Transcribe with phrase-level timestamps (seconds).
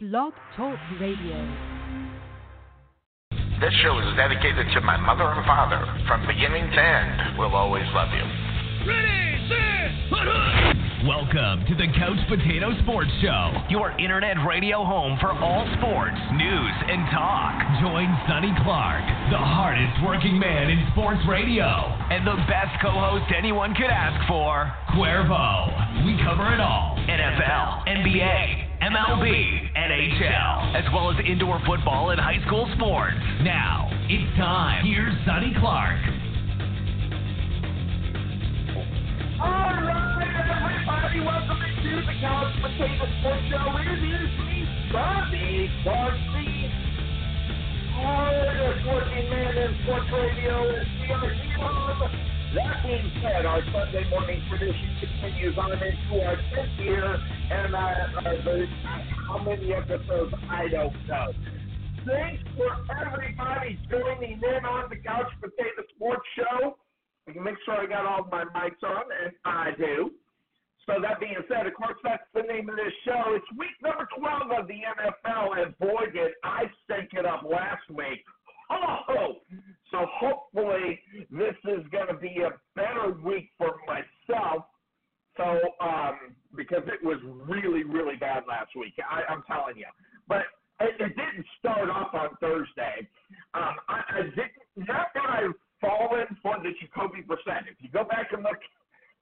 [0.00, 1.34] Blog Talk Radio.
[3.58, 5.82] This show is dedicated to my mother and father.
[6.06, 8.22] From beginning to end, we'll always love you.
[8.86, 11.02] Ready, set, put hook!
[11.02, 16.74] Welcome to the Couch Potato Sports Show, your internet radio home for all sports, news,
[16.86, 17.58] and talk.
[17.82, 19.02] Join Sonny Clark,
[19.34, 21.66] the hardest working man in sports radio,
[22.14, 26.06] and the best co host anyone could ask for, Cuervo.
[26.06, 32.38] We cover it all NFL, NBA, MLB, NHL, as well as indoor football and high
[32.46, 33.18] school sports.
[33.42, 34.86] Now, it's time.
[34.86, 35.98] Here's Sonny Clark.
[39.42, 43.66] All right, everybody, welcome to the Couch Potato Sports Show.
[43.82, 46.70] It is me, Bobby Barcy,
[47.98, 50.70] hardest working man in sports radio.
[50.70, 56.36] We are here on that being said, our Sunday morning tradition continues on into our
[56.36, 58.66] 10th year, and uh, uh,
[59.28, 61.32] how many episodes, I don't know.
[62.06, 66.78] Thanks for everybody joining in on the Couch Potato Sports Show.
[67.28, 70.10] I can make sure I got all my mics on, and I do.
[70.86, 73.36] So that being said, of course, that's the name of this show.
[73.36, 77.84] It's week number 12 of the NFL, and boy, did I stink it up last
[77.90, 78.24] week.
[78.70, 79.34] Oh,
[79.90, 84.64] so hopefully this is going to be a better week for myself.
[85.36, 89.86] So, um, because it was really, really bad last week, I, I'm telling you.
[90.26, 90.42] But
[90.80, 93.08] it, it didn't start off on Thursday.
[93.54, 94.88] Um, I, I didn't.
[94.88, 97.70] Not that I've fallen for the Jacoby Brissett.
[97.70, 98.58] If you go back and look,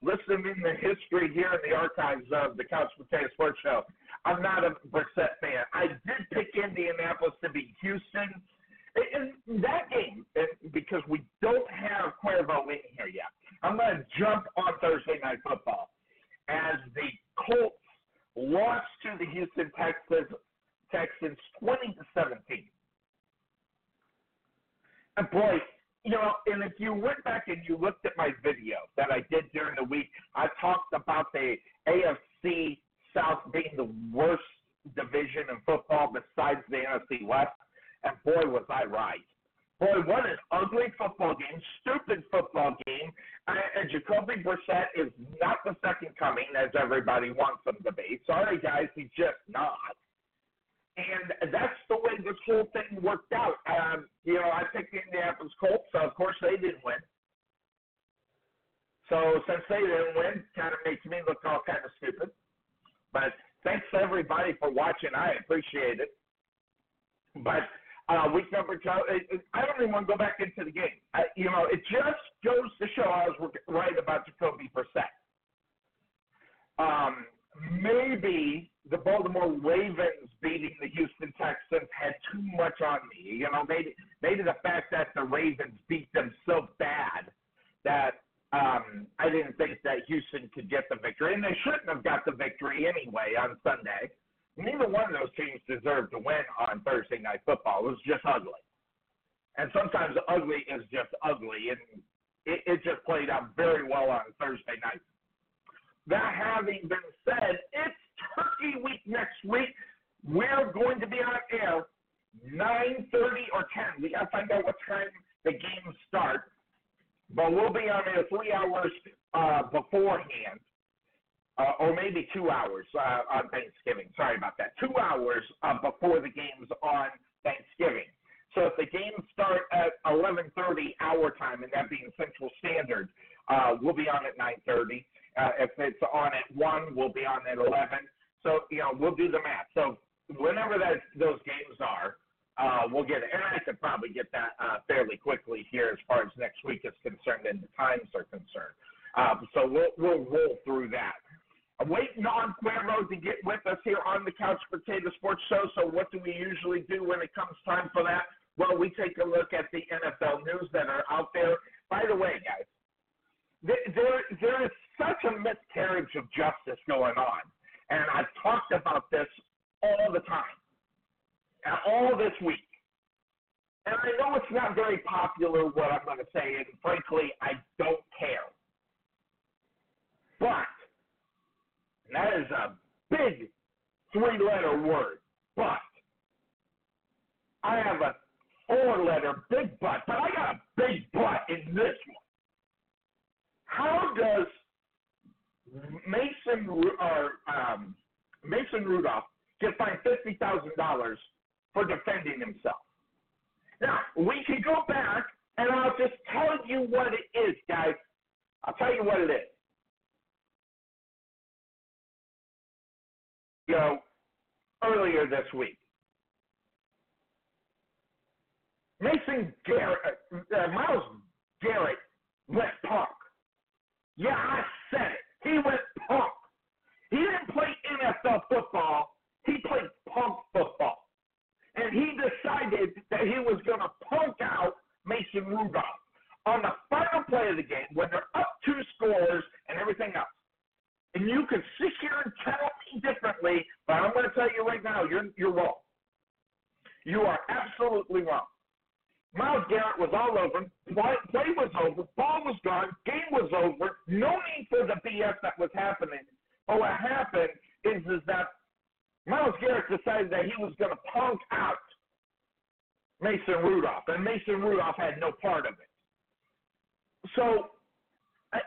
[0.01, 3.83] listen in the history here in the archives of the Couch Potato Sports Show,
[4.25, 5.65] I'm not a Brissett fan.
[5.73, 8.41] I did pick Indianapolis to beat Houston.
[8.97, 10.25] In that game,
[10.73, 13.29] because we don't have Cuervo in here yet,
[13.61, 15.89] I'm going to jump on Thursday Night Football
[16.49, 17.75] as the Colts
[18.35, 20.27] lost to the Houston Texans,
[20.91, 22.69] Texans 20 to 17.
[25.17, 25.57] And boy,
[26.03, 29.25] you know, and if you went back and you looked at my video that I
[29.29, 31.55] did during the week, I talked about the
[31.87, 32.79] AFC
[33.13, 34.43] South being the worst
[34.95, 37.51] division in football besides the NFC West.
[38.07, 39.25] And boy, was I right.
[39.79, 43.11] Boy, what an ugly football game, stupid football game.
[43.47, 48.19] And Jacoby Brissett is not the second coming as everybody wants him to be.
[48.25, 49.93] Sorry, guys, he's just not.
[50.97, 53.61] And that's the way this whole thing worked out.
[53.69, 56.97] Um, you know, I picked the Indianapolis Colts, so of course they didn't win.
[59.09, 62.31] So since they didn't win, kind of makes me look all kind of stupid.
[63.13, 65.13] But thanks everybody for watching.
[65.15, 66.17] I appreciate it.
[67.43, 67.69] But
[68.09, 71.01] uh, week number two, I don't even want to go back into the game.
[71.35, 75.11] You know, it just goes to show I was right about Jacoby Brissett.
[76.79, 77.25] Um,
[77.81, 83.35] maybe the Baltimore Ravens beating the Houston Texans had too much on me.
[83.35, 87.31] You know, maybe maybe the fact that the Ravens beat them so bad
[87.83, 88.21] that
[88.53, 92.23] um, I didn't think that Houston could get the victory, and they shouldn't have got
[92.25, 94.09] the victory anyway on Sunday.
[94.57, 97.81] Neither one of those teams deserved to win on Thursday Night Football.
[97.87, 98.61] It was just ugly,
[99.57, 101.79] and sometimes ugly is just ugly, and
[102.45, 105.01] it, it just played out very well on Thursday night.
[106.07, 107.95] That having been said, it's
[108.35, 109.69] Turkey Week next week.
[110.27, 111.85] We're going to be on air
[112.45, 113.13] 9:30
[113.53, 114.01] or 10.
[114.01, 115.07] We got to find out what time
[115.43, 116.51] the games start,
[117.29, 118.91] but we'll be on air three hours
[119.33, 120.59] uh, beforehand,
[121.57, 124.09] uh, or maybe two hours uh, on Thanksgiving.
[124.15, 124.73] Sorry about that.
[124.79, 127.07] Two hours uh, before the games on
[127.43, 128.09] Thanksgiving.
[128.55, 133.09] So if the games start at 11:30 our time, and that being Central Standard,
[133.49, 135.05] uh, we'll be on at 9:30.
[135.37, 137.99] Uh, if it's on at one, we'll be on at 11.
[138.41, 139.67] So, you know, we'll do the math.
[139.75, 139.97] So
[140.39, 142.17] whenever that, those games are,
[142.57, 143.29] uh, we'll get it.
[143.31, 146.81] And I could probably get that uh, fairly quickly here as far as next week
[146.83, 148.73] is concerned and the times are concerned.
[149.15, 151.13] Uh, so we'll, we'll roll through that.
[151.85, 155.69] Waiting on Cuervo to get with us here on the Couch Potato Sports Show.
[155.75, 158.23] So what do we usually do when it comes time for that?
[158.57, 161.57] Well, we take a look at the NFL news that are out there.
[161.91, 162.65] By the way, guys,
[163.63, 167.41] there, there is such a miscarriage of justice going on.
[167.89, 169.27] And I've talked about this
[169.83, 170.57] all the time,
[171.85, 172.59] all this week.
[173.85, 177.53] And I know it's not very popular what I'm going to say, and frankly, I
[177.77, 178.51] don't care.
[180.39, 180.67] But,
[182.13, 182.75] that is a
[183.09, 183.49] big
[184.13, 185.19] three letter word,
[185.55, 185.79] but.
[187.63, 188.15] I have a
[188.67, 192.23] four letter big butt, but I got a big butt in this one.
[193.65, 194.47] How does
[196.07, 197.95] Mason or um,
[198.43, 199.25] Mason Rudolph
[199.59, 201.19] get fined fifty thousand dollars
[201.73, 202.77] for defending himself.
[203.81, 205.25] Now we can go back
[205.57, 207.95] and I'll just tell you what it is, guys.
[208.63, 209.47] I'll tell you what it is.
[213.67, 213.99] Know,
[214.83, 215.77] earlier this week,
[218.99, 219.99] Mason Garrett,
[220.33, 221.03] uh, uh, Myles
[221.61, 221.97] Garrett
[222.47, 223.09] went punk.
[224.15, 225.49] Yeah, I said it.
[225.49, 226.31] He went punk.
[227.11, 227.67] He didn't play
[228.01, 229.15] NFL football.
[229.45, 230.97] He played punk football.
[231.75, 234.73] And he decided that he was going to punk out
[235.05, 235.83] Mason Rudolph
[236.45, 240.27] on the final play of the game when they're up two scores and everything else.
[241.17, 244.63] And you can sit here and tell me differently, but I'm going to tell you
[244.63, 245.73] right now, you're, you're wrong.
[247.05, 248.45] You are absolutely wrong.
[249.33, 250.69] Myles Garrett was all over.
[250.93, 251.15] Play,
[251.57, 252.03] was over.
[252.17, 252.89] Ball was gone.
[253.07, 253.97] Game was over.
[254.07, 256.21] No need for the BS that was happening.
[256.67, 257.49] But what happened
[257.83, 258.45] is, is that
[259.25, 261.77] Myles Garrett decided that he was going to punk out
[263.21, 265.89] Mason Rudolph, and Mason Rudolph had no part of it.
[267.35, 267.69] So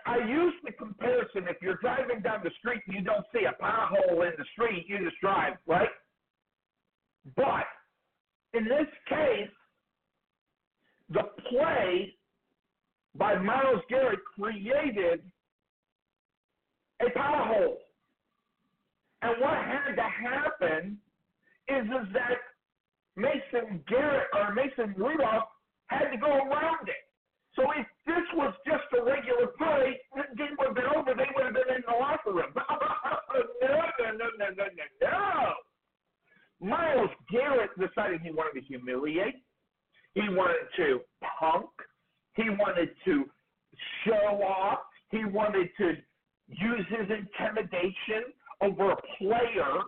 [0.07, 3.45] I, I use the comparison if you're driving down the street and you don't see
[3.45, 5.89] a pothole in the street, you just drive, right?
[7.37, 7.67] But
[8.55, 9.49] in this case,
[11.11, 12.15] the play
[13.15, 15.23] by Myles Garrett created
[17.01, 17.77] a pothole.
[19.23, 20.99] And what had to happen
[21.69, 22.39] is, is that
[23.17, 25.49] Mason Garrett or Mason Rudolph
[25.89, 27.10] had to go around it.
[27.57, 31.15] So if this was just a regular play, the game would have been over.
[31.15, 32.53] They would have been in the locker room.
[32.55, 32.63] no,
[33.61, 35.55] no, no, no, no, no, no.
[36.61, 39.43] Myles Garrett decided he wanted to humiliate.
[40.15, 41.01] He wanted to
[41.39, 41.71] punk.
[42.35, 43.25] He wanted to
[44.05, 44.81] show off.
[45.11, 45.95] He wanted to
[46.49, 49.83] use his intimidation over a player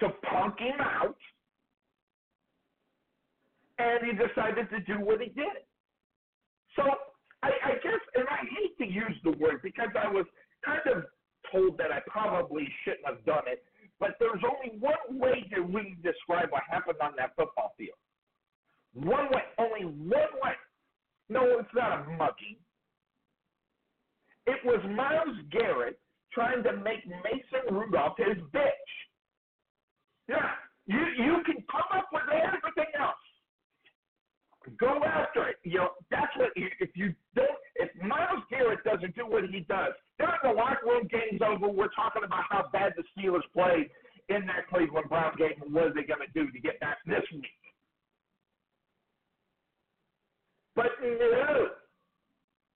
[0.00, 1.16] to punk him out.
[3.78, 5.66] And he decided to do what he did.
[6.76, 6.82] So
[7.42, 10.26] I, I guess, and I hate to use the word because I was
[10.64, 11.04] kind of
[11.52, 13.64] told that I probably shouldn't have done it,
[14.00, 17.98] but there's only one way to really describe what happened on that football field.
[18.94, 20.54] One way, only one way.
[21.28, 22.56] No, it's not a mugging.
[24.46, 25.98] It was Myles Garrett
[26.32, 28.90] trying to make Mason Rudolph his bitch.
[30.28, 30.50] Yeah,
[30.86, 33.23] you you can come up with everything else.
[34.78, 35.56] Go after it.
[35.64, 39.92] You know that's what if you don't if Myles Garrett doesn't do what he does,
[40.18, 43.90] during the locker room game's over, we're talking about how bad the Steelers played
[44.28, 46.98] in that Cleveland Brown game and what are they going to do to get back
[47.06, 47.44] this week.
[50.76, 51.68] But no,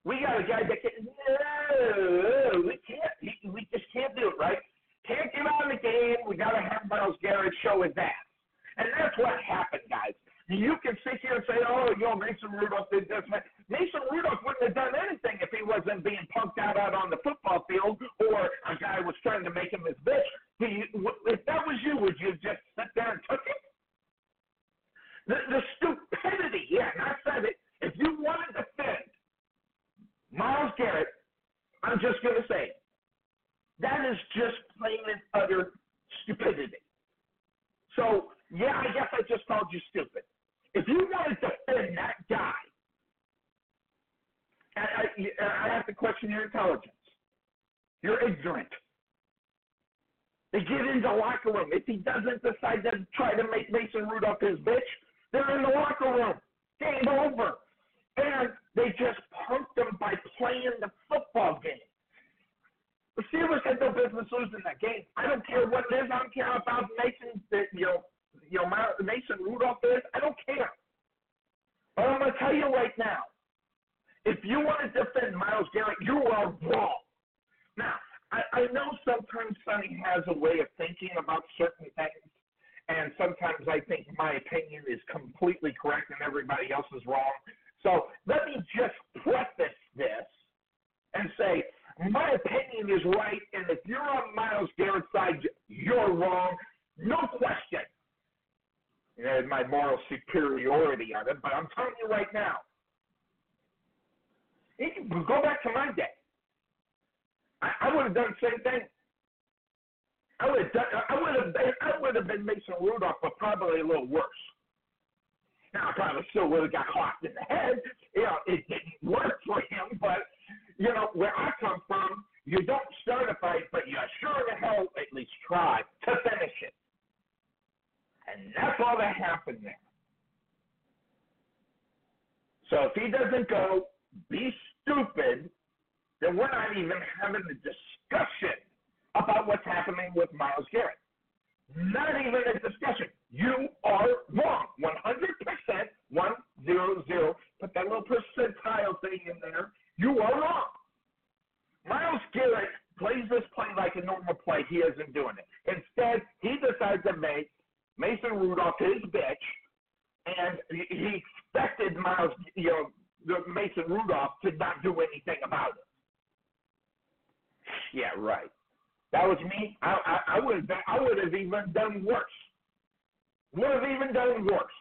[0.05, 1.06] we got a guy that can.
[1.06, 3.52] No, we can't.
[3.52, 4.58] We just can't do it, right?
[5.06, 6.17] Can't get on the game.
[6.29, 8.12] We got to have Myles Garrett show his ass,
[8.76, 10.12] and that's what happened, guys.
[10.48, 13.22] You can sit here and say, "Oh, you know, Mason Rudolph did this."
[13.68, 17.18] Mason Rudolph wouldn't have done anything if he wasn't being punked out out on the
[17.22, 20.24] football field, or a guy was trying to make him his bitch.
[20.60, 23.60] If that was you, would you just sit there and took it?
[25.26, 27.60] The, the stupidity, yeah, and I said it.
[27.82, 29.04] If you want to defend
[30.32, 31.08] Myles Garrett,
[31.82, 32.72] I'm just going to say
[33.80, 35.72] that is just plain and utter
[36.24, 36.80] stupidity.
[37.96, 40.23] So, yeah, I guess I just called you stupid.
[40.75, 42.52] If you want to defend that guy,
[44.76, 46.92] I, I, I have to question your intelligence.
[48.02, 48.68] You're ignorant.
[50.52, 51.70] They get in the locker room.
[51.72, 54.88] If he doesn't decide to try to make Mason Rudolph his bitch,
[55.32, 56.34] they're in the locker room.
[56.80, 57.58] Game over.
[58.16, 61.84] And they just punked them by playing the football game.
[63.16, 65.02] The Steelers had no business losing that game.
[65.16, 66.10] I don't care what it is.
[66.12, 68.04] I don't care about Mason, you know,
[68.50, 68.70] you know,
[69.00, 70.02] Mason Rudolph is.
[70.14, 70.70] I don't care.
[71.97, 73.25] But I'm going to tell you right now,
[74.25, 77.00] if you want to defend Myles Garrett, you are wrong.
[77.76, 77.94] Now,
[78.32, 82.28] I, I know sometimes Sonny has a way of thinking about certain things,
[82.88, 87.32] and sometimes I think my opinion is completely correct and everybody else is wrong.
[87.82, 90.26] So let me just preface this
[91.14, 91.64] and say
[92.11, 96.56] my opinion is right, and if you're on Myles Garrett's side, you're wrong.
[96.97, 97.80] No question.
[99.18, 102.58] You know, my moral superiority on it, but I'm telling you right now.
[105.26, 106.14] Go back to my day.
[107.60, 108.87] I, I would have done the same thing.
[110.38, 110.84] I would have done.
[111.08, 111.52] I would have.
[111.52, 114.22] Been, I would have been Mason Rudolph, but probably a little worse.
[115.75, 117.80] Now, I probably still would have got clocked in the head.
[118.14, 120.30] You know, it didn't work for him, but,
[120.78, 124.56] you know, where I come from, you don't start a fight, but you sure the
[124.64, 126.54] hell at least try to finish
[128.28, 129.78] And that's all that happened there.
[132.70, 133.87] So if he doesn't go,
[134.28, 135.50] be stupid,
[136.20, 138.58] then we're not even having a discussion
[139.14, 140.99] about what's happening with Myles Garrett.
[141.76, 143.08] Not even a discussion.
[143.30, 144.66] You are wrong.
[144.80, 144.88] 100%,
[146.11, 147.35] 100.
[147.61, 149.73] Put that little percentile thing in there.
[149.97, 150.68] You are wrong.
[151.88, 152.68] Myles Garrett
[152.99, 154.64] plays this play like a normal play.
[154.68, 155.47] He isn't doing it.
[155.66, 157.50] Instead, he decides to make
[157.99, 159.45] Mason Rudolph his bitch,
[160.26, 161.23] and he
[161.55, 162.90] expected Myles, you
[163.26, 165.85] know, Mason Rudolph to not do anything about it.
[167.93, 168.50] Yeah, right.
[169.12, 169.76] That was me.
[169.83, 172.25] I I, I would have I would have even done worse.
[173.57, 174.78] Would have even done worse.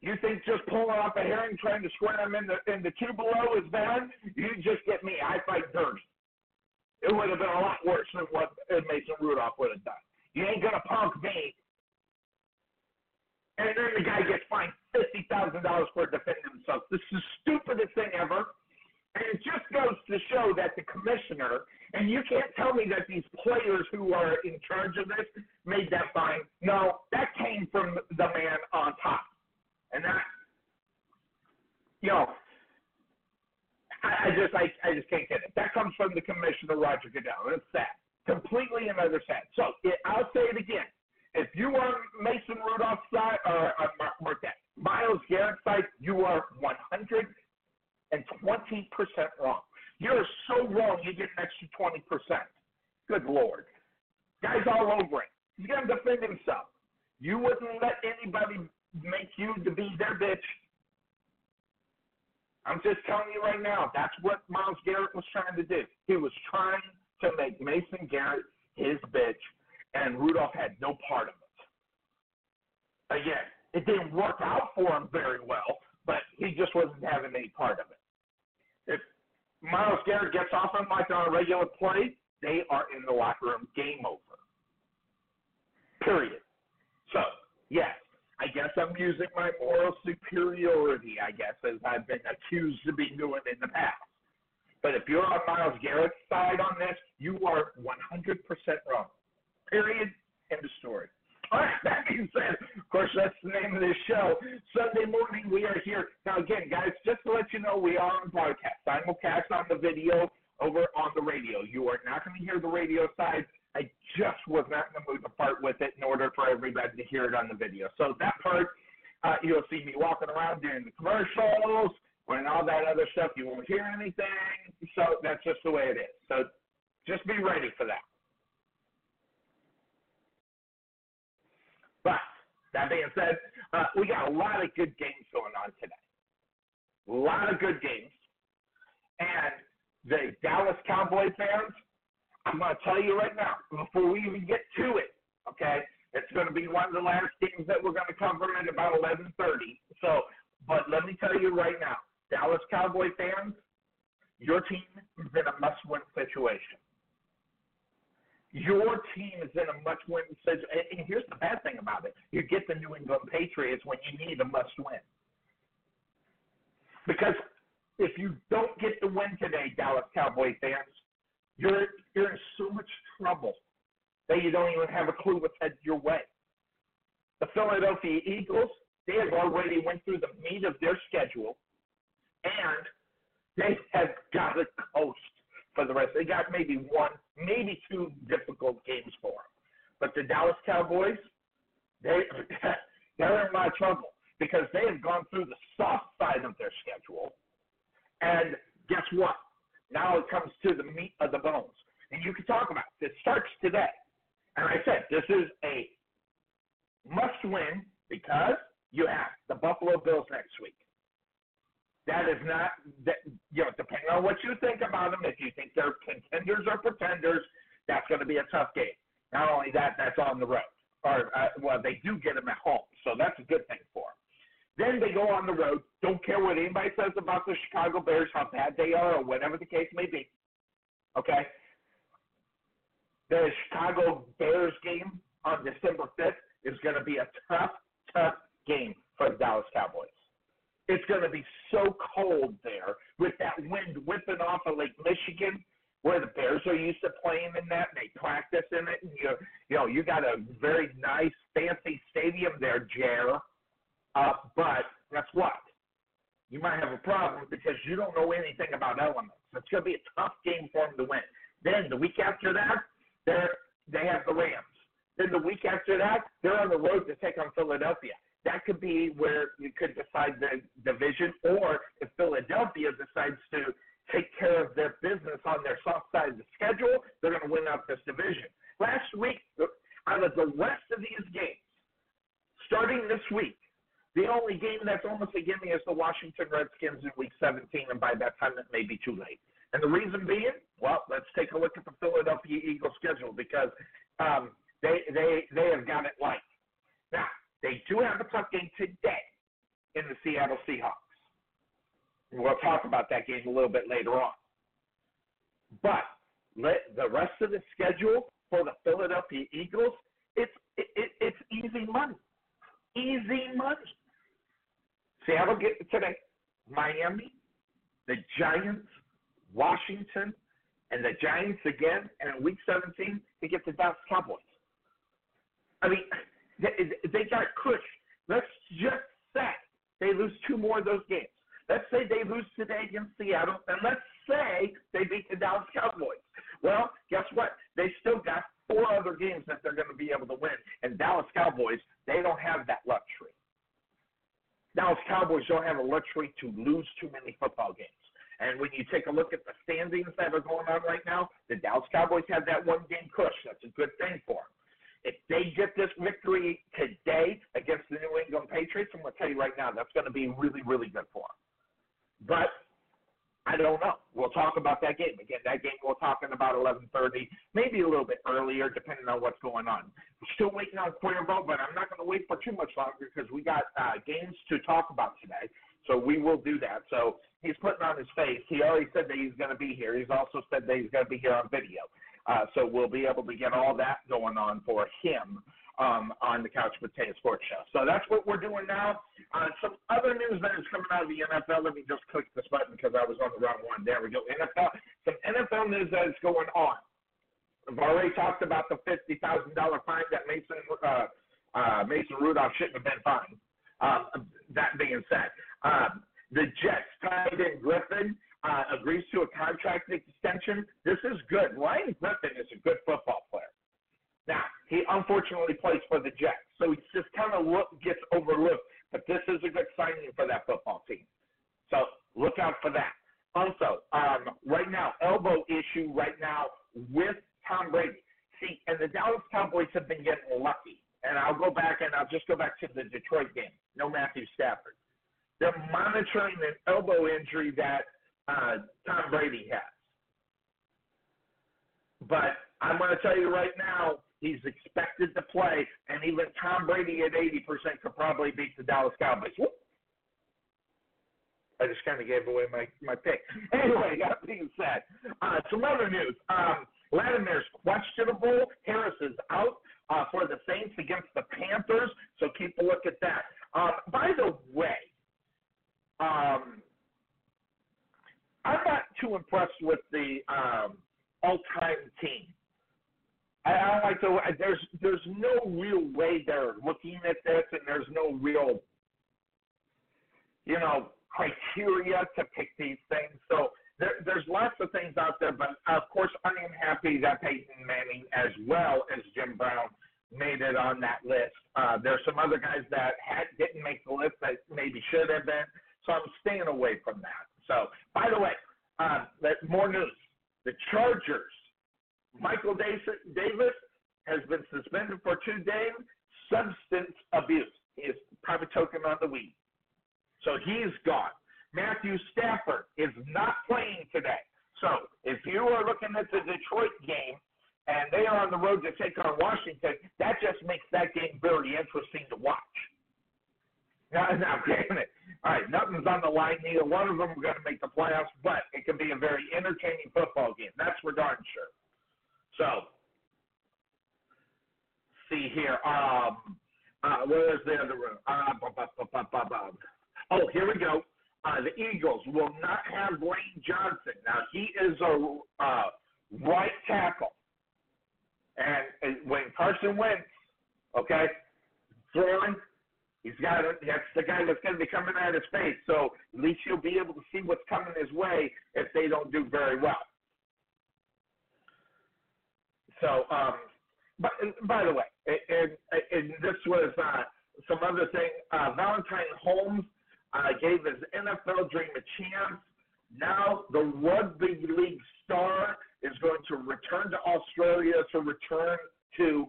[0.00, 2.92] You think just pulling off a herring trying to square him in the in the
[2.98, 4.08] two below is bad?
[4.36, 5.14] You just get me.
[5.22, 6.02] I fight dirty.
[7.02, 10.07] It would have been a lot worse than what Mason Rudolph would have done.
[10.38, 11.50] You ain't gonna punk me.
[13.58, 16.84] And then the guy gets fined fifty thousand dollars for defending himself.
[16.92, 18.46] This is the stupidest thing ever.
[19.16, 23.08] And it just goes to show that the commissioner, and you can't tell me that
[23.08, 25.26] these players who are in charge of this
[25.66, 26.46] made that fine.
[26.62, 29.24] No, that came from the man on top.
[29.92, 30.22] And that,
[32.00, 32.26] you know,
[34.04, 35.50] I, I just I, I just can't get it.
[35.56, 37.50] That comes from the commissioner, Roger Goodell.
[37.50, 37.90] It's sad.
[38.28, 39.42] Completely and utter sad.
[39.56, 39.72] So
[40.04, 40.84] I'll say it again.
[41.34, 47.26] If you are Mason Rudolph's side or uh, Marquette, Myles Garrett's side, you are 100
[48.12, 48.88] and 20%
[49.40, 49.60] wrong.
[49.98, 52.40] You're so wrong, you get an extra 20%.
[53.08, 53.64] Good Lord.
[54.42, 55.28] Guy's all over it.
[55.56, 56.68] He's going to defend himself.
[57.20, 58.68] You wouldn't let anybody
[59.02, 60.44] make you to be their bitch.
[62.64, 65.82] I'm just telling you right now, that's what Myles Garrett was trying to do.
[66.06, 66.82] He was trying
[67.20, 68.44] to make Mason Garrett
[68.76, 69.42] his bitch,
[69.94, 73.20] and Rudolph had no part of it.
[73.20, 77.48] Again, it didn't work out for him very well, but he just wasn't having any
[77.56, 78.94] part of it.
[78.94, 79.00] If
[79.62, 83.46] Myles Garrett gets off him like on a regular play, they are in the locker
[83.46, 83.68] room.
[83.74, 84.20] Game over.
[86.02, 86.40] Period.
[87.12, 87.20] So,
[87.68, 87.96] yes,
[88.40, 93.16] I guess I'm using my moral superiority, I guess, as I've been accused of being
[93.16, 94.07] doing in the past.
[94.82, 98.38] But if you're on Myles Garrett's side on this, you are 100%
[98.90, 99.06] wrong.
[99.70, 100.08] Period.
[100.50, 101.08] End of story.
[101.52, 104.36] All right, that being said, of course, that's the name of this show.
[104.76, 106.08] Sunday morning, we are here.
[106.26, 109.76] Now, again, guys, just to let you know, we are on broadcast, simulcast on the
[109.76, 110.30] video
[110.60, 111.62] over on the radio.
[111.62, 113.46] You are not going to hear the radio side.
[113.74, 116.96] I just was not in the mood to part with it in order for everybody
[116.96, 117.88] to hear it on the video.
[117.96, 118.68] So that part,
[119.24, 121.92] uh, you'll see me walking around doing the commercials
[122.36, 123.32] and all that other stuff.
[123.36, 124.26] You won't hear anything.
[124.94, 126.14] So that's just the way it is.
[126.28, 126.44] So
[127.06, 128.04] just be ready for that.
[132.04, 132.20] But
[132.74, 133.38] that being said,
[133.72, 136.04] uh, we got a lot of good games going on today.
[137.08, 138.12] A lot of good games.
[139.20, 139.52] And
[140.04, 141.72] the Dallas Cowboy fans,
[142.46, 145.16] I'm going to tell you right now, before we even get to it,
[145.48, 145.80] okay,
[146.14, 148.68] it's going to be one of the last games that we're going to cover at
[148.68, 149.32] about 11:30.
[150.00, 150.22] So,
[150.66, 151.96] but let me tell you right now,
[152.30, 153.54] Dallas Cowboy fans,
[154.38, 154.84] your team
[155.18, 156.78] is in a must-win situation.
[158.52, 160.68] Your team is in a must-win situation.
[160.96, 164.26] And here's the bad thing about it: you get the New England Patriots when you
[164.26, 165.00] need a must-win.
[167.06, 167.34] Because
[167.98, 170.94] if you don't get the win today, Dallas Cowboy fans,
[171.56, 172.88] you're you're in so much
[173.20, 173.54] trouble
[174.28, 176.20] that you don't even have a clue what's headed your way.
[177.40, 178.70] The Philadelphia Eagles,
[179.06, 181.56] they have already went through the meat of their schedule,
[182.48, 182.86] and
[183.56, 184.64] they have got a
[184.94, 185.18] coast
[185.74, 186.10] for the rest.
[186.14, 189.50] They got maybe one, maybe two difficult games for them.
[190.00, 191.18] But the Dallas Cowboys,
[192.02, 192.20] they
[193.18, 197.32] they're in my trouble because they have gone through the soft side of their schedule,
[198.20, 198.56] and
[198.88, 199.36] guess what?
[199.90, 201.74] Now it comes to the meat of the bones.
[202.12, 203.06] And you can talk about it.
[203.06, 203.92] It starts today.
[204.56, 205.88] And I said, this is a
[207.08, 208.56] must win because
[208.92, 210.74] you have the Buffalo Bills next week.
[212.08, 212.72] That is not
[213.04, 213.20] that
[213.52, 216.78] you know, depending on what you think about them, if you think they're contenders or
[216.78, 217.44] pretenders,
[217.86, 218.96] that's going to be a tough game.
[219.32, 220.72] Not only that, that's on the road.
[221.04, 224.08] Or uh, well, they do get them at home, so that's a good thing for
[224.08, 224.18] them.
[224.78, 225.82] Then they go on the road.
[226.02, 229.58] Don't care what anybody says about the Chicago Bears, how bad they are, or whatever
[229.58, 230.30] the case may be.
[231.18, 231.46] Okay?
[233.28, 237.72] The Chicago Bears game on December 5th is going to be a tough,
[238.14, 238.34] tough
[238.66, 240.17] game for the Dallas Cowboys.
[240.88, 245.62] It's going to be so cold there with that wind whipping off of Lake Michigan,
[246.02, 247.88] where the Bears are used to playing in that.
[247.92, 249.30] And they practice in it, and you
[249.68, 253.38] you know you got a very nice, fancy stadium there, Jer.
[254.14, 255.52] Uh, but guess what?
[256.50, 259.34] You might have a problem because you don't know anything about elements.
[259.54, 261.20] It's going to be a tough game for them to win.
[261.62, 262.78] Then the week after that,
[263.26, 263.50] they're
[263.90, 264.64] they have the Rams.
[265.16, 268.12] Then the week after that, they're on the road to take on Philadelphia.
[268.44, 273.74] That could be where you could decide the division, or if Philadelphia decides to
[274.12, 277.52] take care of their business on their soft side of the schedule, they're going to
[277.52, 278.48] win out this division.
[278.80, 279.42] Last week,
[280.06, 281.60] out of the rest of these games,
[282.66, 283.58] starting this week,
[284.14, 288.00] the only game that's almost a gimme is the Washington Redskins in Week 17, and
[288.00, 289.40] by that time it may be too late.
[289.72, 293.68] And the reason being, well, let's take a look at the Philadelphia Eagles schedule because
[294.18, 296.40] um, they they they have got it light.
[297.12, 297.26] Now
[297.62, 299.22] they do have a tough game today
[299.94, 300.92] in the Seattle Seahawks.
[302.32, 304.32] We'll talk about that game a little bit later on.
[305.82, 306.04] But
[306.56, 309.94] let the rest of the schedule for the Philadelphia Eagles,
[310.36, 312.14] it's it, it, it's easy money,
[312.96, 313.76] easy money.
[315.26, 316.16] Seattle get today,
[316.70, 317.32] Miami,
[318.06, 318.86] the Giants,
[319.52, 320.32] Washington,
[320.90, 324.38] and the Giants again, and in Week 17 they get the Dallas Cowboys.
[325.82, 326.04] I mean,
[326.60, 327.80] they, got Kush.
[328.28, 328.46] Let's
[328.80, 329.50] just say
[330.00, 331.28] they lose two more of those games.
[331.68, 336.22] Let's say they lose today against Seattle, and let's say they beat the Dallas Cowboys.
[336.62, 337.56] Well, guess what?
[337.76, 340.56] They still got four other games that they're going to be able to win.
[340.82, 343.32] And Dallas Cowboys, they don't have that luxury.
[344.76, 347.90] Dallas Cowboys don't have a luxury to lose too many football games.
[348.40, 351.28] And when you take a look at the standings that are going on right now,
[351.48, 353.34] the Dallas Cowboys have that one game push.
[353.44, 354.52] That's a good thing for them.
[355.04, 359.28] If they get this victory today against the New England Patriots, I'm going to tell
[359.28, 361.38] you right now, that's going to be really, really good for them.
[362.26, 362.50] But
[363.48, 363.96] I don't know.
[364.12, 365.40] We'll talk about that game again.
[365.44, 369.66] That game we're talking about 11:30, maybe a little bit earlier, depending on what's going
[369.66, 369.90] on.
[370.34, 373.30] Still waiting on Cuervo, but I'm not going to wait for too much longer because
[373.32, 375.48] we got uh, games to talk about today.
[375.86, 376.84] So we will do that.
[376.90, 378.44] So he's putting on his face.
[378.48, 379.96] He already said that he's going to be here.
[379.96, 381.88] He's also said that he's going to be here on video.
[382.28, 385.42] Uh, so we'll be able to get all that going on for him
[385.78, 387.64] um, on the Couch Potato Sports Show.
[387.72, 389.00] So that's what we're doing now.
[389.32, 391.64] Uh, some other news that is coming out of the NFL.
[391.64, 393.80] Let me just click this button because I was on the wrong one.
[393.84, 394.28] There we go.
[394.28, 394.68] NFL.
[395.08, 396.76] Some NFL news that is going on.
[397.70, 401.06] I've already talked about the fifty thousand dollar fine that Mason uh,
[401.54, 403.36] uh, Mason Rudolph shouldn't have been fined.
[403.80, 405.28] Um, that being said,
[405.64, 410.64] um, the Jets tight end Griffin uh, agrees to a contract extension.
[410.84, 411.56] This is good.
[411.56, 413.50] Ryan Griffin is a good football player.
[414.26, 418.64] Now, he unfortunately plays for the Jets, so he just kind of look, gets overlooked.
[418.92, 421.04] But this is a good signing for that football team.
[421.70, 422.92] So look out for that.
[423.34, 426.46] Also, um, right now, elbow issue right now
[426.92, 428.00] with Tom Brady.
[428.40, 430.80] See, and the Dallas Cowboys have been getting lucky.
[431.04, 433.54] And I'll go back and I'll just go back to the Detroit game.
[433.76, 434.74] No Matthew Stafford.
[435.40, 437.82] They're monitoring an elbow injury that
[438.28, 439.60] uh, Tom Brady has.
[442.08, 446.66] But I'm going to tell you right now, He's expected to play, and even Tom
[446.66, 449.30] Brady at 80% could probably beat the Dallas Cowboys.
[449.38, 449.52] Whoop.
[451.60, 453.20] I just kind of gave away my, my pick.
[453.52, 454.82] Anyway, that being said,
[455.22, 456.14] uh, some other news.
[456.28, 458.46] Um, Latimer's questionable.
[458.64, 459.58] Harris is out
[459.90, 463.22] uh, for the Saints against the Panthers, so keep a look at that.
[463.54, 464.76] Uh, by the way,
[466.00, 466.62] um,
[468.48, 470.78] I'm not too impressed with the um,
[471.22, 472.32] all-time team.
[473.44, 477.86] I, I like the there's there's no real way they're looking at this, and there's
[477.90, 478.62] no real
[480.46, 483.12] you know criteria to pick these things.
[483.30, 487.20] So there, there's lots of things out there, but of course I am happy that
[487.20, 489.68] Peyton Manning, as well as Jim Brown,
[490.10, 491.36] made it on that list.
[491.54, 495.26] Uh, there's some other guys that had didn't make the list that maybe should have
[495.26, 495.44] been.
[495.84, 497.28] So I'm staying away from that.
[497.48, 498.32] So by the way,
[498.78, 499.06] uh,
[499.48, 499.90] more news.
[500.44, 501.32] The Chargers
[502.20, 503.54] Michael Davis
[504.06, 505.74] has been suspended for two days.
[506.30, 507.52] Substance abuse.
[507.76, 509.34] He is private token on the weed.
[510.22, 511.14] So he's gone.
[511.54, 514.20] Matthew Stafford is not playing today.
[514.60, 517.16] So if you are looking at the Detroit game
[517.68, 521.18] and they are on the road to take on Washington, that just makes that game
[521.22, 522.36] very interesting to watch.
[523.92, 524.88] Now, now granted,
[525.24, 526.36] all right, nothing's on the line.
[526.44, 528.96] Neither one of them are going to make the playoffs, but it can be a
[528.96, 530.50] very entertaining football game.
[530.56, 531.50] That's for darn sure.
[532.38, 532.68] So,
[535.10, 535.58] see here.
[535.64, 536.38] Um,
[536.84, 537.98] uh, where is the other room?
[538.06, 538.32] Uh,
[540.12, 540.82] oh, here we go.
[541.24, 543.94] Uh, the Eagles will not have Lane Johnson.
[544.06, 545.62] Now, he is a uh,
[546.24, 547.12] right tackle.
[548.36, 550.06] And, and when Carson Wentz,
[550.78, 551.06] okay,
[551.92, 552.36] throwing,
[553.02, 555.56] he's got a, that's the guy that's going to be coming out of space.
[555.66, 559.12] So at least you'll be able to see what's coming his way if they don't
[559.12, 559.82] do very well.
[562.80, 563.34] So, um,
[563.98, 564.12] but
[564.46, 565.50] by the way, and,
[565.90, 567.02] and this was uh,
[567.48, 568.10] some other thing.
[568.32, 569.64] Uh, Valentine Holmes
[570.12, 572.40] uh, gave his NFL dream a chance.
[572.96, 578.58] Now the rugby league star is going to return to Australia to return
[578.96, 579.28] to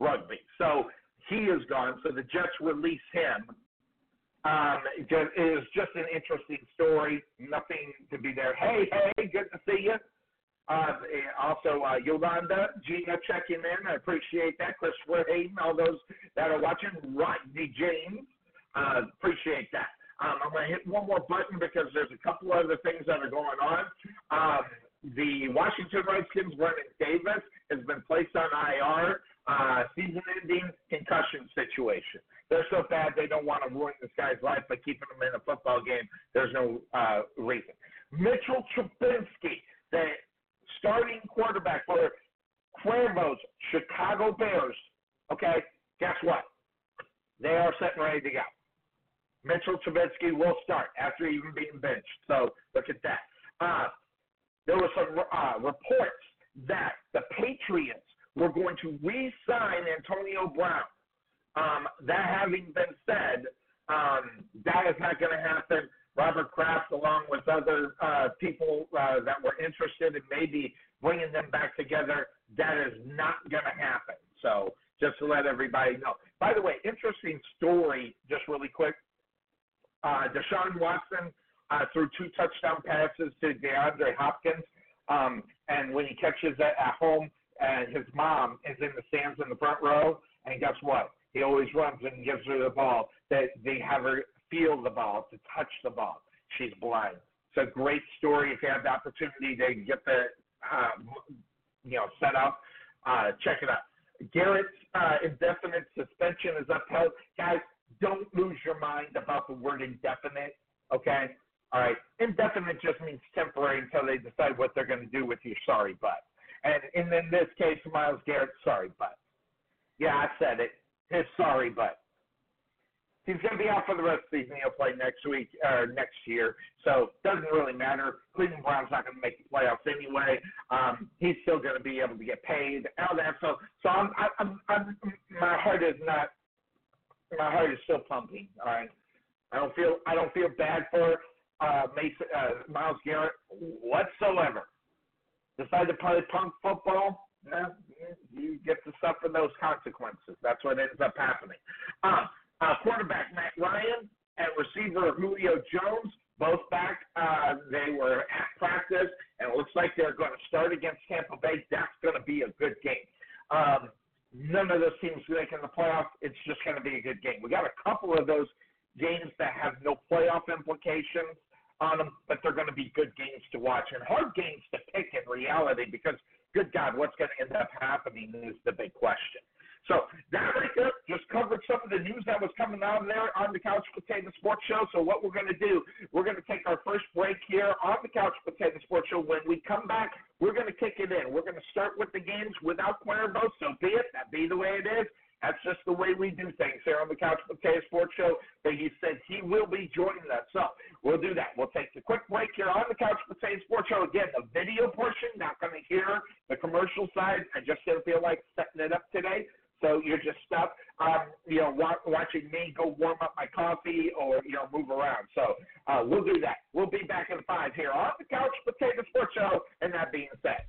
[0.00, 0.38] rugby.
[0.58, 0.84] So
[1.28, 2.00] he is gone.
[2.02, 3.54] So the Jets release him.
[4.44, 7.22] Um, it is just an interesting story.
[7.38, 8.54] Nothing to be there.
[8.54, 9.94] Hey, hey, good to see you.
[10.68, 10.96] Uh,
[11.42, 13.86] also, uh, Yolanda, Gina checking in.
[13.88, 14.78] I appreciate that.
[14.78, 15.98] Christopher Hayden, all those
[16.36, 16.90] that are watching.
[17.12, 18.26] Rodney James,
[18.76, 19.88] uh, appreciate that.
[20.22, 23.20] Um, I'm going to hit one more button because there's a couple other things that
[23.20, 23.84] are going on.
[24.30, 24.64] Um,
[25.16, 32.20] the Washington Redskins, Vernon Davis, has been placed on IR, uh, season-ending concussion situation.
[32.48, 35.34] They're so bad they don't want to ruin this guy's life by keeping him in
[35.34, 36.08] a football game.
[36.34, 37.74] There's no uh, reason.
[38.12, 40.04] Mitchell Trubisky, the
[40.78, 42.10] starting quarterback for
[42.82, 43.38] Cuervo's
[43.70, 44.76] Chicago Bears.
[45.32, 45.62] Okay,
[45.98, 46.44] guess what?
[47.40, 48.42] They are set and ready to go.
[49.44, 52.06] Mitchell Trubisky will start after even being benched.
[52.26, 53.20] So look at that.
[53.60, 53.88] Uh,
[54.66, 56.24] there were some uh, reports
[56.68, 60.84] that the Patriots were going to re-sign Antonio Brown.
[61.56, 63.46] Um, that having been said,
[63.88, 65.88] um, that is not going to happen.
[66.16, 71.50] Robert Kraft, along with other uh, people uh, that were interested in maybe bringing them
[71.50, 74.16] back together, that is not going to happen.
[74.42, 76.14] So just to let everybody know.
[76.38, 78.94] By the way, interesting story, just really quick.
[80.04, 81.32] Uh, Deshaun Watson
[81.70, 84.64] uh, threw two touchdown passes to DeAndre Hopkins.
[85.08, 89.38] Um, and when he catches it at home, and his mom is in the stands
[89.42, 91.10] in the front row, and guess what?
[91.32, 93.10] He always runs and gives her the ball.
[93.30, 96.22] That they have her feel the ball, to touch the ball.
[96.58, 97.16] She's blind.
[97.54, 98.52] It's a great story.
[98.52, 100.24] If you have the opportunity to get the,
[100.70, 100.90] uh,
[101.84, 102.60] you know, set up,
[103.06, 103.86] uh, check it out.
[104.32, 107.12] Garrett's uh, indefinite suspension is upheld.
[107.38, 107.60] Guys,
[108.00, 110.56] don't lose your mind about the word indefinite,
[110.94, 111.30] okay?
[111.72, 111.96] All right.
[112.18, 115.96] Indefinite just means temporary until they decide what they're going to do with your sorry
[116.00, 116.22] butt.
[116.64, 119.14] And, and in this case, Myles Garrett, sorry but.
[119.98, 120.72] Yeah, I said it.
[121.08, 121.98] His sorry but.
[123.26, 124.56] He's going to be out for the rest of the season.
[124.62, 128.16] He'll play next week or next year, so doesn't really matter.
[128.34, 130.40] Cleveland Browns not going to make the playoffs anyway.
[130.70, 132.88] Um, he's still going to be able to get paid.
[132.98, 133.36] All that.
[133.40, 134.96] So, so I'm, I'm, I'm,
[135.38, 136.30] my heart is not
[137.38, 138.48] my heart is still pumping.
[138.64, 138.88] All right,
[139.52, 141.16] I don't feel I don't feel bad for
[141.60, 144.62] uh, Mason uh, Myles Garrett whatsoever.
[145.60, 147.68] Decide to play punk football, yeah,
[148.32, 150.36] you get to suffer those consequences.
[150.42, 151.58] That's what ends up happening.
[152.02, 152.24] Uh,
[152.60, 157.00] uh, quarterback Matt Ryan and receiver Julio Jones both back.
[157.16, 161.36] Uh, they were at practice, and it looks like they're going to start against Tampa
[161.42, 161.64] Bay.
[161.70, 163.04] That's going to be a good game.
[163.50, 163.90] Um,
[164.32, 166.16] none of those teams making the playoffs.
[166.22, 167.40] It's just going to be a good game.
[167.42, 168.48] We got a couple of those
[168.98, 171.36] games that have no playoff implications
[171.80, 174.78] on them, but they're going to be good games to watch and hard games to
[174.94, 176.16] pick in reality because,
[176.54, 179.40] good God, what's going to end up happening is the big question.
[179.88, 183.32] So that right there just covered some of the news that was coming out there
[183.36, 184.86] on the Couch Potato Sports Show.
[184.92, 187.96] So what we're going to do, we're going to take our first break here on
[188.02, 189.20] the Couch Potato Sports Show.
[189.20, 191.32] When we come back, we're going to kick it in.
[191.32, 193.48] We're going to start with the games without Cuervo.
[193.58, 194.06] So be it.
[194.12, 195.06] That be the way it is.
[195.42, 198.36] That's just the way we do things here on the Couch Potato Sports Show.
[198.62, 200.44] But he said he will be joining us.
[200.52, 200.60] So
[201.02, 201.56] we'll do that.
[201.56, 204.04] We'll take the quick break here on the Couch Potato Sports Show.
[204.04, 207.44] Again, the video portion, not going to hear the commercial side.
[207.54, 209.46] I just didn't feel like setting it up today.
[209.80, 214.10] So you're just stuck, um, you know, wa- watching me go warm up my coffee
[214.18, 215.26] or you know move around.
[215.34, 215.54] So
[215.86, 216.56] uh, we'll do that.
[216.74, 219.60] We'll be back in five here on the Couch Potato Sports Show.
[219.80, 220.68] And that being said.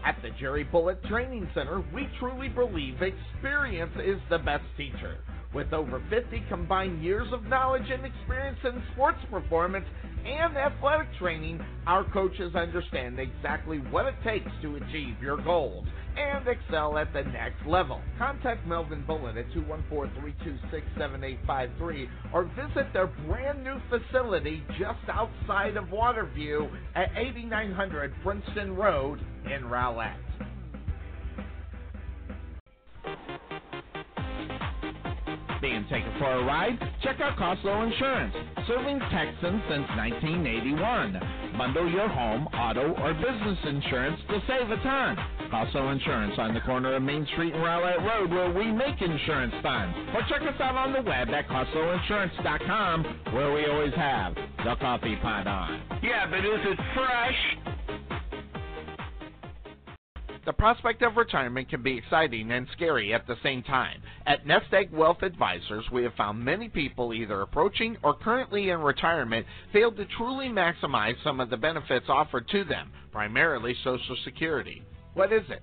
[0.05, 5.19] At the Jerry Bullet Training Center, we truly believe experience is the best teacher.
[5.53, 9.85] With over 50 combined years of knowledge and experience in sports performance
[10.25, 15.87] and athletic training, our coaches understand exactly what it takes to achieve your goals
[16.21, 18.01] and excel at the next level.
[18.19, 26.71] Contact Melvin Bullet at 214-326-7853 or visit their brand new facility just outside of Waterview
[26.95, 30.15] at 8900 Princeton Road in Rowlett.
[35.61, 36.79] Being taken for a ride?
[37.03, 38.35] Check out Costco Insurance,
[38.67, 41.53] serving Texans since 1981.
[41.59, 45.17] Bundle your home, auto, or business insurance to save a ton.
[45.53, 49.55] Costco Insurance on the corner of Main Street and Rowlett Road where we make insurance
[49.63, 49.93] fun.
[50.15, 55.17] Or check us out on the web at CostcoInsurance.com where we always have the coffee
[55.17, 56.01] pot on.
[56.03, 58.00] Yeah, but is it fresh?
[60.47, 64.01] The prospect of retirement can be exciting and scary at the same time.
[64.27, 68.81] At Nest Egg Wealth Advisors, we have found many people either approaching or currently in
[68.81, 74.83] retirement failed to truly maximize some of the benefits offered to them, primarily Social Security.
[75.13, 75.63] What is it?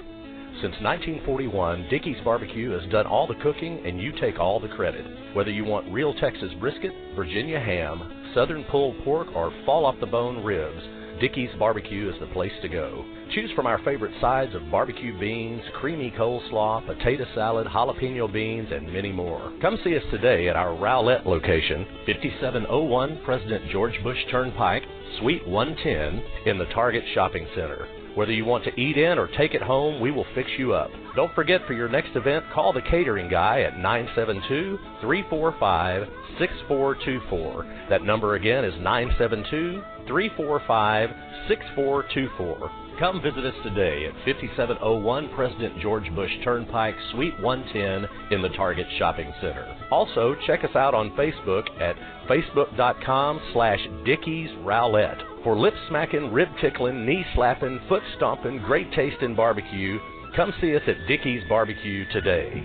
[0.61, 5.03] Since 1941, Dickey's Barbecue has done all the cooking and you take all the credit.
[5.33, 10.05] Whether you want real Texas brisket, Virginia ham, southern pulled pork, or fall off the
[10.05, 10.83] bone ribs,
[11.19, 13.03] Dickey's Barbecue is the place to go.
[13.33, 18.93] Choose from our favorite sides of barbecue beans, creamy coleslaw, potato salad, jalapeno beans, and
[18.93, 19.51] many more.
[19.63, 24.83] Come see us today at our Rowlett location, 5701 President George Bush Turnpike,
[25.17, 27.87] Suite 110 in the Target Shopping Center.
[28.15, 30.91] Whether you want to eat in or take it home, we will fix you up.
[31.15, 37.85] Don't forget for your next event, call the catering guy at 972 345 6424.
[37.89, 41.09] That number again is 972 345
[41.47, 42.71] 6424.
[42.99, 48.85] Come visit us today at 5701 President George Bush Turnpike, Suite 110 in the Target
[48.99, 49.65] Shopping Center.
[49.89, 51.95] Also, check us out on Facebook at
[52.29, 55.30] facebook.com slash Dickies Rowlett.
[55.43, 59.97] For lip smacking, rib tickling, knee slapping, foot stomping, great taste in barbecue,
[60.35, 62.63] come see us at Dickey's Barbecue today.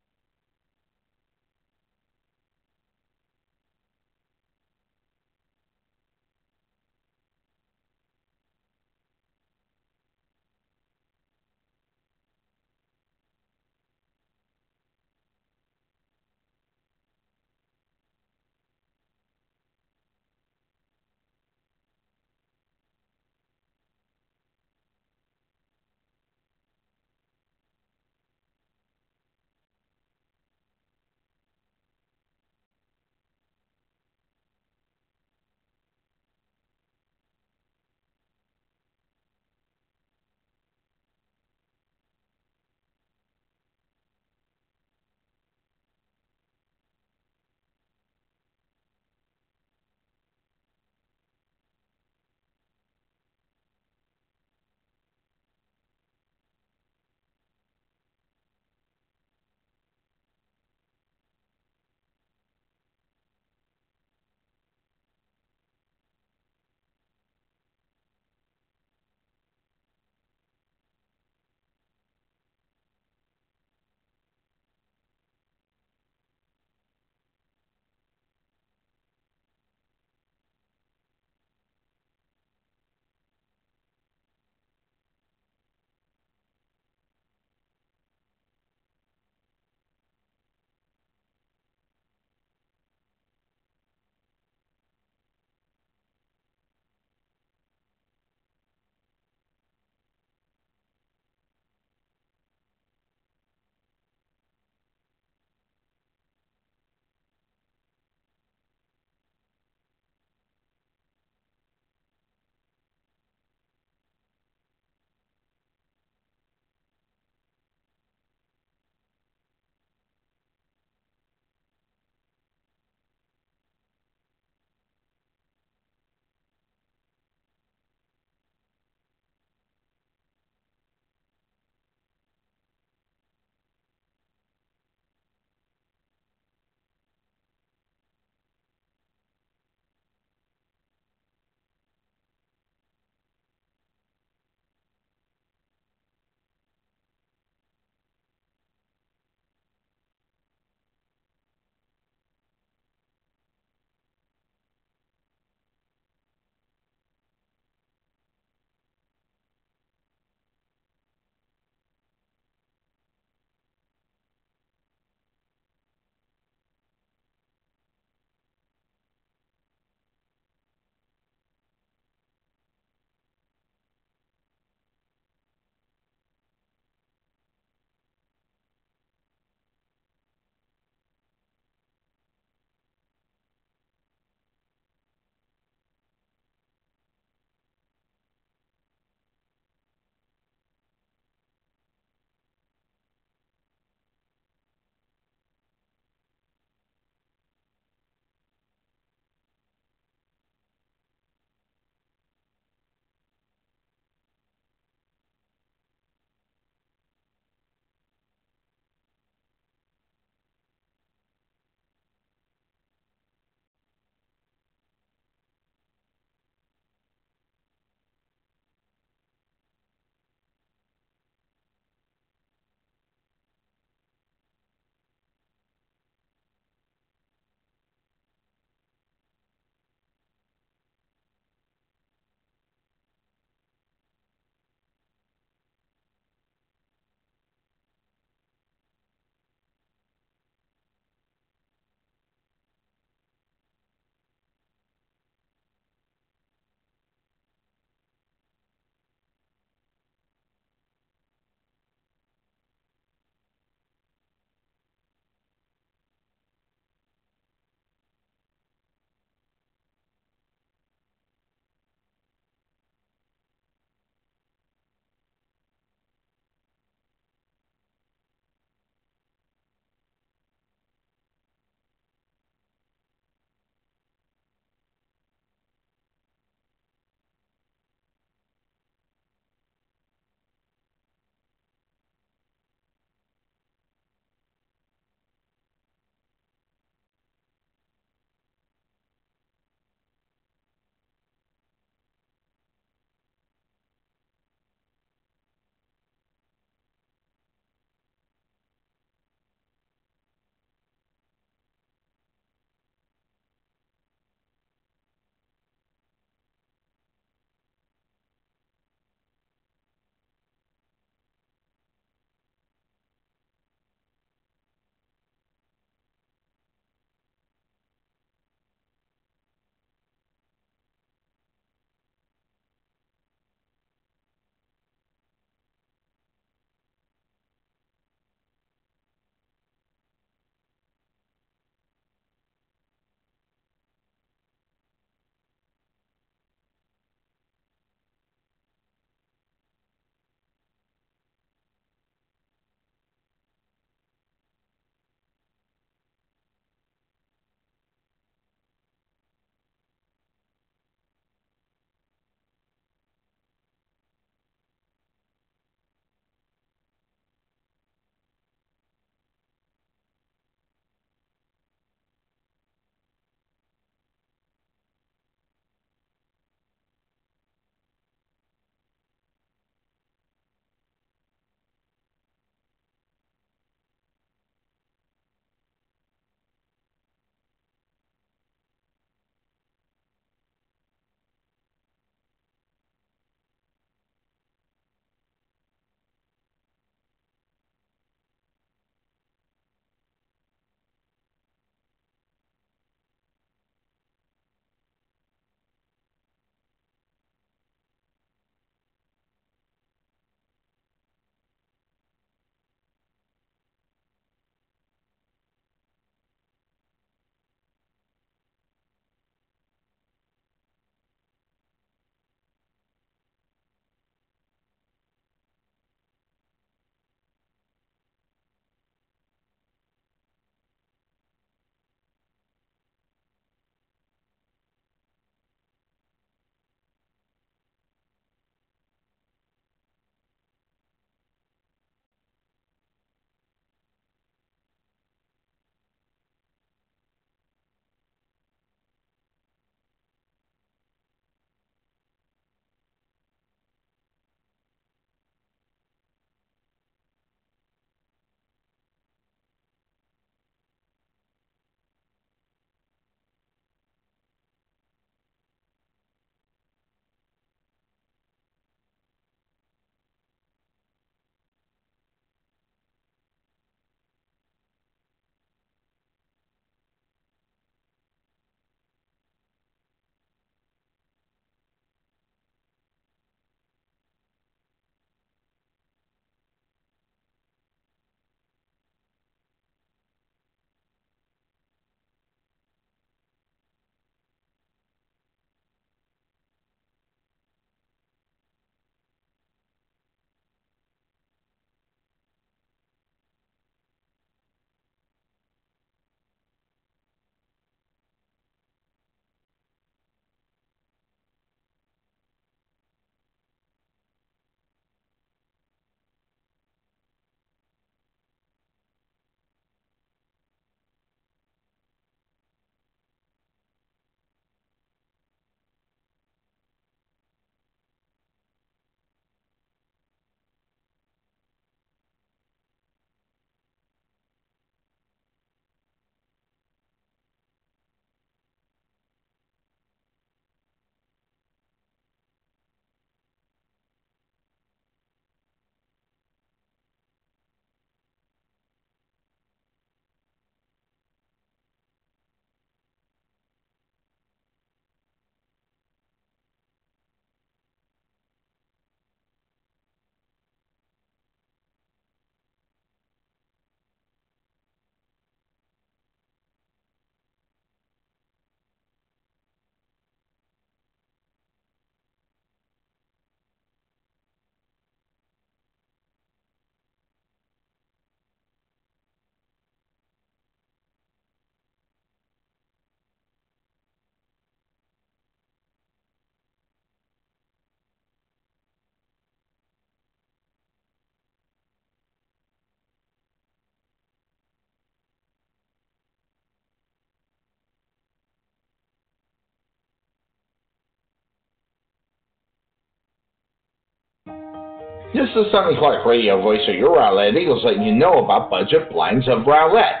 [595.14, 598.90] This is Sonny Clark, radio voice of your Rowlett Eagles, letting you know about budget
[598.90, 600.00] blinds of Rowlett.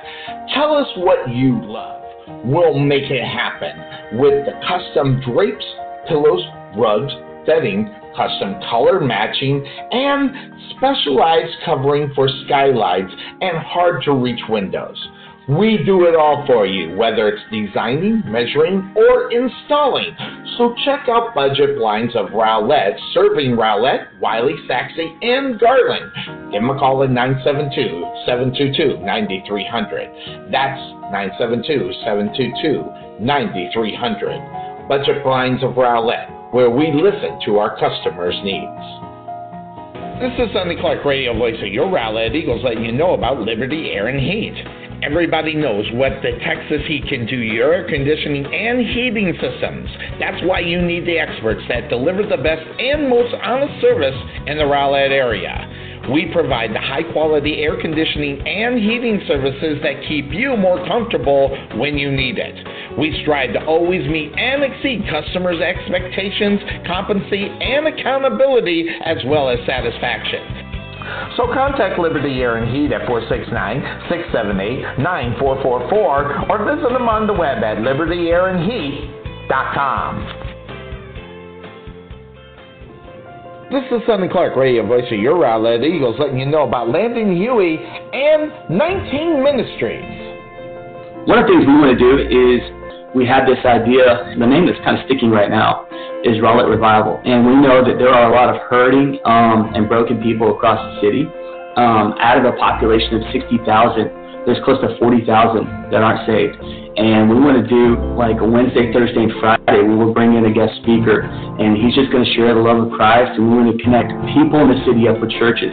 [0.54, 2.02] Tell us what you love.
[2.46, 5.66] We'll make it happen with the custom drapes,
[6.08, 6.42] pillows,
[6.78, 7.12] rugs,
[7.44, 10.30] bedding, custom color matching, and
[10.78, 14.96] specialized covering for skylights and hard to reach windows.
[15.48, 20.14] We do it all for you, whether it's designing, measuring, or installing.
[20.56, 26.12] So check out Budget Blinds of Rowlett, serving Rowlett, Wylie, Sachse, and Garland.
[26.52, 27.74] Give them a call at 972
[28.24, 30.52] 722 9300.
[30.52, 30.78] That's
[31.10, 34.86] 972 722 9300.
[34.86, 38.86] Budget Blinds of Rowlett, where we listen to our customers' needs.
[40.22, 43.90] This is Sonny Clark, radio voice of your Rowlett Eagles, letting you know about Liberty
[43.90, 44.81] Air and Heat.
[45.02, 49.90] Everybody knows what the Texas Heat can do your air conditioning and heating systems.
[50.20, 54.14] That's why you need the experts that deliver the best and most honest service
[54.46, 55.58] in the Rowlett area.
[56.14, 61.50] We provide the high quality air conditioning and heating services that keep you more comfortable
[61.78, 62.54] when you need it.
[62.96, 69.58] We strive to always meet and exceed customers' expectations, competency, and accountability, as well as
[69.66, 70.61] satisfaction.
[71.36, 73.06] So contact Liberty Air and Heat at
[74.98, 80.42] 469-678-9444 or visit them on the web at libertyairandheat.com.
[83.72, 87.34] This is Sonny Clark, radio voice of your Rowlett Eagles, letting you know about Landon
[87.34, 90.04] Huey and 19 Ministries.
[91.24, 92.60] One of the things we want to do is
[93.14, 95.86] we had this idea, the name that's kind of sticking right now
[96.24, 97.20] is Rowlett Revival.
[97.24, 100.80] And we know that there are a lot of hurting um, and broken people across
[100.80, 101.28] the city.
[101.76, 106.56] Um, out of a population of 60,000, there's close to 40,000 that aren't saved.
[106.92, 109.80] And we want to do like a Wednesday, Thursday, and Friday.
[109.80, 112.84] We will bring in a guest speaker, and he's just going to share the love
[112.84, 113.40] of Christ.
[113.40, 115.72] And we want to connect people in the city up with churches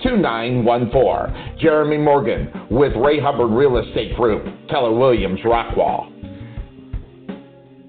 [0.03, 1.59] 214-236-2914.
[1.59, 6.11] Jeremy Morgan with Ray Hubbard Real Estate Group, Keller Williams, Rockwall.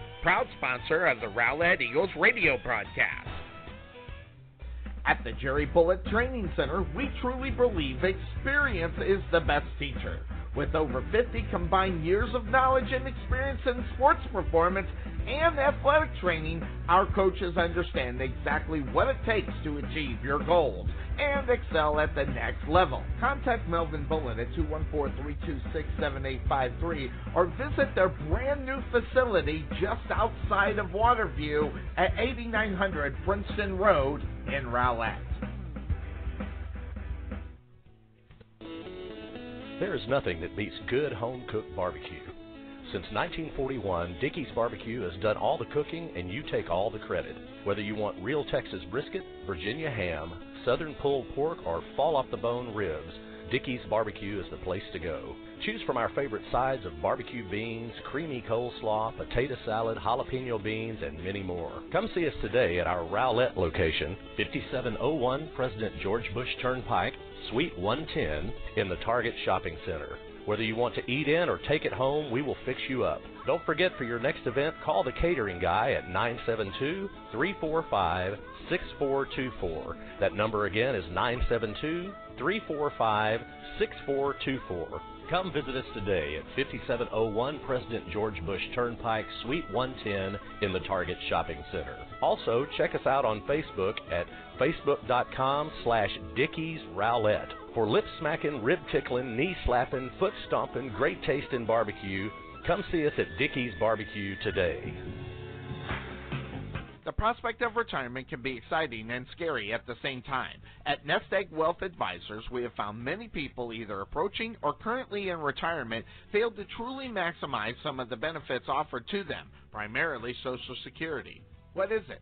[0.21, 3.27] proud sponsor of the Rowlett Eagles radio broadcast.
[5.05, 10.19] At the Jerry Bullet Training Center, we truly believe experience is the best teacher.
[10.55, 14.87] With over 50 combined years of knowledge and experience in sports performance
[15.27, 20.87] and athletic training, our coaches understand exactly what it takes to achieve your goals
[21.21, 23.03] and excel at the next level.
[23.19, 31.71] Contact Melvin Bullet at 214-326-7853 or visit their brand new facility just outside of Waterview
[31.97, 35.19] at 8900 Princeton Road in Rowlett.
[39.79, 42.19] There is nothing that beats good home cooked barbecue.
[42.91, 47.35] Since 1941, Dickey's Barbecue has done all the cooking and you take all the credit.
[47.63, 50.33] Whether you want real Texas brisket, Virginia ham,
[50.65, 53.13] southern pulled pork, or fall off the bone ribs,
[53.51, 55.35] Dickey's Barbecue is the place to go.
[55.65, 61.21] Choose from our favorite sides of barbecue beans, creamy coleslaw, potato salad, jalapeno beans, and
[61.21, 61.83] many more.
[61.91, 67.13] Come see us today at our Rowlett location, 5701 President George Bush Turnpike,
[67.49, 70.17] Suite 110 in the Target Shopping Center.
[70.45, 73.21] Whether you want to eat in or take it home, we will fix you up.
[73.45, 78.37] Don't forget for your next event, call the catering guy at 972 345
[78.71, 79.97] 6424.
[80.19, 83.41] That number again is 972 345
[83.77, 85.01] 6424.
[85.29, 91.17] Come visit us today at 5701 President George Bush Turnpike, Suite 110 in the Target
[91.29, 91.95] Shopping Center.
[92.21, 94.25] Also, check us out on Facebook at
[94.59, 97.47] facebook.com slash Dickies Rowlett.
[97.73, 102.29] For lip smacking, rib tickling, knee slapping, foot stomping, great taste in barbecue,
[102.67, 104.93] come see us at Dickey's Barbecue today.
[107.03, 110.61] The prospect of retirement can be exciting and scary at the same time.
[110.85, 115.39] At Nest Egg Wealth Advisors, we have found many people either approaching or currently in
[115.39, 121.41] retirement failed to truly maximize some of the benefits offered to them, primarily Social Security.
[121.73, 122.21] What is it?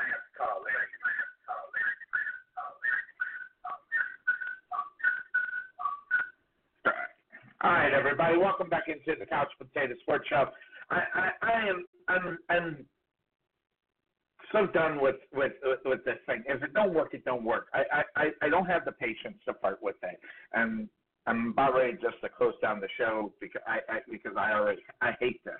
[7.64, 10.46] All right, everybody, welcome back into the Couch Potato Sports Show.
[10.90, 12.86] I, I, I am I'm I'm
[14.50, 16.42] so done with, with with with this thing.
[16.46, 17.68] If it don't work, it don't work.
[17.72, 20.18] I I I don't have the patience to part with it,
[20.53, 20.88] and
[21.26, 24.82] I'm about ready just to close down the show because I, I because I already
[25.00, 25.55] I hate this.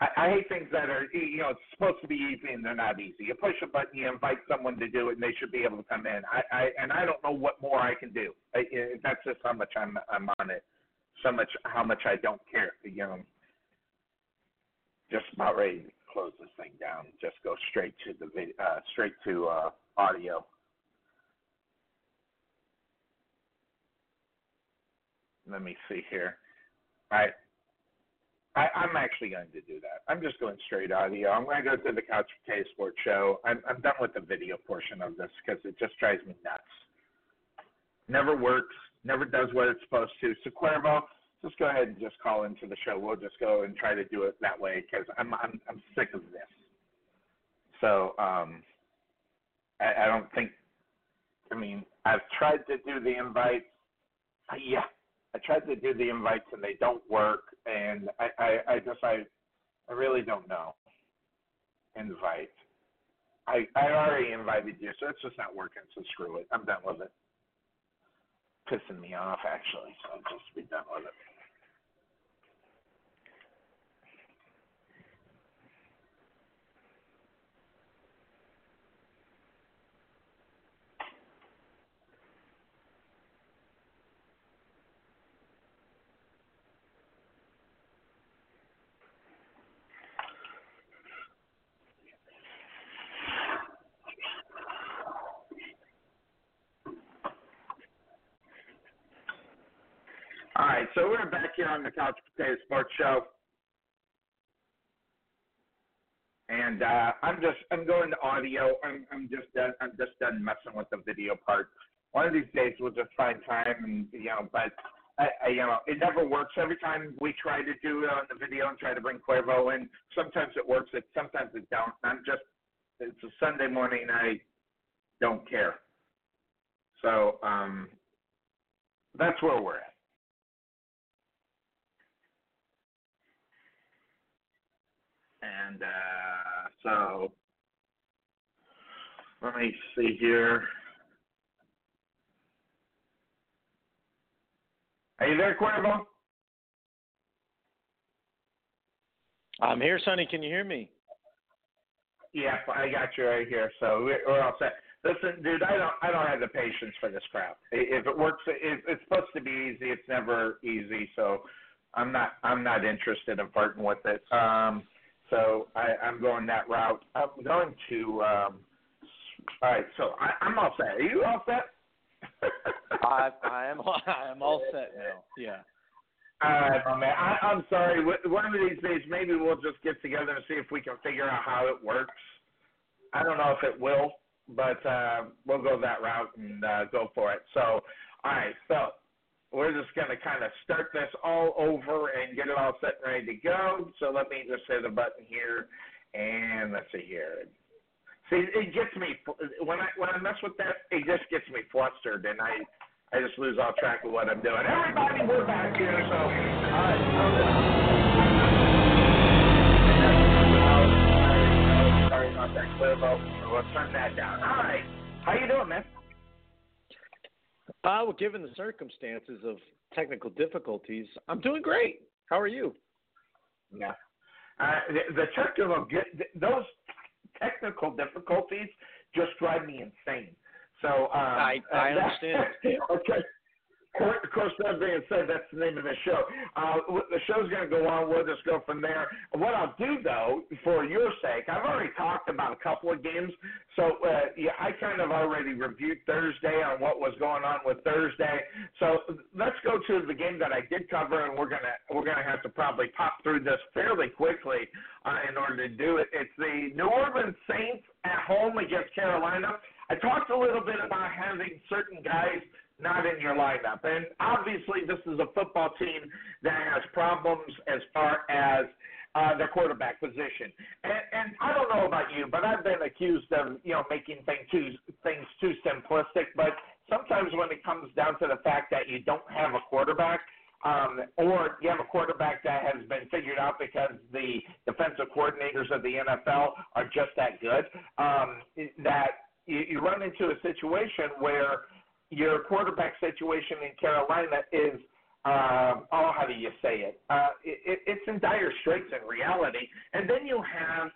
[0.00, 2.74] I, I hate things that are, you know, it's supposed to be easy and they're
[2.74, 3.24] not easy.
[3.24, 5.76] You push a button, you invite someone to do it, and they should be able
[5.76, 6.22] to come in.
[6.32, 8.32] I, I and I don't know what more I can do.
[8.54, 8.64] I,
[9.02, 10.64] that's just how much I'm I'm on it.
[11.22, 12.72] So much how much I don't care.
[12.82, 13.18] You know,
[15.10, 17.06] just about ready to close this thing down.
[17.20, 20.44] Just go straight to the video, uh, straight to uh, audio.
[25.50, 26.36] Let me see here.
[27.10, 27.32] All right.
[28.60, 30.04] I, I'm actually going to do that.
[30.06, 31.30] I'm just going straight audio.
[31.30, 33.40] I'm going to go to the Couch Potato Sports Show.
[33.44, 36.60] I'm, I'm done with the video portion of this because it just drives me nuts.
[38.06, 38.74] Never works.
[39.02, 40.34] Never does what it's supposed to.
[40.44, 41.00] So Cuervo,
[41.42, 42.98] just go ahead and just call into the show.
[42.98, 46.08] We'll just go and try to do it that way because I'm, I'm I'm sick
[46.12, 46.50] of this.
[47.80, 48.62] So um,
[49.80, 50.50] I, I don't think.
[51.50, 53.62] I mean, I've tried to do the invite.
[54.50, 54.84] Uh, yeah,
[55.34, 59.02] I tried to do the invites and they don't work, and I, I, I just
[59.04, 59.24] I,
[59.90, 60.74] I really don't know.
[61.96, 62.50] Invite.
[63.48, 65.82] I, I already invited you, so it's just not working.
[65.94, 66.46] So screw it.
[66.52, 67.12] I'm done with it.
[68.70, 71.14] Pissing me off actually, so I'll just be done with it.
[100.56, 103.26] All right, so we're back here on the Couch Potato Sports Show,
[106.48, 108.74] and uh, I'm just I'm going to audio.
[108.84, 111.68] I'm I'm just done I'm just done messing with the video part.
[112.12, 114.72] One of these days we'll just find time and you know, but
[115.18, 116.54] I, I you know it never works.
[116.56, 119.74] Every time we try to do it on the video and try to bring Cuervo
[119.74, 120.90] in, sometimes it works.
[120.92, 121.92] It sometimes it don't.
[122.02, 122.42] I'm just
[122.98, 124.08] it's a Sunday morning.
[124.12, 124.40] I
[125.20, 125.76] don't care.
[127.00, 127.88] So um,
[129.16, 129.89] that's where we're at.
[135.50, 137.32] And uh, so
[139.42, 140.64] let me see here.
[145.18, 146.00] Are you there, Cuervo?
[149.60, 150.26] I'm here, Sonny.
[150.30, 150.90] Can you hear me?
[152.32, 153.70] Yeah, I got you right here.
[153.80, 154.74] So we're, we're all set.
[155.04, 157.58] Listen, dude, I don't, I don't have the patience for this crap.
[157.72, 159.90] If it works, if it's supposed to be easy.
[159.90, 161.08] It's never easy.
[161.16, 161.42] So
[161.94, 164.22] I'm not, I'm not interested in parting with it.
[164.32, 164.84] Um,
[165.30, 167.02] so I, I'm going that route.
[167.14, 168.22] I'm going to.
[168.22, 168.60] Um,
[169.62, 170.96] all right, so I, I'm all set.
[170.96, 171.70] Are you all set?
[173.04, 173.80] I, I am.
[173.80, 175.24] I am all set now.
[175.36, 175.58] Yeah.
[176.42, 177.14] All right, my man.
[177.16, 178.04] I, I'm sorry.
[178.04, 181.28] One of these days, maybe we'll just get together and see if we can figure
[181.28, 182.12] out how it works.
[183.12, 184.12] I don't know if it will,
[184.48, 187.40] but uh, we'll go that route and uh, go for it.
[187.52, 187.60] So,
[188.24, 188.54] all right.
[188.68, 188.90] So
[189.52, 193.02] we're just going to kind of start this all over and get it all set
[193.02, 193.90] and ready to go.
[193.98, 195.66] So let me just hit the button here,
[196.14, 197.46] and let's see here.
[198.30, 199.18] See, it gets me
[199.66, 202.62] when I when I mess with that, it just gets me flustered, and I
[203.12, 204.62] I just lose all track of what I'm doing.
[204.62, 205.98] Everybody, we're back here.
[205.98, 207.50] So, all right.
[212.08, 213.18] Sorry about that, Clivo.
[213.50, 214.38] We'll turn that down.
[214.44, 214.84] All right.
[215.24, 215.84] How you doing, man?
[217.82, 219.56] Uh, well, given the circumstances of
[219.94, 222.02] technical difficulties, I'm doing great.
[222.26, 222.74] How are you?
[223.74, 223.92] Yeah.
[224.58, 225.86] Uh, the, the technical
[226.38, 226.64] those
[227.40, 228.68] technical difficulties
[229.14, 230.34] just drive me insane.
[230.82, 232.44] So um, I I understand.
[232.90, 233.24] okay.
[233.98, 236.22] Of course, that being said, that's the name of the show.
[236.54, 236.76] Uh,
[237.10, 238.08] the show's going to go on.
[238.08, 239.08] We'll just go from there.
[239.32, 243.32] What I'll do, though, for your sake, I've already talked about a couple of games.
[243.76, 247.78] So uh, yeah, I kind of already reviewed Thursday on what was going on with
[247.84, 248.40] Thursday.
[248.78, 248.98] So
[249.34, 252.42] let's go to the game that I did cover, and we're gonna we're gonna have
[252.42, 254.68] to probably pop through this fairly quickly
[255.04, 256.08] uh, in order to do it.
[256.12, 259.52] It's the New Orleans Saints at home against Carolina.
[259.88, 262.42] I talked a little bit about having certain guys
[262.80, 263.84] not in your lineup.
[263.84, 266.10] And obviously, this is a football team
[266.42, 268.66] that has problems as far as
[269.14, 270.52] uh, their quarterback position.
[270.84, 274.22] And, and I don't know about you, but I've been accused of you know making
[274.26, 274.70] things too
[275.02, 276.26] things too simplistic.
[276.36, 276.54] But
[276.88, 280.20] sometimes when it comes down to the fact that you don't have a quarterback.
[280.62, 285.74] Um, or you have a quarterback that has been figured out because the defensive coordinators
[285.74, 287.64] of the NFL are just that good.
[287.96, 288.42] Um,
[288.84, 291.62] that you, you run into a situation where
[292.10, 294.80] your quarterback situation in Carolina is,
[295.24, 297.00] uh, oh, how do you say it?
[297.08, 297.80] Uh, it?
[297.86, 299.68] It's in dire straits in reality.
[299.94, 300.90] And then you have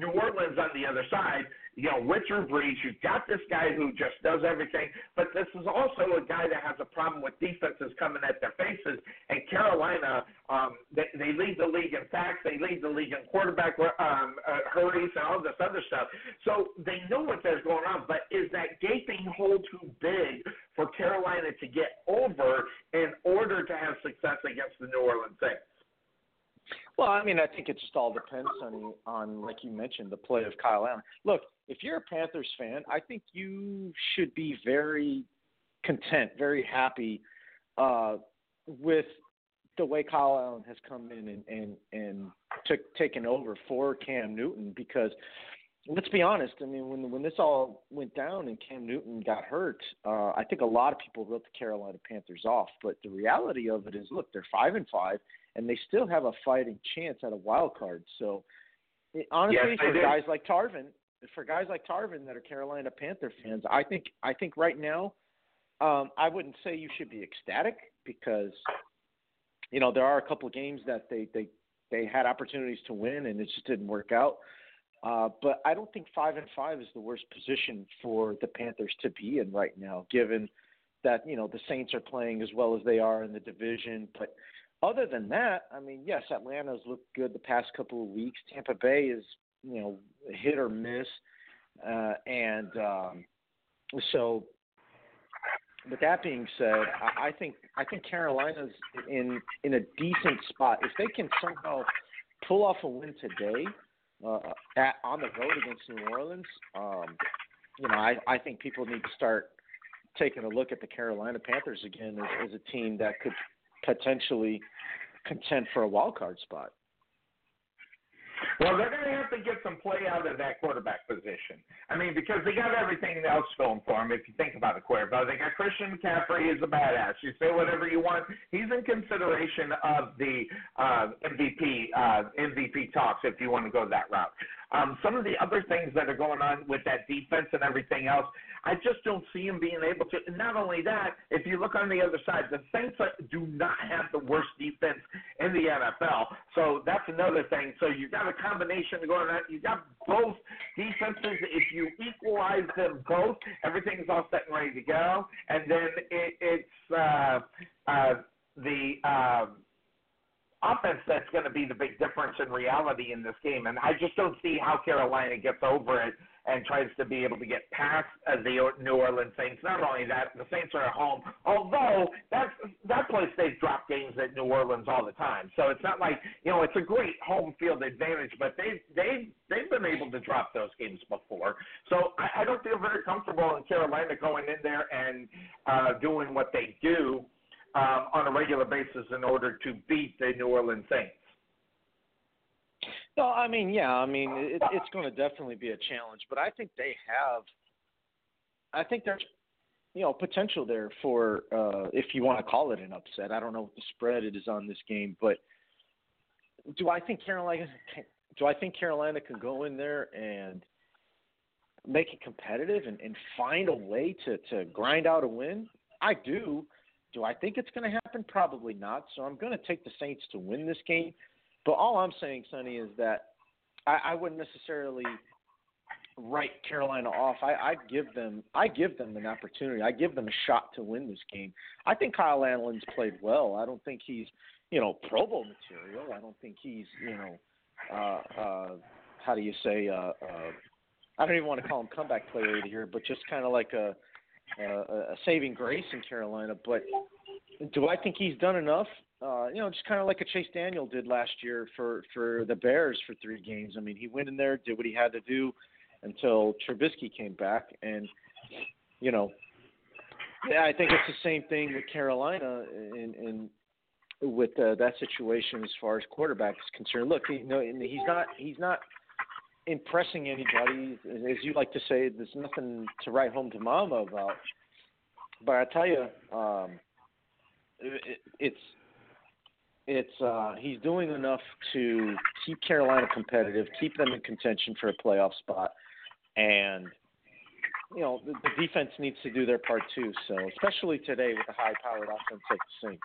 [0.00, 1.44] New Orleans on the other side,
[1.76, 5.66] you know, Richard Brees, you've got this guy who just does everything, but this is
[5.66, 8.98] also a guy that has a problem with defenses coming at their faces.
[9.28, 13.22] And Carolina, um, they, they lead the league in sacks, they lead the league in
[13.30, 16.08] quarterback um, uh, hurries, and all this other stuff.
[16.44, 20.42] So they know what there's going on, but is that gaping hole too big
[20.74, 25.69] for Carolina to get over in order to have success against the New Orleans Saints?
[27.00, 30.18] Well, I mean, I think it just all depends on on like you mentioned the
[30.18, 31.00] play of Kyle Allen.
[31.24, 35.24] Look, if you're a Panthers fan, I think you should be very
[35.82, 37.22] content, very happy
[37.78, 38.16] uh,
[38.66, 39.06] with
[39.78, 42.30] the way Kyle Allen has come in and and and
[42.66, 45.10] took taken over for Cam Newton because
[45.88, 46.54] let's be honest.
[46.60, 50.44] I mean, when when this all went down and Cam Newton got hurt, uh, I
[50.48, 52.68] think a lot of people wrote the Carolina Panthers off.
[52.82, 55.20] But the reality of it is, look, they're five and five
[55.56, 58.04] and they still have a fighting chance at a wild card.
[58.18, 58.44] So
[59.30, 60.02] honestly, yes, for do.
[60.02, 60.86] guys like Tarvin,
[61.34, 65.14] for guys like Tarvin that are Carolina Panther fans, I think I think right now,
[65.80, 68.52] um, I wouldn't say you should be ecstatic because
[69.70, 71.48] you know there are a couple of games that they they
[71.90, 74.36] they had opportunities to win and it just didn't work out.
[75.02, 78.94] Uh, but I don't think five and five is the worst position for the Panthers
[79.00, 80.48] to be in right now, given
[81.04, 84.08] that you know the Saints are playing as well as they are in the division.
[84.18, 84.34] But
[84.82, 88.38] other than that, I mean, yes, Atlanta's looked good the past couple of weeks.
[88.52, 89.24] Tampa Bay is,
[89.62, 89.98] you know,
[90.28, 91.06] hit or miss,
[91.86, 93.24] uh, and um,
[94.12, 94.44] so.
[95.90, 96.74] With that being said,
[97.16, 98.70] I, I think I think Carolina's
[99.08, 100.78] in in a decent spot.
[100.82, 101.84] If they can somehow
[102.46, 103.64] pull off a win today
[104.26, 104.38] uh,
[104.76, 106.44] at, on the road against New Orleans,
[106.74, 107.16] um,
[107.78, 109.50] you know, I, I think people need to start
[110.18, 113.32] taking a look at the Carolina Panthers again as, as a team that could
[113.84, 114.60] potentially
[115.26, 116.72] contend for a wild card spot.
[118.60, 121.60] Well, they're going to have to get some play out of that quarterback position.
[121.88, 124.12] I mean, because they got everything else going for them.
[124.12, 127.14] If you think about the quarterback, they got Christian McCaffrey is a badass.
[127.22, 128.24] You say whatever you want.
[128.50, 130.44] He's in consideration of the
[130.76, 134.32] uh, MVP uh, MVP talks if you want to go that route.
[134.72, 138.06] Um, some of the other things that are going on with that defense and everything
[138.06, 138.26] else,
[138.64, 140.18] I just don't see him being able to.
[140.26, 142.96] And not only that, if you look on the other side, the Saints
[143.30, 144.98] do not have the worst defense
[145.38, 146.26] in the NFL.
[146.54, 147.72] So that's another thing.
[147.80, 149.40] So you've got a combination going on.
[149.48, 150.36] You've got both
[150.76, 151.38] defenses.
[151.42, 155.26] If you equalize them both, everything's all set and ready to go.
[155.48, 157.40] And then it, it's uh,
[157.86, 158.14] uh,
[158.56, 158.92] the.
[159.04, 159.46] Uh,
[160.62, 163.66] offense that's going to be the big difference in reality in this game.
[163.66, 166.14] And I just don't see how Carolina gets over it
[166.46, 169.60] and tries to be able to get past uh, the New Orleans Saints.
[169.62, 172.50] Not only that, the Saints are at home, although that's
[172.88, 175.50] that place they've dropped games at New Orleans all the time.
[175.56, 179.28] So it's not like you know it's a great home field advantage, but they they
[179.48, 181.56] they've been able to drop those games before.
[181.88, 185.28] So I, I don't feel very comfortable in Carolina going in there and
[185.66, 187.24] uh, doing what they do
[187.74, 191.12] um, on a regular basis in order to beat the New Orleans Saints.
[193.16, 196.38] No, I mean, yeah, I mean, it, it's going to definitely be a challenge, but
[196.38, 197.42] I think they have.
[198.72, 199.22] I think there's,
[199.94, 203.32] you know, potential there for uh, if you want to call it an upset.
[203.32, 205.38] I don't know what the spread it is on this game, but
[206.78, 207.66] do I think Carolina?
[208.38, 210.64] Do I think Carolina can go in there and
[211.86, 215.68] make it competitive and, and find a way to to grind out a win?
[216.00, 216.64] I do.
[217.12, 218.24] Do I think it's going to happen?
[218.28, 219.06] Probably not.
[219.16, 221.12] So I'm going to take the Saints to win this game.
[221.66, 223.26] But all I'm saying, Sonny, is that
[223.86, 225.04] I, I wouldn't necessarily
[226.16, 227.36] write Carolina off.
[227.42, 229.82] I, I give them I give them an opportunity.
[229.82, 231.52] I give them a shot to win this game.
[231.86, 233.56] I think Kyle Allen's played well.
[233.56, 234.26] I don't think he's
[234.70, 236.12] you know Pro Bowl material.
[236.14, 237.38] I don't think he's you know
[237.92, 238.68] uh, uh,
[239.24, 240.50] how do you say uh, uh,
[241.18, 243.72] I don't even want to call him comeback player year, but just kind of like
[243.72, 243.94] a,
[244.58, 244.64] a
[245.12, 246.54] a saving grace in Carolina.
[246.64, 246.82] But
[247.72, 248.86] do I think he's done enough?
[249.22, 252.44] Uh, you know, just kind of like a Chase Daniel did last year for for
[252.46, 253.74] the Bears for three games.
[253.76, 255.52] I mean, he went in there, did what he had to do
[256.02, 258.08] until Trubisky came back, and
[259.00, 259.30] you know,
[260.48, 262.64] yeah, I think it's the same thing with Carolina
[262.94, 263.50] in in
[264.22, 267.08] with uh, that situation as far as quarterback is concerned.
[267.08, 268.80] Look, you know, he's not he's not
[269.66, 270.98] impressing anybody.
[271.30, 274.36] As you like to say, there's nothing to write home to mama about.
[275.44, 276.06] But I tell you,
[276.36, 276.70] um,
[277.78, 278.56] it, it's
[279.86, 281.40] it's uh, he's doing enough
[281.72, 282.14] to
[282.46, 285.72] keep Carolina competitive, keep them in contention for a playoff spot,
[286.36, 286.86] and
[287.94, 290.12] you know the, the defense needs to do their part too.
[290.28, 293.02] So especially today with the high-powered offense like the Saints.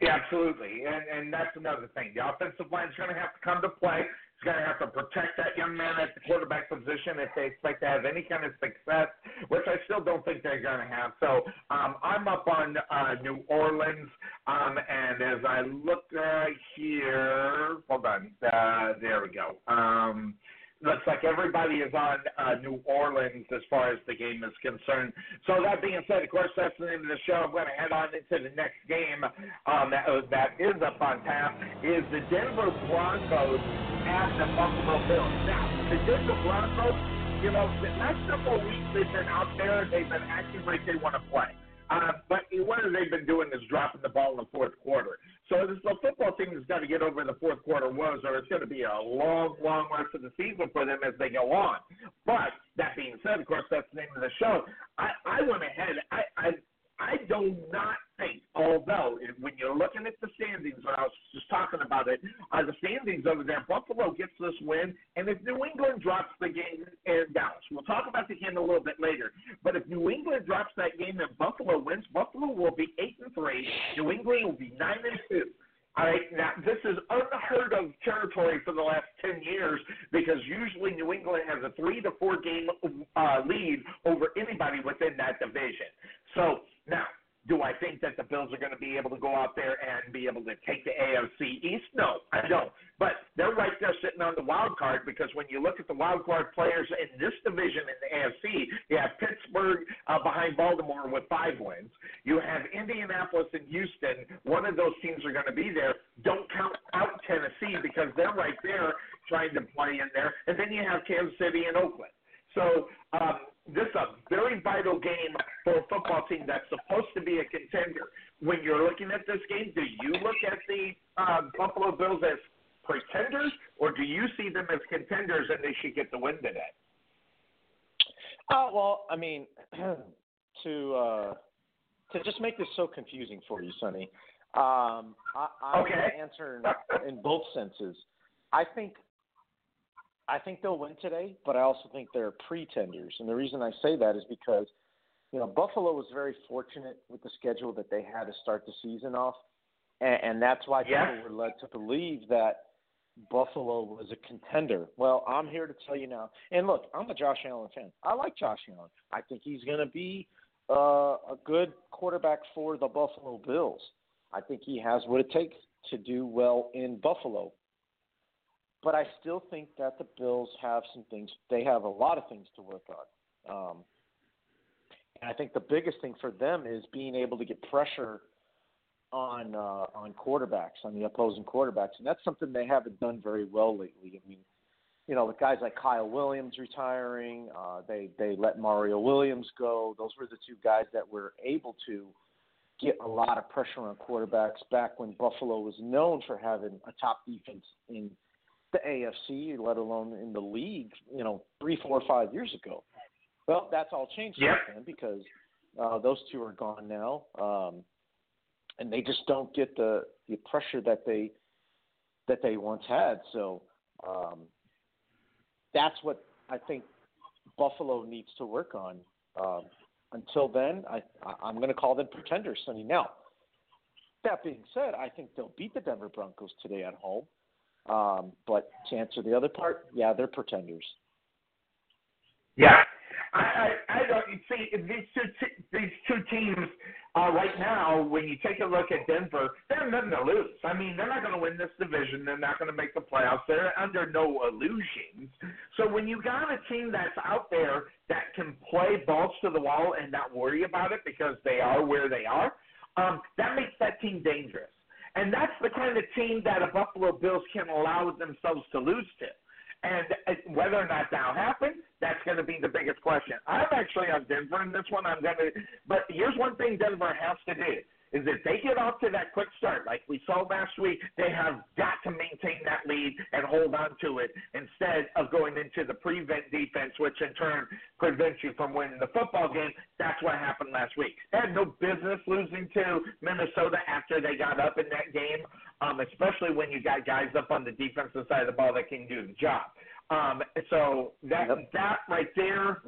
[0.00, 2.12] Yeah, absolutely, and and that's another thing.
[2.14, 4.02] The offensive line is going to have to come to play.
[4.38, 7.46] He's going to have to protect that young man at the quarterback position if they
[7.46, 9.08] expect to have any kind of success,
[9.48, 11.12] which I still don't think they're going to have.
[11.18, 14.08] So um, I'm up on uh, New Orleans,
[14.46, 16.44] um, and as I look uh,
[16.76, 19.56] here, hold on, uh, there we go.
[19.66, 20.34] Um,
[20.82, 25.12] looks like everybody is on uh, New Orleans as far as the game is concerned.
[25.46, 27.34] So that being said, of course, that's the end of the show.
[27.46, 29.26] I'm going to head on into the next game
[29.66, 33.62] um, that, uh, that is up on tap is the Denver Broncos
[34.06, 35.34] at the Buffalo Bills.
[35.50, 36.98] Now, the Denver Broncos,
[37.42, 40.86] you know, the last couple of weeks they've been out there, they've been acting like
[40.86, 41.50] they want to play.
[41.90, 45.18] Uh, but what they've been doing is dropping the ball in the fourth quarter.
[45.48, 48.36] So this the football team has got to get over the fourth quarter woes, or
[48.36, 51.30] it's going to be a long, long rest of the season for them as they
[51.30, 51.78] go on.
[52.26, 54.64] But that being said, of course, that's the name of the show.
[54.98, 55.96] I, I went ahead.
[56.12, 56.50] I, I
[57.00, 61.48] I do not think, although when you're looking at the standings, when I was just
[61.48, 62.20] talking about it,
[62.50, 66.48] uh, the standings over there, Buffalo gets this win, and if New England drops the
[66.48, 69.32] game in Dallas, we'll talk about the game a little bit later.
[69.62, 73.32] But if New England drops that game and Buffalo wins, Buffalo will be eight and
[73.32, 73.68] three.
[73.96, 75.50] New England will be nine and two.
[75.96, 79.80] All right, now this is unheard of territory for the last 10 years
[80.12, 82.68] because usually New England has a three to four game
[83.16, 85.90] uh, lead over anybody within that division.
[86.36, 87.04] So now,
[87.48, 89.78] do I think that the Bills are going to be able to go out there
[89.80, 91.88] and be able to take the AFC East?
[91.94, 92.70] No, I don't.
[92.98, 95.94] But they're right there sitting on the wild card because when you look at the
[95.94, 101.08] wild card players in this division in the AFC, you have Pittsburgh uh, behind Baltimore
[101.08, 101.90] with five wins.
[102.24, 104.28] You have Indianapolis and Houston.
[104.44, 105.94] One of those teams are going to be there.
[106.22, 108.92] Don't count out Tennessee because they're right there
[109.26, 110.34] trying to play in there.
[110.46, 112.12] And then you have Kansas City and Oakland.
[112.54, 113.38] So um,
[113.74, 117.44] this is a very vital game for a football team that's supposed to be a
[117.44, 118.08] contender.
[118.40, 122.38] When you're looking at this game, do you look at the uh, Buffalo Bills as
[122.84, 126.72] pretenders, or do you see them as contenders and they should get the win today?
[128.50, 129.46] Uh, well, I mean,
[130.64, 131.34] to uh,
[132.12, 134.10] to just make this so confusing for you, Sonny,
[134.54, 135.94] um, I, I'm okay.
[135.94, 136.62] going to answer
[137.04, 137.94] in, in both senses.
[138.52, 138.94] I think
[140.28, 143.14] I think they'll win today, but I also think they're pretenders.
[143.18, 144.66] And the reason I say that is because,
[145.32, 148.72] you know, Buffalo was very fortunate with the schedule that they had to start the
[148.82, 149.34] season off.
[150.00, 151.16] And, and that's why yeah.
[151.16, 152.56] people were led to believe that
[153.30, 154.86] Buffalo was a contender.
[154.96, 156.30] Well, I'm here to tell you now.
[156.52, 157.90] And look, I'm a Josh Allen fan.
[158.04, 158.90] I like Josh Allen.
[159.12, 160.28] I think he's going to be
[160.70, 163.80] uh, a good quarterback for the Buffalo Bills.
[164.32, 165.56] I think he has what it takes
[165.90, 167.52] to do well in Buffalo
[168.82, 171.30] but I still think that the Bills have some things.
[171.50, 173.70] They have a lot of things to work on.
[173.70, 173.76] Um,
[175.20, 178.20] and I think the biggest thing for them is being able to get pressure
[179.12, 183.44] on uh, on quarterbacks, on the opposing quarterbacks, and that's something they haven't done very
[183.44, 184.20] well lately.
[184.22, 184.38] I mean,
[185.06, 189.94] you know, with guys like Kyle Williams retiring, uh, they they let Mario Williams go.
[189.98, 192.06] Those were the two guys that were able to
[192.80, 196.92] get a lot of pressure on quarterbacks back when Buffalo was known for having a
[197.00, 198.10] top defense in
[198.72, 202.84] the AFC, let alone in the league, you know, three, four, five years ago.
[203.46, 204.56] Well, that's all changed yeah.
[204.74, 205.20] then because
[205.82, 207.82] uh, those two are gone now, um,
[208.78, 211.32] and they just don't get the the pressure that they
[212.26, 213.20] that they once had.
[213.32, 213.62] So
[214.06, 214.40] um,
[215.72, 216.84] that's what I think
[217.56, 218.98] Buffalo needs to work on.
[219.42, 219.62] Um,
[220.12, 221.02] until then, I,
[221.42, 222.82] I'm going to call them pretenders, Sonny.
[222.82, 223.10] Now,
[224.24, 227.24] that being said, I think they'll beat the Denver Broncos today at home.
[227.88, 230.84] Um, but to answer the other part, yeah, they're pretenders.
[232.56, 232.82] Yeah,
[233.32, 236.68] I, I, I don't see these two these two teams
[237.14, 238.02] uh, right now.
[238.02, 240.56] When you take a look at Denver, they have nothing to lose.
[240.64, 242.24] I mean, they're not going to win this division.
[242.24, 243.40] They're not going to make the playoffs.
[243.46, 245.30] They're under no illusions.
[245.76, 249.60] So when you got a team that's out there that can play balls to the
[249.60, 252.54] wall and not worry about it because they are where they are,
[252.96, 254.70] um, that makes that team dangerous.
[255.14, 259.06] And that's the kind of team that a Buffalo Bills can allow themselves to lose
[259.20, 259.26] to.
[259.84, 263.36] And whether or not that'll happen, that's going to be the biggest question.
[263.46, 265.06] I'm actually on Denver in this one.
[265.06, 265.50] I'm going to,
[265.86, 267.78] but here's one thing Denver has to do
[268.12, 271.30] is if they get off to that quick start, like we saw last week, they
[271.30, 275.86] have got to maintain that lead and hold on to it instead of going into
[275.86, 277.66] the prevent defense, which in turn
[277.98, 279.70] prevents you from winning the football game.
[279.98, 281.16] That's what happened last week.
[281.32, 285.44] They had no business losing to Minnesota after they got up in that game,
[285.80, 288.88] um, especially when you got guys up on the defensive side of the ball that
[288.88, 289.62] can do the job.
[290.10, 292.78] Um, so that that right there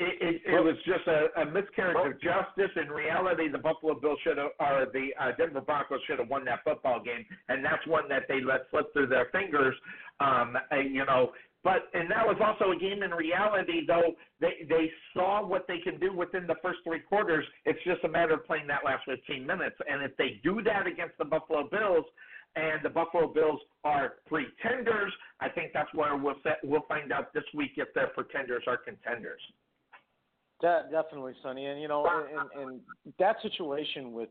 [0.00, 2.72] it, it, it was just a, a miscarriage of justice.
[2.80, 6.44] In reality, the Buffalo Bills should have, or the uh, Denver Broncos should have won
[6.46, 9.74] that football game, and that's one that they let slip through their fingers.
[10.20, 11.32] Um, and, you know,
[11.62, 15.78] but and that was also a game in reality, though they they saw what they
[15.78, 17.44] can do within the first three quarters.
[17.66, 20.86] It's just a matter of playing that last 15 minutes, and if they do that
[20.86, 22.06] against the Buffalo Bills,
[22.56, 25.12] and the Buffalo Bills are pretenders.
[25.40, 28.78] I think that's where we'll set, we'll find out this week if they're pretenders or
[28.78, 29.40] contenders.
[30.60, 31.66] De- definitely, Sonny.
[31.66, 32.80] And you know, and, and
[33.18, 34.28] that situation with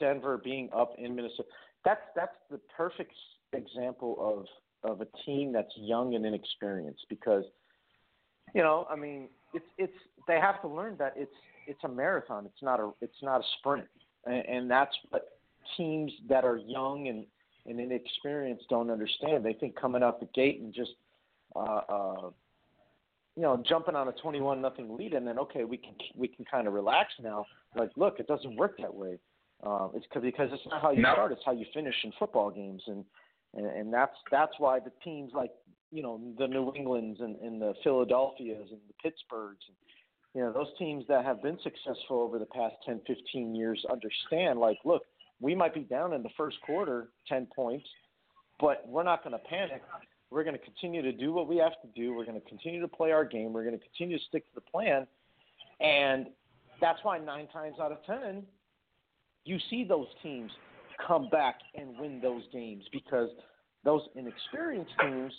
[0.00, 1.48] Denver being up in Minnesota,
[1.84, 3.12] that's that's the perfect
[3.52, 7.44] example of of a team that's young and inexperienced because
[8.54, 9.92] you know, I mean, it's it's
[10.26, 11.32] they have to learn that it's
[11.66, 12.46] it's a marathon.
[12.46, 13.86] It's not a it's not a sprint,
[14.26, 15.38] and, and that's what
[15.76, 17.26] teams that are young and
[17.66, 19.44] and inexperienced don't understand.
[19.44, 20.92] They think coming out the gate and just
[21.56, 22.30] uh, uh,
[23.36, 26.44] you know, jumping on a 21 nothing lead and then okay, we can we can
[26.44, 27.44] kind of relax now.
[27.76, 29.18] Like, look, it doesn't work that way.
[29.64, 31.12] Um, it's cause, because it's not how you no.
[31.12, 33.04] start; it's how you finish in football games, and,
[33.54, 35.50] and and that's that's why the teams like
[35.90, 39.76] you know the New England's and, and the Philadelphia's and the Pittsburghs, and,
[40.34, 44.58] you know those teams that have been successful over the past 10, 15 years understand.
[44.58, 45.02] Like, look,
[45.40, 47.86] we might be down in the first quarter, 10 points,
[48.60, 49.82] but we're not going to panic
[50.30, 52.14] we're going to continue to do what we have to do.
[52.14, 53.52] We're going to continue to play our game.
[53.52, 55.06] We're going to continue to stick to the plan.
[55.80, 56.26] And
[56.80, 58.42] that's why nine times out of 10,
[59.44, 60.50] you see those teams
[61.06, 63.28] come back and win those games because
[63.84, 65.32] those inexperienced teams,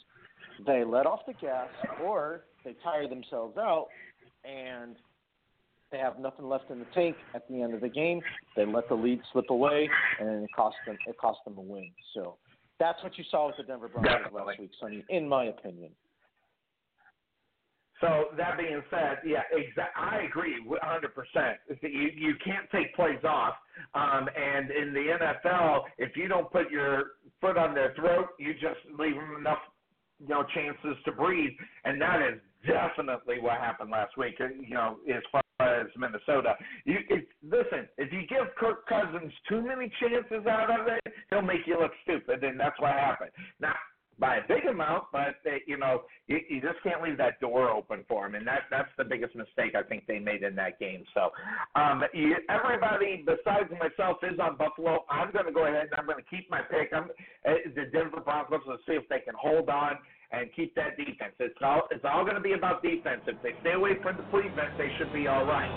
[0.65, 1.69] they let off the gas
[2.03, 3.87] or they tire themselves out
[4.43, 4.95] and
[5.91, 8.21] they have nothing left in the tank at the end of the game.
[8.55, 9.89] They let the lead slip away
[10.19, 11.89] and it cost them it cost them a win.
[12.13, 12.37] So
[12.79, 14.41] that's what you saw with the Denver Broncos Definitely.
[14.45, 15.91] last week, Sonny, in my opinion.
[18.01, 21.55] So that being said, yeah, exa- I agree 100%.
[21.81, 23.55] You you can't take plays off,
[23.93, 28.53] um, and in the NFL, if you don't put your foot on their throat, you
[28.53, 29.59] just leave them enough,
[30.19, 31.53] you know, chances to breathe,
[31.85, 34.35] and that is definitely what happened last week.
[34.39, 35.41] You know, as far
[35.81, 36.55] as Minnesota.
[36.85, 37.87] You if, listen.
[37.97, 41.91] If you give Kirk Cousins too many chances out of it, he'll make you look
[42.03, 43.31] stupid, and that's what happened.
[43.59, 43.75] Now,
[44.17, 47.69] by a big amount, but they, you know, you, you just can't leave that door
[47.69, 50.79] open for him, and that that's the biggest mistake I think they made in that
[50.79, 51.03] game.
[51.13, 51.31] So,
[51.75, 55.05] um, you, everybody besides myself is on Buffalo.
[55.09, 56.91] I'm going to go ahead and I'm going to keep my pick.
[56.93, 57.09] I'm
[57.45, 58.61] uh, the Denver Broncos.
[58.67, 59.97] Let's see if they can hold on
[60.31, 61.33] and keep that defense.
[61.39, 63.21] It's all it's all going to be about defense.
[63.27, 65.69] If they stay away from the defense, they should be all right.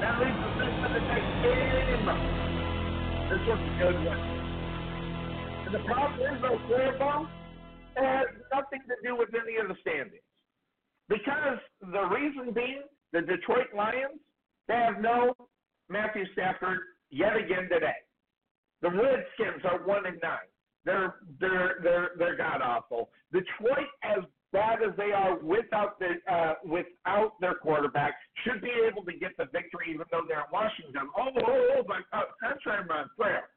[0.00, 2.06] That leads us to the next game.
[3.30, 4.22] This was a good one.
[5.66, 7.28] And the problem is, though, Cuervo,
[7.96, 10.20] it has nothing to do with any of the standings.
[11.08, 12.82] Because the reason being,
[13.12, 14.20] the Detroit Lions,
[14.68, 15.34] they have no
[15.88, 16.78] Matthew Stafford
[17.10, 18.00] yet again today.
[18.80, 20.51] The Redskins are one and nine.
[20.84, 23.10] They're they're they're they're god awful.
[23.32, 28.14] Detroit, as bad as they are without the uh, without their quarterback,
[28.44, 31.08] should be able to get the victory, even though they're in Washington.
[31.16, 33.48] Oh, oh, oh my uh, contrary my prayer.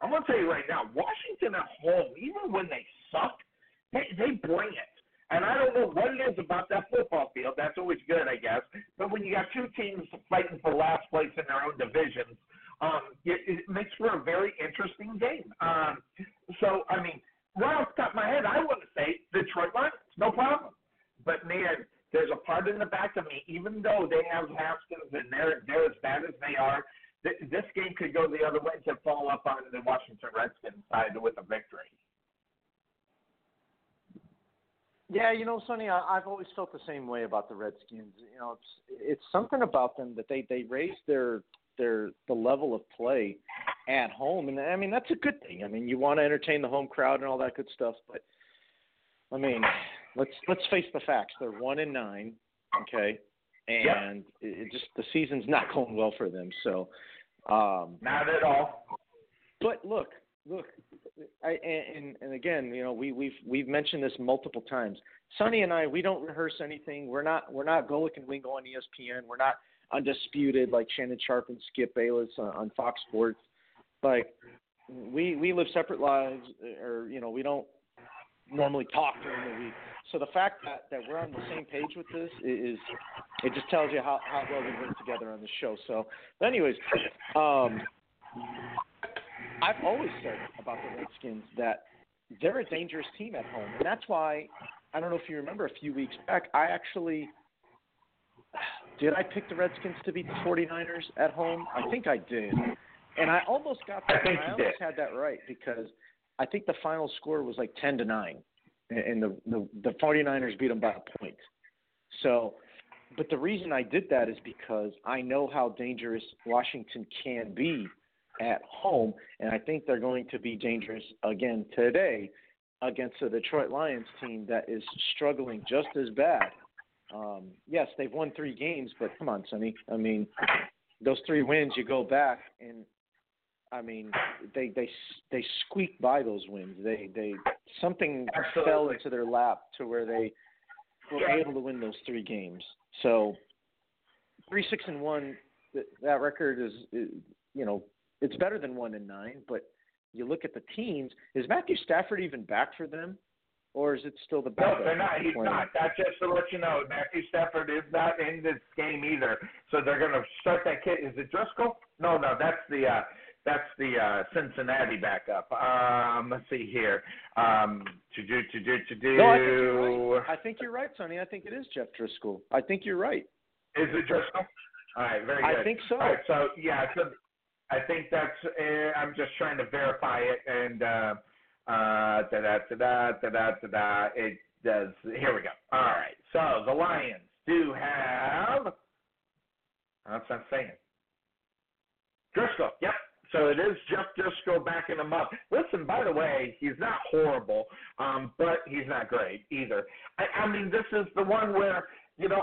[0.00, 3.38] I'm gonna tell you right now, Washington at home, even when they suck,
[3.92, 4.94] they they bring it.
[5.30, 7.54] And I don't know what it is about that football field.
[7.56, 8.60] That's always good, I guess.
[8.98, 12.36] But when you got two teams fighting for last place in their own divisions,
[12.84, 15.48] um, it, it makes for a very interesting game.
[15.60, 15.98] Um,
[16.60, 17.20] so, I mean,
[17.56, 20.72] right off the top of my head, I want to say Detroit Lions, no problem.
[21.24, 25.10] But man, there's a part in the back of me, even though they have Haskins
[25.12, 26.84] and they're they're as bad as they are,
[27.24, 30.84] th- this game could go the other way to fall up on the Washington Redskins
[30.92, 31.90] side with a victory.
[35.12, 38.14] Yeah, you know, Sonny, I, I've always felt the same way about the Redskins.
[38.16, 41.42] You know, it's it's something about them that they they raise their
[41.78, 43.36] their the level of play
[43.88, 45.64] at home, and I mean that's a good thing.
[45.64, 48.22] I mean, you want to entertain the home crowd and all that good stuff, but
[49.32, 49.62] I mean,
[50.16, 51.34] let's let's face the facts.
[51.40, 52.32] They're one and nine,
[52.82, 53.18] okay,
[53.68, 56.48] and it, it just the season's not going well for them.
[56.62, 56.88] So,
[57.50, 58.86] um, not at all.
[59.60, 60.08] But look,
[60.48, 60.66] look,
[61.42, 64.98] I and and again, you know, we we've we've mentioned this multiple times.
[65.38, 67.06] Sonny and I, we don't rehearse anything.
[67.06, 69.22] We're not we're not Golic and Wingo on ESPN.
[69.26, 69.56] We're not
[69.92, 73.38] undisputed like Shannon Sharpe and Skip Bayless on, on Fox Sports.
[74.02, 74.34] Like
[74.88, 76.42] we we live separate lives,
[76.82, 77.66] or you know, we don't
[78.50, 79.74] normally talk during the week.
[80.12, 82.78] So the fact that, that we're on the same page with this is
[83.42, 85.76] it just tells you how, how well we work together on the show.
[85.86, 86.06] So,
[86.38, 86.76] but anyways,
[87.34, 87.80] um,
[89.62, 91.84] I've always said about the Redskins that
[92.40, 94.46] they're a dangerous team at home, and that's why
[94.92, 97.28] I don't know if you remember a few weeks back, I actually
[98.98, 101.66] did I pick the Redskins to beat the 49ers at home?
[101.74, 102.54] I think I did.
[103.16, 104.22] And I almost got that.
[104.22, 105.86] I think I almost had that right because
[106.38, 108.36] I think the final score was like 10 to 9
[108.90, 111.36] and the the the 49ers beat them by a point.
[112.22, 112.54] So,
[113.16, 117.86] but the reason I did that is because I know how dangerous Washington can be
[118.40, 122.30] at home, and I think they're going to be dangerous again today
[122.82, 124.82] against the Detroit Lions team that is
[125.14, 126.50] struggling just as bad.
[127.14, 129.74] Um, yes, they've won three games, but come on, Sonny.
[129.92, 130.26] I mean,
[131.00, 132.84] those three wins, you go back and
[133.74, 134.10] I mean,
[134.54, 134.88] they they
[135.32, 136.76] they squeaked by those wins.
[136.82, 137.34] They they
[137.80, 138.70] something Absolutely.
[138.70, 140.32] fell into their lap to where they
[141.10, 142.62] were able to win those three games.
[143.02, 143.34] So
[144.48, 145.36] three six and one,
[145.72, 147.08] th- that record is, is
[147.52, 147.82] you know
[148.20, 149.42] it's better than one and nine.
[149.48, 149.62] But
[150.12, 151.10] you look at the teams.
[151.34, 153.18] Is Matthew Stafford even back for them,
[153.74, 154.78] or is it still the backup?
[154.78, 155.20] No, they're not.
[155.20, 155.44] He's playing?
[155.44, 155.68] not.
[155.74, 156.82] That's just to let you know.
[156.88, 159.36] Matthew Stafford is not in this game either.
[159.70, 160.98] So they're going to start that kid.
[161.02, 161.72] Is it Driskel?
[161.98, 163.02] No, no, that's the uh,
[163.44, 165.50] that's the uh, Cincinnati backup.
[165.52, 167.02] Um, let's see here.
[167.36, 167.84] Um,
[168.14, 169.16] to do to do to do.
[169.16, 170.24] No, I think you're right.
[170.28, 171.20] I think you're right, Sonny.
[171.20, 172.40] I think it is Jeff Driskel.
[172.52, 173.26] I think you're right.
[173.76, 174.46] Is it Driskel?
[174.96, 175.60] All right, very good.
[175.60, 175.96] I think so.
[175.96, 177.10] All right, so yeah, so
[177.70, 178.30] I think that's.
[178.44, 181.14] Uh, I'm just trying to verify it, and uh,
[181.66, 184.08] uh, da da da da da da da.
[184.14, 184.88] It does.
[185.02, 185.50] Here we go.
[185.72, 186.16] All right.
[186.32, 188.72] So the Lions do have.
[190.08, 190.70] That's not saying.
[192.36, 192.70] Driskel.
[192.82, 192.92] Yep.
[193.32, 195.30] So it is Jeff Driskel backing him up.
[195.50, 197.64] Listen, by the way, he's not horrible,
[197.98, 199.84] um, but he's not great either.
[200.18, 201.84] I, I mean, this is the one where
[202.18, 202.42] you know,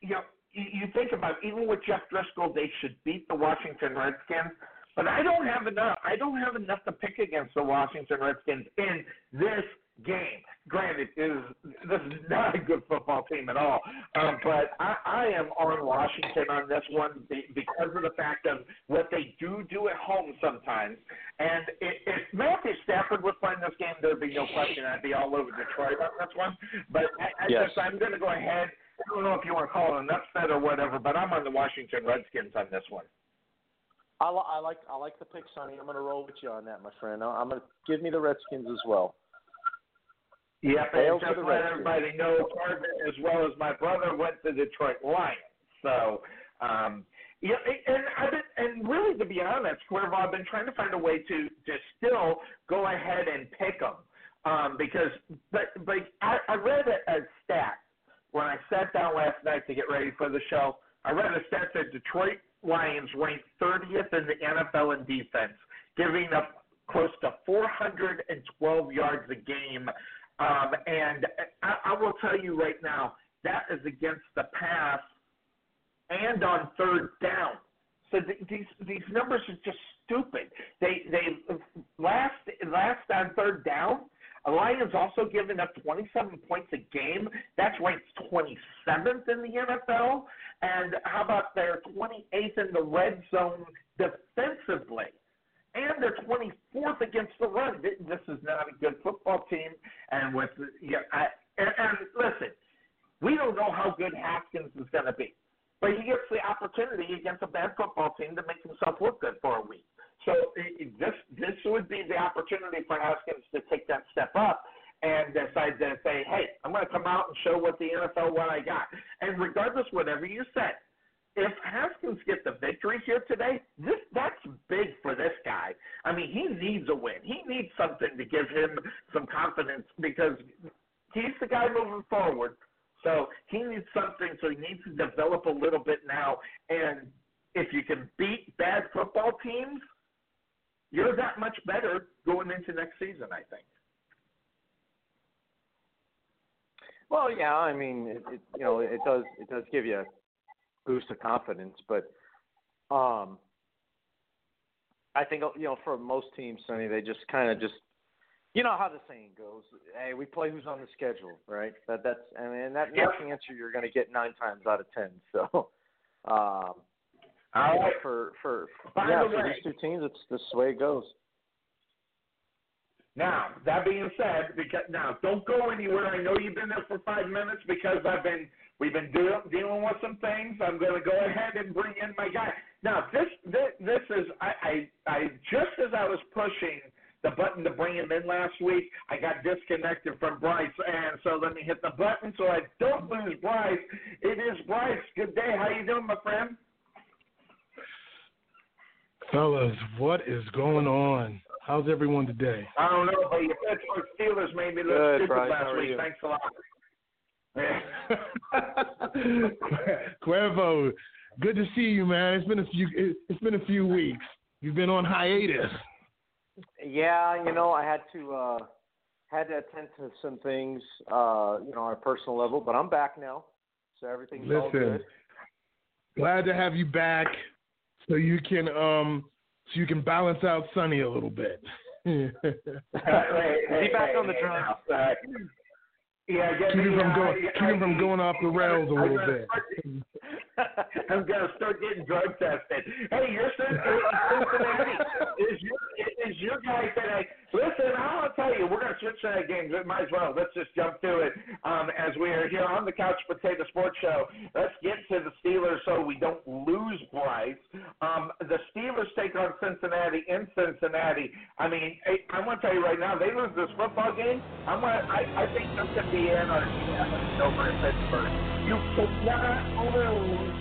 [0.00, 0.22] you know,
[0.52, 4.52] you, think about even with Jeff Driskel, they should beat the Washington Redskins
[5.00, 5.96] but I don't have enough.
[6.04, 9.02] I don't have enough to pick against the Washington Redskins in
[9.32, 9.64] this
[10.04, 10.44] game.
[10.68, 11.42] Granted, it is
[11.88, 13.80] this is not a good football team at all.
[14.14, 18.58] Um, but I, I am on Washington on this one because of the fact of
[18.88, 20.98] what they do do at home sometimes.
[21.38, 25.14] And if, if Matthew Stafford was playing this game, there'd be no question I'd be
[25.14, 26.58] all over Detroit on this one.
[26.90, 27.68] But I, I Yes.
[27.68, 28.68] just I'm going to go ahead.
[29.00, 31.32] I don't know if you want to call it an upset or whatever, but I'm
[31.32, 33.06] on the Washington Redskins on this one.
[34.20, 35.74] I, li- I like I like the pick, Sonny.
[35.78, 37.22] I'm going to roll with you on that, my friend.
[37.24, 39.14] I'm going to give me the Redskins as well.
[40.62, 41.70] Yep, Hail and just let Redskins.
[41.72, 42.36] everybody know,
[43.08, 45.38] as well as my brother, went to Detroit Lions.
[45.82, 46.20] So,
[46.60, 47.04] um,
[47.40, 47.54] yeah,
[47.86, 50.98] and I've been, and really, to be honest, Cuervo, I've been trying to find a
[50.98, 53.94] way to to still go ahead and pick them,
[54.44, 55.10] um, because
[55.50, 57.78] but but I, I read a, a stat
[58.32, 60.76] when I sat down last night to get ready for the show.
[61.06, 65.54] I read a stat that Detroit Lions ranked 30th in the NFL in defense,
[65.96, 69.88] giving up close to 412 yards a game.
[70.38, 71.26] Um, and
[71.62, 73.14] I, I will tell you right now,
[73.44, 75.00] that is against the pass
[76.10, 77.52] and on third down.
[78.10, 80.50] So th- these these numbers are just stupid.
[80.80, 81.56] They they
[81.98, 82.34] last
[82.66, 84.10] last on third down.
[84.46, 87.28] Lions also given up 27 points a game.
[87.56, 90.24] That's ranked 27th in the NFL.
[90.62, 93.64] And how about their 28th in the red zone
[93.98, 95.06] defensively?
[95.74, 97.80] and they're 24th against the run.
[97.82, 99.70] This is not a good football team.
[100.10, 100.50] And with
[100.82, 101.26] yeah, I,
[101.58, 102.52] and, and listen,
[103.20, 105.34] we don't know how good Haskins is going to be,
[105.80, 109.34] but he gets the opportunity against a bad football team to make himself look good
[109.40, 109.84] for a week.
[110.24, 114.62] So it, this this would be the opportunity for Haskins to take that step up.
[115.02, 118.32] and decide to say, hey, I'm going to come out and show what the NFL
[118.32, 118.86] what I got.
[119.22, 120.74] And regardless, whatever you said,
[121.36, 124.34] if Haskins get the victory here today, this that's
[124.68, 125.72] big for this guy.
[126.04, 127.22] I mean, he needs a win.
[127.22, 128.78] He needs something to give him
[129.12, 130.36] some confidence because
[131.14, 132.56] he's the guy moving forward.
[133.04, 134.36] So he needs something.
[134.42, 136.38] So he needs to develop a little bit now.
[136.68, 137.06] And
[137.54, 139.80] if you can beat bad football teams,
[140.90, 143.28] you're that much better going into next season.
[143.32, 143.64] I think.
[147.10, 150.04] Well, yeah, I mean, it, it, you know, it does it does give you a
[150.86, 152.12] boost of confidence, but
[152.94, 153.38] um,
[155.14, 157.74] I think you know for most teams, Sonny, they just kind of just
[158.54, 159.62] you know how the saying goes.
[159.96, 161.72] Hey, we play who's on the schedule, right?
[161.88, 164.80] That that's I mean that that's the answer you're going to get nine times out
[164.80, 165.10] of ten.
[165.32, 165.68] So,
[166.26, 166.74] um,
[167.54, 167.92] All right.
[168.02, 171.04] for for By yeah the for way- these two teams, it's this way it goes.
[173.16, 176.06] Now, that being said, because now don't go anywhere.
[176.06, 178.48] I know you've been there for five minutes because I've been
[178.78, 180.56] we've been do, dealing with some things.
[180.64, 182.52] I'm going to go ahead and bring in my guy.
[182.84, 185.18] Now, this this, this is I, I I
[185.50, 186.80] just as I was pushing
[187.22, 191.38] the button to bring him in last week, I got disconnected from Bryce, and so
[191.42, 193.78] let me hit the button so I don't lose Bryce.
[194.22, 195.02] It is Bryce.
[195.16, 195.54] Good day.
[195.58, 196.56] How you doing, my friend?
[199.32, 201.40] Fellas, what is going on?
[201.62, 202.66] How's everyone today?
[202.78, 205.50] I don't know, but your Pittsburgh Steelers made me look Good, stupid Bryce.
[205.50, 205.90] last week.
[205.90, 205.96] you?
[205.96, 206.40] Thanks a lot.
[210.24, 210.92] Cuervo,
[211.40, 212.34] good to see you, man.
[212.34, 212.88] It's been a few.
[212.96, 214.24] It, it's been a few weeks.
[214.60, 215.70] You've been on hiatus.
[216.84, 218.58] Yeah, you know, I had to uh
[219.30, 222.88] had to attend to some things, uh, you know, on a personal level, but I'm
[222.88, 223.44] back now.
[224.00, 225.04] So everything's all Listen, good.
[226.18, 227.28] glad to have you back,
[228.10, 229.24] so you can um,
[229.72, 231.62] so you can balance out Sonny a little bit.
[232.04, 232.30] Hey,
[233.70, 234.80] Is he back on the hey, drugs?
[234.92, 235.14] uh,
[236.28, 238.94] yeah, get keep him from going, yeah, keep him from going off the rails a
[238.94, 239.46] I'm little gonna bit.
[239.50, 239.64] start-
[241.10, 242.84] I'm gonna start getting drug tested.
[243.10, 243.80] Hey, you're Cin-
[244.30, 244.92] Cincinnati.
[245.52, 245.78] Is your
[246.30, 247.26] is your guy today?
[247.52, 249.74] Listen, I want to tell you, we're gonna switch to that game.
[249.86, 250.32] Might as well.
[250.36, 251.32] Let's just jump to it.
[251.64, 255.32] Um, as we are here on the Couch Potato Sports Show, let's get to the
[255.42, 257.58] Steelers so we don't lose Bryce.
[258.02, 261.30] Um, the Steelers take on Cincinnati in Cincinnati.
[261.58, 264.40] I mean, I, I want to tell you right now, they lose this football game.
[264.66, 266.86] I'm gonna, I, I think this could be anarchy
[267.42, 268.30] over in Pittsburgh.
[268.70, 270.54] You cannot lose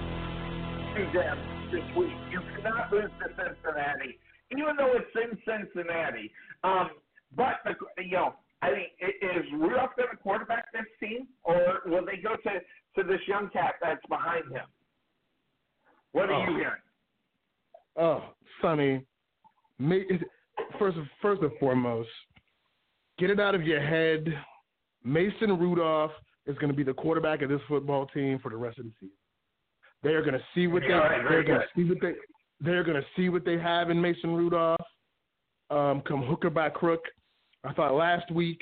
[0.97, 1.37] to them
[1.69, 2.17] this week.
[2.33, 4.17] You cannot lose to Cincinnati,
[4.51, 6.31] even though it's in Cincinnati.
[6.63, 6.89] Um,
[7.35, 12.05] but the, you know, I mean, is Rudolph going to quarterback this team, or will
[12.05, 12.59] they go to
[13.01, 14.65] to this young cat that's behind him?
[16.11, 16.57] What are you Oh.
[16.57, 16.81] hearing?
[17.95, 18.23] Oh,
[18.61, 19.05] Sonny,
[19.77, 19.95] ma-
[20.77, 22.09] first first and foremost,
[23.17, 24.25] get it out of your head.
[25.03, 26.11] Mason Rudolph
[26.45, 28.91] is going to be the quarterback of this football team for the rest of the
[28.99, 29.15] season.
[30.01, 31.87] They are going to see what they Yeah, all right, very they're going to see
[31.87, 32.13] what they
[32.61, 34.79] they're going to see what they have in Mason Rudolph.
[35.69, 37.03] Um, come hooker by crook.
[37.63, 38.61] I thought last week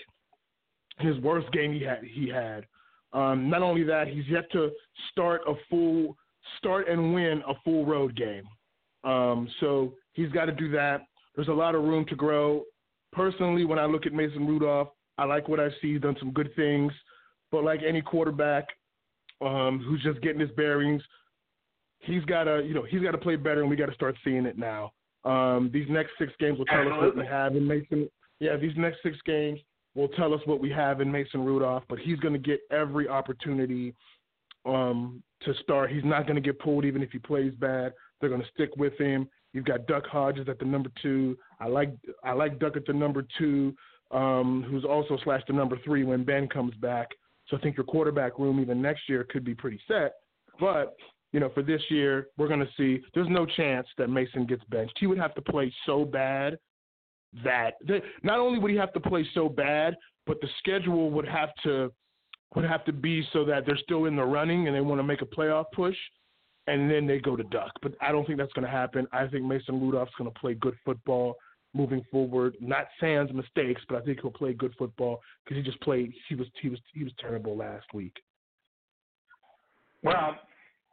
[0.99, 2.65] his worst game he had he had.
[3.13, 4.71] Um, not only that, he's yet to
[5.11, 6.17] start a full
[6.57, 8.43] start and win a full road game.
[9.03, 11.01] Um, so he's got to do that.
[11.35, 12.63] There's a lot of room to grow.
[13.13, 15.93] Personally, when I look at Mason Rudolph, I like what I see.
[15.93, 16.91] He's done some good things,
[17.51, 18.65] but like any quarterback
[19.41, 21.01] um, who's just getting his bearings,
[21.99, 24.15] he's got to you know he's got to play better, and we got to start
[24.23, 24.91] seeing it now.
[25.23, 28.09] Um, these next six games will tell us what we have in Mason.
[28.39, 29.59] Yeah, these next six games
[29.95, 33.07] will tell us what we have in Mason Rudolph, but he's going to get every
[33.09, 33.95] opportunity
[34.65, 35.91] um, to start.
[35.91, 37.93] He's not going to get pulled even if he plays bad.
[38.19, 39.27] They're going to stick with him.
[39.53, 41.37] You've got Duck Hodges at the number two.
[41.59, 41.93] I like
[42.23, 43.73] I like Duck at the number two,
[44.11, 47.07] um, who's also slash the number three when Ben comes back.
[47.47, 50.13] So I think your quarterback room even next year could be pretty set.
[50.59, 50.95] But
[51.33, 53.03] you know, for this year, we're going to see.
[53.13, 54.97] There's no chance that Mason gets benched.
[54.99, 56.57] He would have to play so bad
[57.43, 59.95] that that- not only would he have to play so bad,
[60.25, 61.91] but the schedule would have to
[62.55, 65.03] would have to be so that they're still in the running and they want to
[65.03, 65.97] make a playoff push,
[66.67, 67.71] and then they go to Duck.
[67.81, 69.05] But I don't think that's going to happen.
[69.11, 71.35] I think Mason Rudolph's going to play good football
[71.73, 72.55] moving forward.
[72.61, 76.13] Not sans mistakes, but I think he'll play good football because he just played.
[76.29, 78.15] He was he was he was terrible last week.
[80.03, 80.37] Well,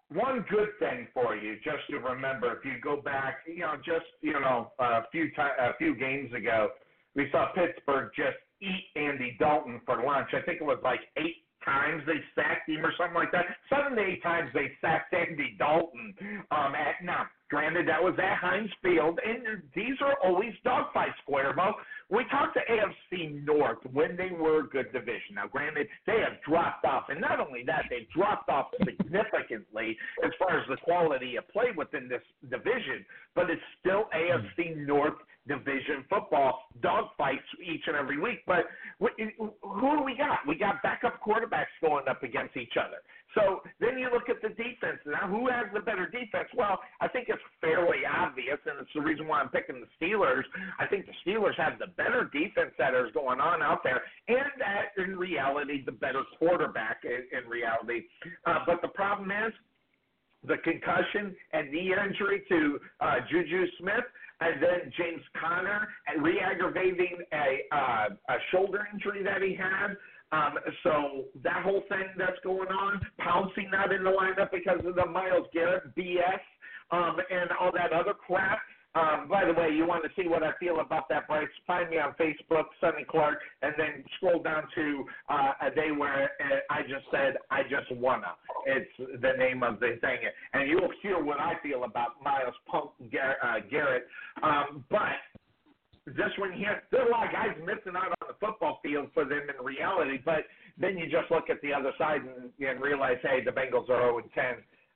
[0.09, 4.07] one good thing for you, just to remember, if you go back, you know, just
[4.21, 6.71] you know, a few ti- a few games ago,
[7.15, 10.29] we saw Pittsburgh just eat Andy Dalton for lunch.
[10.33, 13.47] I think it was like eight times they sacked him or something like that.
[13.71, 16.15] Seven to eight times they sacked Andy Dalton.
[16.51, 21.73] Um, at now, granted that was at Heinz Field, and these are always dogfights, Cuervo.
[22.11, 25.35] we talked to AFC North when they were a good division.
[25.35, 30.33] Now, granted, they have dropped off, and not only that, they've dropped off significantly as
[30.39, 33.05] far as the quality of play within this division.
[33.35, 35.15] But it's still AFC North
[35.47, 38.41] division football dogfights each and every week.
[38.47, 38.65] But
[38.99, 40.41] who do we got?
[40.49, 42.99] We got backup quarterbacks going up against each other.
[43.35, 45.01] So then you look at the defense.
[45.07, 46.49] Now, who has the better defense?
[46.57, 50.45] Well, I think it's fairly obvious, and it's the reason why I'm picking the Steelers.
[50.79, 54.47] I think the Steelers have the better defense that is going on out there, and
[54.59, 58.07] that in reality, the better quarterback in, in reality.
[58.47, 59.53] Uh, but the problem is
[60.47, 64.05] the concussion and knee injury to uh, Juju Smith
[64.41, 69.97] and then James Conner and re-aggravating a, uh, a shoulder injury that he had.
[70.33, 74.97] Um, so that whole thing that's going on, Pouncey not in the lineup because of
[74.97, 76.41] the Myles Garrett BS
[76.91, 78.59] um, and all that other crap.
[78.97, 81.49] Um, by the way, you want to see what I feel about that, Bryce?
[81.67, 86.31] Find me on Facebook, Sonny Clark, and then scroll down to uh, a day where
[86.41, 88.35] uh, I just said I just wanna.
[88.67, 90.19] It's the name of the thing,
[90.53, 94.07] and you'll hear what I feel about Myles Punk uh, Garrett.
[94.45, 95.19] Um, but
[96.07, 99.09] this one here, there are a lot of guys missing out on the football field
[99.15, 100.19] for them in reality.
[100.25, 100.45] But
[100.79, 104.01] then you just look at the other side and, and realize, hey, the Bengals are
[104.01, 104.45] 0 10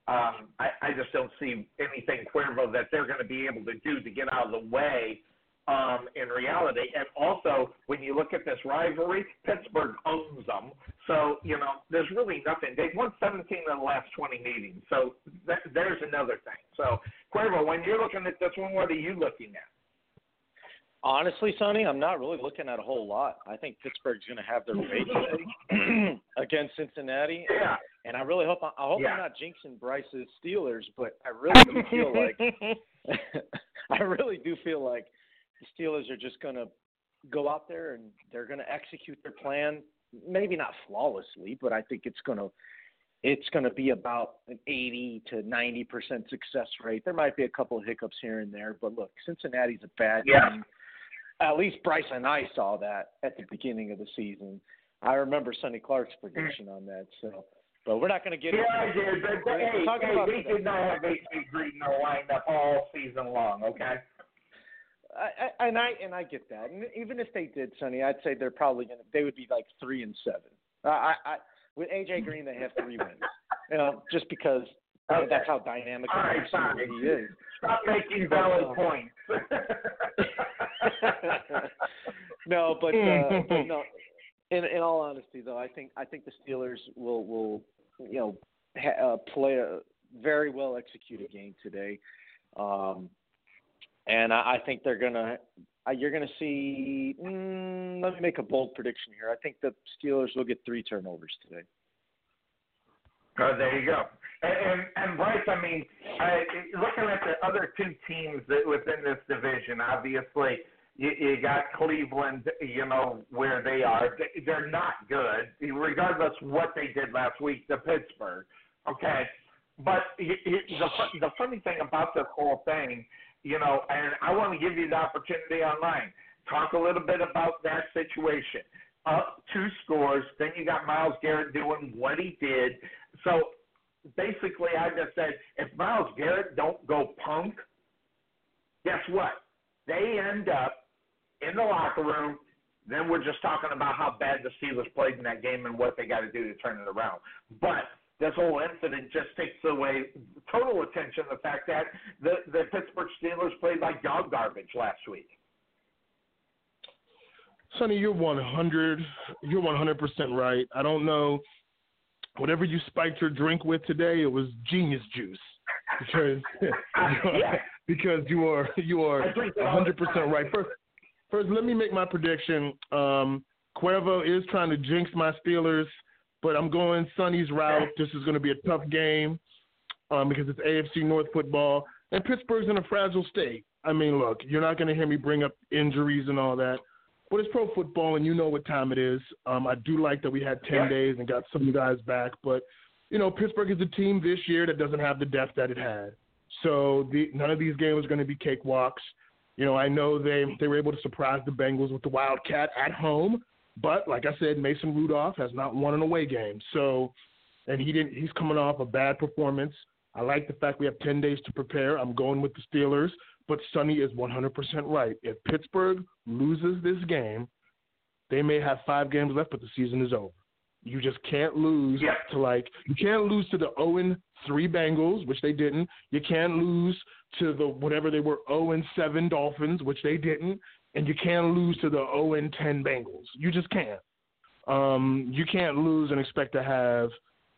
[0.09, 3.75] um, I, I just don't see anything Cuervo that they're going to be able to
[3.85, 5.21] do to get out of the way
[5.69, 6.89] um, in reality.
[6.97, 10.73] And also, when you look at this rivalry, Pittsburgh owns them.
[11.07, 12.71] So, you know, there's really nothing.
[12.75, 14.83] They've won 17 of the last 20 meetings.
[14.89, 15.17] So
[15.47, 16.63] that, there's another thing.
[16.75, 16.97] So,
[17.35, 19.69] Cuervo, when you're looking at this one, what are you looking at?
[21.05, 23.37] Honestly, Sonny, I'm not really looking at a whole lot.
[23.47, 25.05] I think Pittsburgh's going to have their way
[25.71, 27.47] today against Cincinnati.
[27.49, 27.77] Yeah.
[28.05, 29.11] And I really hope I hope yeah.
[29.11, 33.21] I'm not jinxing Bryce's Steelers, but I really do feel like
[33.91, 35.07] I really do feel like
[35.61, 36.67] the Steelers are just going to
[37.31, 39.83] go out there and they're going to execute their plan.
[40.27, 42.51] Maybe not flawlessly, but I think it's going to
[43.23, 47.05] it's going to be about an 80 to 90 percent success rate.
[47.05, 50.25] There might be a couple of hiccups here and there, but look, Cincinnati's a bad
[50.27, 50.49] yeah.
[50.49, 50.65] team
[51.41, 54.61] at least Bryce and I saw that at the beginning of the season.
[55.03, 57.07] I remember Sonny Clark's prediction on that.
[57.21, 57.45] So,
[57.87, 58.55] but we're not going to get.
[58.55, 59.23] Yeah, I did.
[59.23, 63.33] But, but hey, hey, they did not have AJ Green in the lineup all season
[63.33, 63.63] long.
[63.63, 63.95] Okay.
[65.17, 66.71] I, I, and I and I get that.
[66.71, 69.05] And even if they did, Sonny, I'd say they're probably going to.
[69.13, 70.51] They would be like three and seven.
[70.85, 71.37] I, I
[71.77, 73.21] with AJ Green, they have three wins.
[73.71, 74.63] You know, just because
[75.11, 75.27] okay.
[75.31, 77.29] that's how dynamic right, he is.
[77.59, 79.13] Stop making valid um, points.
[82.47, 83.83] no, but, uh, but no.
[84.51, 87.63] In in all honesty, though, I think I think the Steelers will will
[87.99, 88.35] you know
[88.79, 89.81] ha- uh, play a
[90.23, 91.99] very well executed game today,
[92.57, 93.11] um,
[94.07, 95.37] and I, I think they're gonna.
[95.87, 97.15] Uh, you're gonna see.
[97.23, 99.31] Mm, let me make a bold prediction here.
[99.31, 101.65] I think the Steelers will get three turnovers today.
[103.41, 104.05] Oh, there you go.
[104.43, 105.85] And, and, Bryce, I mean,
[106.21, 106.45] I,
[106.75, 110.59] looking at the other two teams that within this division, obviously
[110.97, 114.17] you, you got Cleveland, you know where they are.
[114.45, 118.45] They're not good, regardless what they did last week to Pittsburgh.
[118.89, 119.25] Okay,
[119.85, 120.29] but the
[121.21, 123.05] the funny thing about this whole thing,
[123.43, 126.13] you know, and I want to give you the opportunity online.
[126.51, 128.63] Talk a little bit about that situation.
[129.07, 132.73] Up two scores, then you got Myles Garrett doing what he did.
[133.25, 133.43] So
[134.17, 137.55] basically, I just said if Myles Garrett don't go punk,
[138.85, 139.33] guess what?
[139.87, 140.75] They end up
[141.41, 142.39] in the locker room.
[142.87, 145.97] Then we're just talking about how bad the Steelers played in that game and what
[145.97, 147.21] they got to do to turn it around.
[147.61, 147.85] But
[148.19, 150.05] this whole incident just takes away
[150.51, 151.85] total attention the fact that
[152.23, 155.29] the, the Pittsburgh Steelers played like dog garbage last week.
[157.79, 159.01] Sonny, you're 100.
[159.43, 160.67] You're 100 percent right.
[160.75, 161.41] I don't know
[162.39, 164.23] whatever you spiked your drink with today.
[164.23, 165.39] It was genius juice
[166.01, 166.43] because
[167.35, 167.57] yeah.
[167.87, 170.47] because you are you are 100 percent right.
[170.53, 170.71] First,
[171.31, 172.73] first, let me make my prediction.
[172.93, 173.45] Um,
[173.77, 175.87] Cuervo is trying to jinx my Steelers,
[176.43, 177.89] but I'm going Sonny's route.
[177.97, 179.39] This is going to be a tough game
[180.11, 183.65] um, because it's AFC North football, and Pittsburgh's in a fragile state.
[183.85, 186.79] I mean, look, you're not going to hear me bring up injuries and all that,
[187.31, 189.21] but it's pro football, and you know what time it is.
[189.47, 190.89] Um, I do like that we had 10 yeah.
[190.89, 192.63] days and got some guys back, but
[193.11, 195.79] you know, Pittsburgh is a team this year that doesn't have the depth that it
[195.79, 196.13] had.
[196.63, 199.03] So the, none of these games are going to be cakewalks.
[199.57, 202.71] You know, I know they they were able to surprise the Bengals with the Wildcat
[202.79, 203.43] at home,
[203.77, 206.61] but like I said, Mason Rudolph has not won an away game.
[206.73, 207.13] So,
[207.67, 208.15] and he didn't.
[208.15, 209.75] He's coming off a bad performance.
[210.15, 211.99] I like the fact we have ten days to prepare.
[211.99, 213.11] I'm going with the Steelers,
[213.49, 214.51] But Sonny is 100%
[214.85, 215.17] right.
[215.23, 217.49] If Pittsburgh loses this game,
[218.31, 220.33] they may have five games left, but the season is over.
[220.85, 222.15] You just can't lose Yeah.
[222.31, 224.17] to like you can't lose to the 0
[224.47, 225.89] 3 Bengals, which they didn't.
[226.13, 226.97] You can't lose
[227.41, 230.61] to the whatever they were 0 7 Dolphins, which they didn't,
[230.95, 233.25] and you can't lose to the 0 10 Bengals.
[233.35, 234.01] You just can't.
[234.69, 237.11] Um, you can't lose and expect to have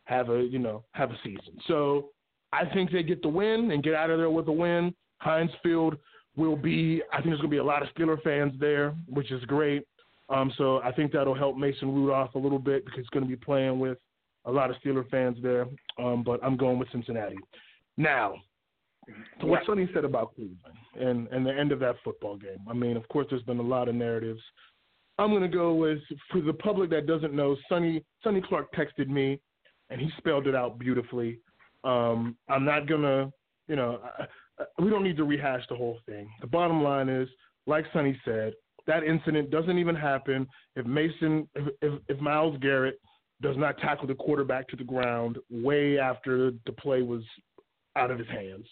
[0.05, 1.57] have a you know have a season.
[1.67, 2.09] So
[2.53, 4.95] I think they get the win and get out of there with a win.
[5.21, 5.97] Heinz Field
[6.35, 7.01] will be.
[7.11, 9.83] I think there's going to be a lot of Steeler fans there, which is great.
[10.29, 13.29] Um, so I think that'll help Mason Rudolph a little bit because he's going to
[13.29, 13.97] be playing with
[14.45, 15.67] a lot of Steeler fans there.
[15.99, 17.37] Um, but I'm going with Cincinnati.
[17.97, 18.35] Now,
[19.39, 20.57] to what Sonny said about Cleveland
[20.99, 22.59] and, and the end of that football game.
[22.69, 24.41] I mean, of course, there's been a lot of narratives.
[25.17, 25.99] I'm going to go with,
[26.31, 29.39] for the public that doesn't know, Sonny, Sonny Clark texted me,
[29.89, 31.39] and he spelled it out beautifully.
[31.83, 33.31] Um, I'm not going to,
[33.67, 33.99] you know,
[34.79, 36.29] we don't need to rehash the whole thing.
[36.41, 37.27] The bottom line is,
[37.67, 38.53] like Sonny said,
[38.87, 42.99] that incident doesn't even happen if Mason, if, if, if Myles Garrett
[43.41, 47.23] does not tackle the quarterback to the ground way after the play was
[47.95, 48.65] out of his hands.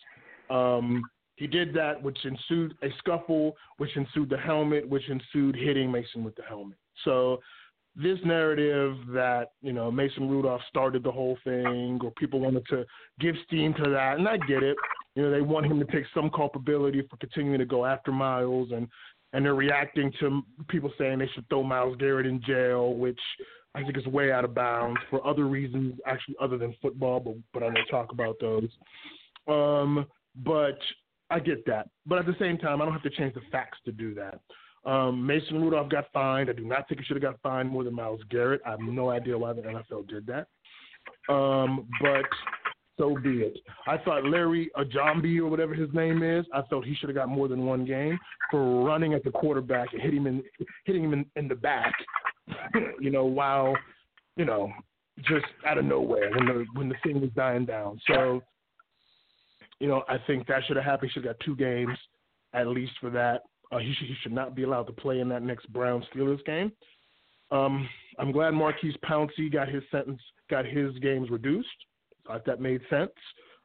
[0.49, 1.03] Um,
[1.36, 6.24] he did that, which ensued a scuffle, which ensued the helmet, which ensued hitting Mason
[6.24, 6.78] with the helmet.
[7.06, 7.40] So
[7.95, 12.86] this narrative that you know Mason Rudolph started the whole thing, or people wanted to
[13.20, 14.76] give steam to that, and I get it.
[15.15, 18.69] You know, they want him to take some culpability for continuing to go after Myles,
[18.72, 18.88] and
[19.34, 23.19] and they're reacting to people saying they should throw Myles Garrett in jail, which
[23.76, 27.36] I think is way out of bounds for other reasons, actually other than football, but
[27.53, 28.69] but I won't talk about those.
[29.48, 30.06] Um,
[30.44, 30.80] but
[31.30, 31.90] I get that.
[32.06, 34.40] But at the same time, I don't have to change the facts to do that.
[34.90, 36.49] Um, Mason Rudolph got fined.
[36.49, 38.61] I do not think he should have got fined more than Myles Garrett.
[38.65, 40.48] I have no idea why the NFL did that.
[41.31, 42.26] Um, but
[42.99, 43.57] so be it.
[43.88, 47.30] I thought Larry Ajambi or whatever his name is, I thought he should have got
[47.30, 48.19] more than one game
[48.51, 50.43] for running at the quarterback and hitting him in
[50.85, 51.93] hitting him in, in the back.
[52.99, 53.76] you know, while
[54.35, 54.71] you know,
[55.23, 57.99] just out of nowhere when the when the thing was dying down.
[58.07, 58.41] So,
[59.80, 61.09] you know, I think that should have happened.
[61.09, 61.97] He should have got two games
[62.53, 63.43] at least for that.
[63.71, 66.43] Uh, he should he should not be allowed to play in that next Brown Steelers
[66.45, 66.71] game.
[67.51, 67.88] Um,
[68.19, 71.67] I'm glad Maurkice Pouncey got his sentence, got his games reduced.
[72.30, 73.11] I thought that made sense.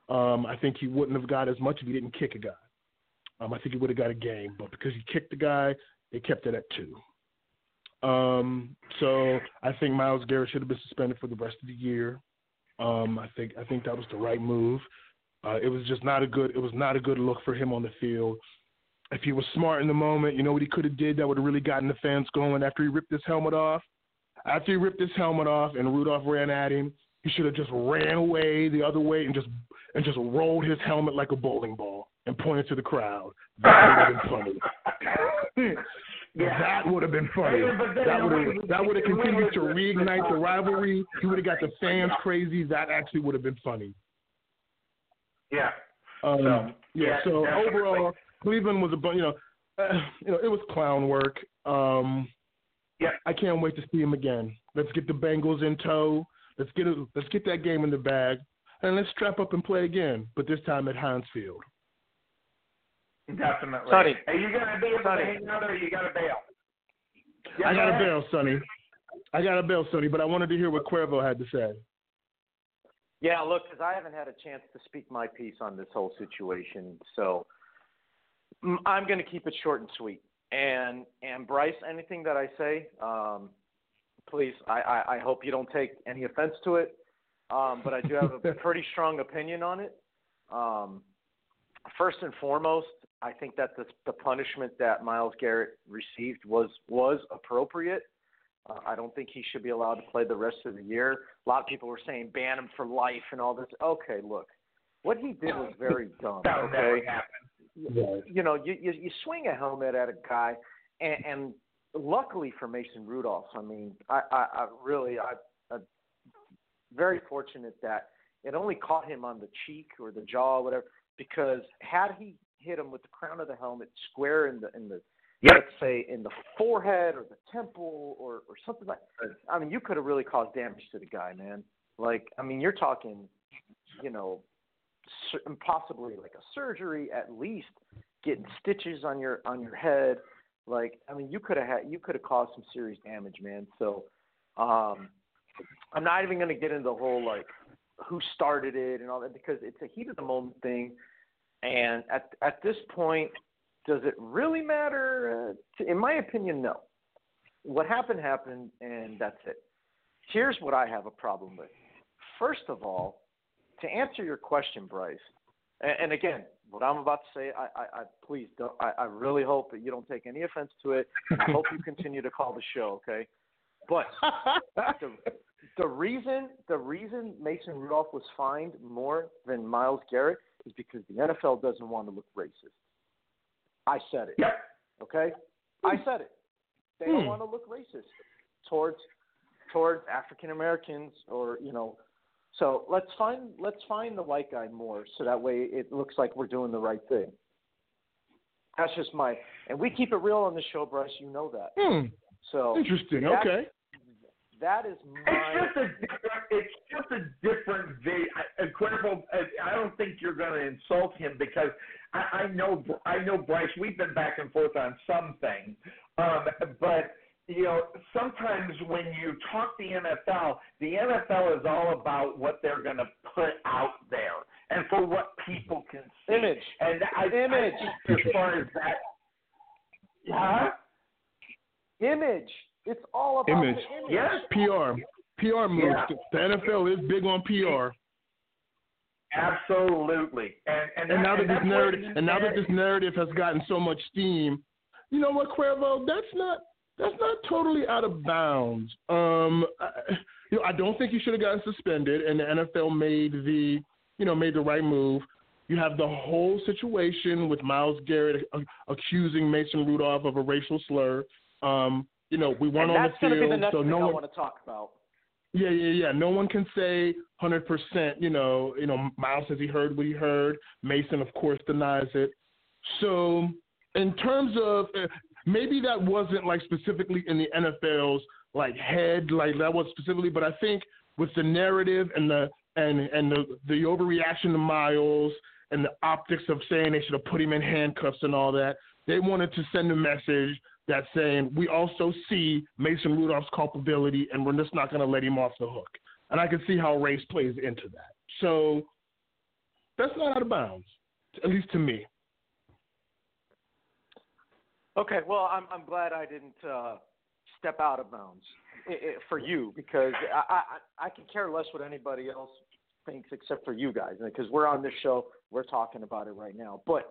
[0.09, 2.51] Um, I think he wouldn't have got as much if he didn't kick a guy.
[3.41, 5.75] Um, I think he would have got a game, but because he kicked the guy,
[6.13, 6.95] they kept it at two.
[8.07, 11.75] Um, so I think Myles Garrett should have been suspended for the rest of the
[11.75, 12.21] year.
[12.79, 14.81] Um, I think I think that was the right move.
[15.45, 17.73] Uh, it was just not a good it was not a good look for him
[17.73, 18.37] on the field.
[19.11, 21.27] If he was smart in the moment, you know what he could have did that
[21.27, 23.83] would have really gotten the fans going after he ripped his helmet off.
[24.47, 26.93] After he ripped his helmet off and Rudolph ran at him,
[27.25, 29.49] he should have just ran away the other way and just
[29.95, 33.33] and just rolled his helmet like a bowling ball and pointed to the crowd.
[33.63, 34.55] That would have been
[35.57, 35.75] funny.
[36.37, 37.61] That would have been funny.
[37.61, 41.05] That would have that would have continued to reignite the rivalry.
[41.21, 42.65] He would have got the fans crazy.
[42.65, 43.95] That actually would have been funny.
[45.53, 45.71] Yeah.
[46.25, 46.45] Um, So,
[46.95, 47.07] yeah.
[47.07, 47.69] yeah, So definitely.
[47.71, 49.35] overall, Cleveland was a you know,
[49.79, 49.93] uh,
[50.27, 51.39] you know, it was clown work.
[51.67, 52.27] Um,
[52.99, 53.11] yeah.
[53.27, 54.57] I can't wait to see him again.
[54.75, 56.27] Let's get the Bengals in tow.
[56.59, 56.97] Let's get it.
[57.15, 58.39] Let's get that game in the bag,
[58.83, 60.27] and let's strap up and play again.
[60.37, 61.63] But this time at Heinz Field.
[63.29, 63.91] Definitely.
[63.91, 64.15] Sonny.
[64.27, 65.25] Are you gonna be able Sonny.
[65.25, 66.37] to hang out or you gotta bail?
[67.65, 68.59] I got a bail, Sonny.
[69.33, 70.09] I got a bail, Sonny.
[70.09, 71.73] But I wanted to hear what Cuervo had to say.
[73.21, 76.13] Yeah, look, because I haven't had a chance to speak my piece on this whole
[76.19, 77.47] situation, so
[78.85, 80.21] I'm going to keep it short and sweet.
[80.53, 83.49] And and Bryce, anything that I say, um,
[84.35, 86.97] please, I, I, I hope you don't take any offense to it.
[87.51, 89.95] Um, but I do have a pretty strong opinion on it.
[90.51, 91.03] Um,
[91.97, 92.87] first and foremost,
[93.23, 98.03] I think that the, the punishment that Myles Garrett received was was appropriate.
[98.69, 101.13] Uh, I don't think he should be allowed to play the rest of the year.
[101.47, 103.67] A lot of people were saying ban him for life and all this.
[103.83, 104.47] Okay, look,
[105.03, 106.41] what he did was very dumb.
[106.45, 108.25] That would never Okay, happen.
[108.27, 110.55] you know, you, you you swing a helmet at a guy,
[111.01, 111.53] and, and
[111.95, 115.35] luckily for Mason Rudolph, I mean, I I, I really I,
[115.73, 115.79] I
[116.95, 118.09] very fortunate that
[118.43, 120.85] it only caught him on the cheek or the jaw, or whatever.
[121.17, 124.89] Because had he hit him with the crown of the helmet square in the in
[124.89, 125.01] the
[125.45, 128.99] let's say in the forehead or the temple or or something like,
[129.49, 131.63] I mean, you could have really caused damage to the guy, man.
[131.99, 133.29] Like, I mean, you're talking,
[134.03, 134.41] you know,
[135.65, 137.67] possibly like a surgery at least,
[138.25, 140.19] getting stitches on your on your head.
[140.67, 143.67] Like, I mean, you could have had you could have caused some serious damage, man.
[143.79, 144.05] So,
[144.57, 145.09] um,
[145.93, 147.47] I'm not even going to get into the whole like
[147.99, 150.93] who started it and all that because it's a heat of the moment thing.
[151.63, 153.31] And at at this point,
[153.87, 155.55] Does it really matter?
[155.81, 156.81] Uh, in my opinion, no.
[157.63, 159.57] What happened happened, and that's it.
[160.33, 161.69] Here's what I have a problem with.
[162.39, 163.21] First of all,
[163.81, 165.19] to answer your question, Bryce,
[165.83, 166.45] and, and again,
[166.75, 168.73] what I'm about to say, I, I, I please don't.
[168.81, 171.09] I, I really hope that you don't take any offense to it.
[171.31, 173.27] I hope you continue to call the show, okay?
[173.89, 174.07] But
[175.01, 175.13] the,
[175.79, 181.15] the reason the reason Mason Rudolph was fined more than Myles Garrett is because the
[181.15, 182.75] NFL doesn't want to look racist.
[183.87, 184.35] I said it.
[184.39, 184.59] Yep.
[185.03, 185.31] Okay,
[185.85, 186.31] I said it.
[186.99, 187.27] They don't Hmm.
[187.29, 188.09] want to look racist
[188.69, 188.99] towards
[189.73, 191.97] towards African Americans or you know.
[192.59, 196.37] So let's find let's find the white guy more so that way it looks like
[196.37, 197.33] we're doing the right thing.
[198.79, 199.37] That's just my
[199.69, 201.11] and we keep it real on the show, Bryce.
[201.21, 201.73] You know that.
[201.77, 202.07] Hmm.
[202.53, 203.23] So Interesting.
[203.23, 203.67] that- Okay.
[204.61, 206.45] That is It's just a different.
[206.51, 208.25] It's just a different video.
[208.81, 209.23] Cuervo,
[209.63, 211.71] I don't think you're going to insult him because
[212.15, 213.69] I, I know I know Bryce.
[213.79, 215.77] We've been back and forth on some things,
[216.19, 216.45] um,
[216.81, 217.11] but
[217.47, 222.83] you know sometimes when you talk the NFL, the NFL is all about what they're
[222.83, 224.33] going to put out there
[224.71, 226.35] and for what people can see.
[226.35, 226.59] Image.
[226.81, 227.75] And I, Image.
[227.81, 228.97] I think as far as that,
[230.33, 230.71] huh?
[232.01, 232.49] image.
[232.87, 233.77] It's all about Image.
[233.77, 234.11] image.
[234.11, 234.33] Yes.
[234.51, 235.01] PR.
[235.39, 235.97] PR moves.
[236.11, 236.17] Yeah.
[236.33, 237.95] The NFL is big on PR.
[239.37, 240.55] Absolutely.
[240.67, 243.29] And and, And that- now that and this narrative and now that this narrative has
[243.37, 244.63] gotten so much steam,
[245.11, 246.07] you know what, Cuervo?
[246.07, 246.59] That's not
[246.99, 248.93] that's not totally out of bounds.
[249.09, 249.89] Um, I,
[250.51, 253.81] you know, I don't think he should have gotten suspended, and the NFL made the
[254.19, 255.23] you know made the right move.
[255.69, 260.81] You have the whole situation with Myles Garrett uh, accusing Mason Rudolph of a racial
[260.87, 261.25] slur.
[261.63, 264.05] Um, you know, we weren't and on the field, be the next so no I
[264.05, 264.15] one.
[264.15, 264.91] want to talk about.
[265.53, 266.13] Yeah, yeah, yeah.
[266.13, 268.21] No one can say hundred percent.
[268.21, 269.11] You know, you know.
[269.17, 270.57] Myles says he heard what he heard.
[270.83, 272.33] Mason, of course, denies it.
[273.01, 273.49] So,
[273.95, 274.87] in terms of
[275.47, 278.23] maybe that wasn't like specifically in the NFL's
[278.55, 280.83] like head, like that was specifically, but I think
[281.19, 285.33] with the narrative and the and and the the overreaction to Myles
[285.71, 288.77] and the optics of saying they should have put him in handcuffs and all that,
[289.07, 294.45] they wanted to send a message that's saying we also see Mason Rudolph's culpability and
[294.45, 295.89] we're just not going to let him off the hook.
[296.31, 298.13] And I can see how race plays into that.
[298.41, 298.83] So
[299.99, 300.87] that's not out of bounds,
[301.43, 302.05] at least to me.
[304.97, 306.97] Okay, well, I'm I'm glad I didn't uh,
[307.59, 308.45] step out of bounds
[309.29, 310.61] for you because I,
[310.99, 312.51] I I can care less what anybody else
[313.07, 316.57] thinks except for you guys because we're on this show, we're talking about it right
[316.57, 316.81] now.
[316.87, 317.09] But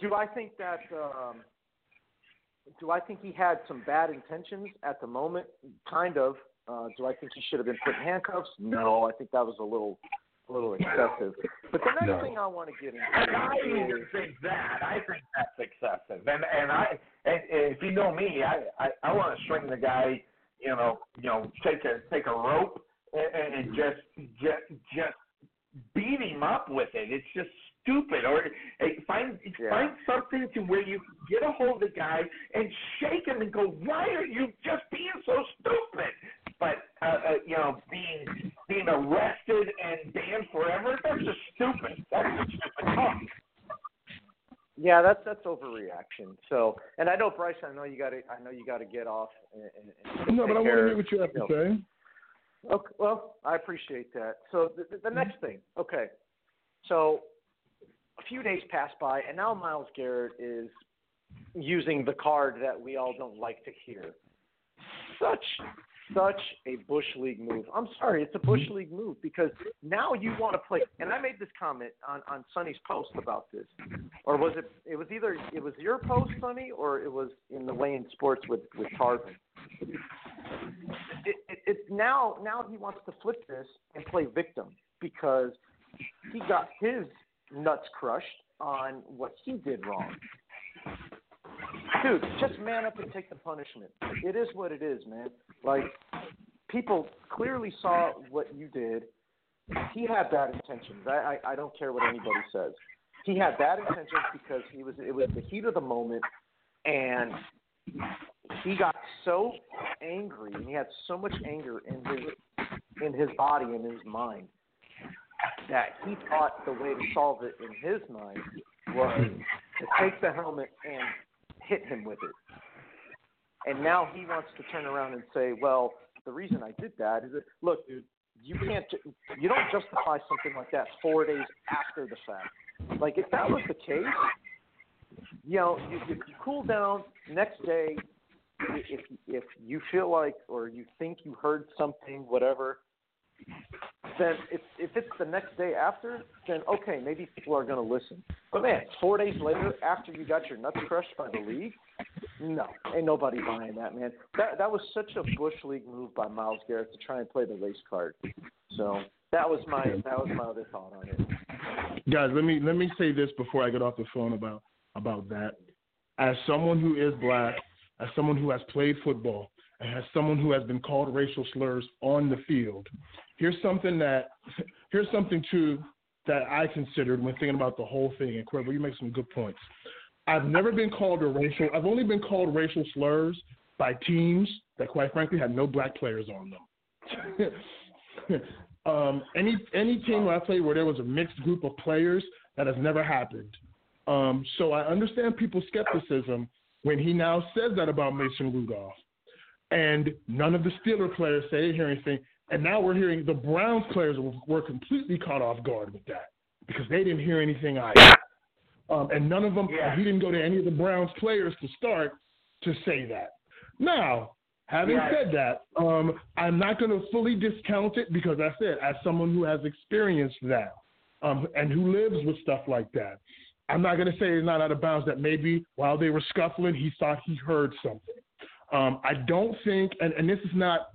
[0.00, 1.36] do I think that um,
[2.80, 5.46] do I think he had some bad intentions at the moment?
[5.88, 6.36] Kind of.
[6.66, 8.48] Uh, do I think he should have been put in handcuffs?
[8.58, 9.98] No, I think that was a little
[10.48, 11.34] a little excessive.
[11.72, 12.20] But the next No.
[12.22, 13.06] thing I want to get into.
[13.14, 14.80] And I even think that.
[14.82, 16.26] I think that's excessive.
[16.26, 19.66] And and I and, and if you know me, I I, I want to string
[19.68, 20.22] the guy.
[20.60, 24.00] You know, you know, take a take a rope and, and just
[24.40, 25.16] just just
[25.94, 27.10] beat him up with it.
[27.10, 27.50] It's just
[27.82, 28.24] stupid.
[28.24, 28.44] Or
[28.80, 29.70] hey, find Yeah.
[29.70, 32.20] find something to where you get a hold of the guy
[32.54, 36.12] and shake him and go, why are you just being so stupid?
[36.60, 42.04] But uh, uh, you know, being being arrested and banned forever, that's just stupid.
[42.10, 43.16] That's just stupid talk.
[44.76, 46.36] Yeah, that's that's overreaction.
[46.48, 48.84] So, and I know Bryce, I know you got to, I know you got to
[48.84, 49.28] get off.
[49.52, 51.46] And, and, and No, but I take want to hear what you have to know.
[51.48, 51.78] say.
[52.72, 54.38] Okay, well, I appreciate that.
[54.50, 56.06] So the, the, the next thing, okay,
[56.88, 57.20] so
[58.18, 60.68] a few days pass by, and now Myles Garrett is
[61.54, 64.14] using the card that we all don't like to hear.
[65.20, 65.44] Such
[66.12, 67.64] such a bush league move.
[67.74, 69.50] I'm sorry, it's a bush league move because
[69.82, 70.80] now you want to play.
[70.98, 73.66] And I made this comment on on Sonny's post about this,
[74.24, 74.70] or was it?
[74.84, 78.42] It was either it was your post, Sonny, or it was in the Lane Sports
[78.48, 79.34] with with Tarvin.
[79.80, 84.68] It, it, it now now he wants to flip this and play victim
[85.00, 85.50] because
[86.32, 87.04] he got his
[87.52, 88.26] nuts crushed
[88.60, 90.14] on what he did wrong.
[92.02, 93.90] Dude, just man up and take the punishment.
[94.22, 95.30] It is what it is, man.
[95.62, 95.84] Like
[96.68, 99.04] people clearly saw what you did.
[99.92, 101.06] He had bad intentions.
[101.06, 102.72] I, I I don't care what anybody says.
[103.24, 106.22] He had bad intentions because he was it was the heat of the moment
[106.84, 107.32] and
[108.62, 109.52] he got so
[110.02, 112.66] angry and he had so much anger in his
[113.02, 114.46] in his body and his mind
[115.68, 118.38] that he thought the way to solve it in his mind
[118.94, 119.26] was
[119.78, 121.02] to take the helmet and
[121.66, 123.70] hit him with it.
[123.70, 127.24] And now he wants to turn around and say, "Well, the reason I did that
[127.24, 128.04] is that look, dude,
[128.42, 128.84] you can't,
[129.40, 133.00] you don't justify something like that four days after the fact.
[133.00, 134.04] Like if that was the case,
[135.46, 137.96] you know, you, if you cool down next day,
[138.60, 142.78] if if you feel like or you think you heard something, whatever,
[144.18, 147.94] then if if it's the next day after, then okay, maybe people are going to
[147.94, 148.22] listen.
[148.52, 151.72] But man, four days later, after you got your nuts crushed by the league,
[152.40, 154.12] no, ain't nobody buying that, man.
[154.36, 157.44] That that was such a bush league move by Myles Garrett to try and play
[157.44, 158.14] the race card.
[158.76, 159.00] So
[159.32, 162.10] that was my that was my other thought on it.
[162.10, 164.62] Guys, let me let me say this before I get off the phone about
[164.94, 165.52] about that.
[166.18, 167.56] As someone who is black,
[167.98, 169.50] as someone who has played football,
[169.80, 172.88] and as someone who has been called racial slurs on the field,
[173.36, 174.28] here's something that
[174.92, 175.78] here's something too
[176.26, 178.36] that I considered when thinking about the whole thing.
[178.36, 179.58] And Cuervo, you make some good points.
[180.26, 181.68] I've never been called a racial.
[181.74, 183.38] I've only been called racial slurs
[183.76, 184.48] by teams
[184.78, 188.40] that, quite frankly, had no black players on them.
[188.86, 192.24] um, any any team where I played where there was a mixed group of players,
[192.56, 193.56] that has never happened.
[194.06, 196.48] Um, so I understand people's skepticism
[196.82, 198.92] when he now says that about Mason Rudolph.
[199.70, 202.18] And none of the Steeler players say anything.
[202.54, 204.16] And now we're hearing the Browns players
[204.46, 206.30] were completely caught off guard with that
[206.68, 208.14] because they didn't hear anything either.
[208.88, 209.96] Um, and none of them, Yeah.
[209.96, 212.12] he didn't go to any of the Browns players to start
[212.62, 213.32] to say that.
[213.80, 214.36] Now,
[214.66, 215.10] having Yeah.
[215.10, 219.34] said that, um, I'm not going to fully discount it because I said, as someone
[219.34, 220.74] who has experienced that
[221.22, 223.18] um, and who lives with stuff like that,
[223.68, 226.20] I'm not going to say it's not out of bounds that maybe while they were
[226.28, 228.14] scuffling, he thought he heard something.
[228.70, 230.90] Um, I don't think, and, and this is not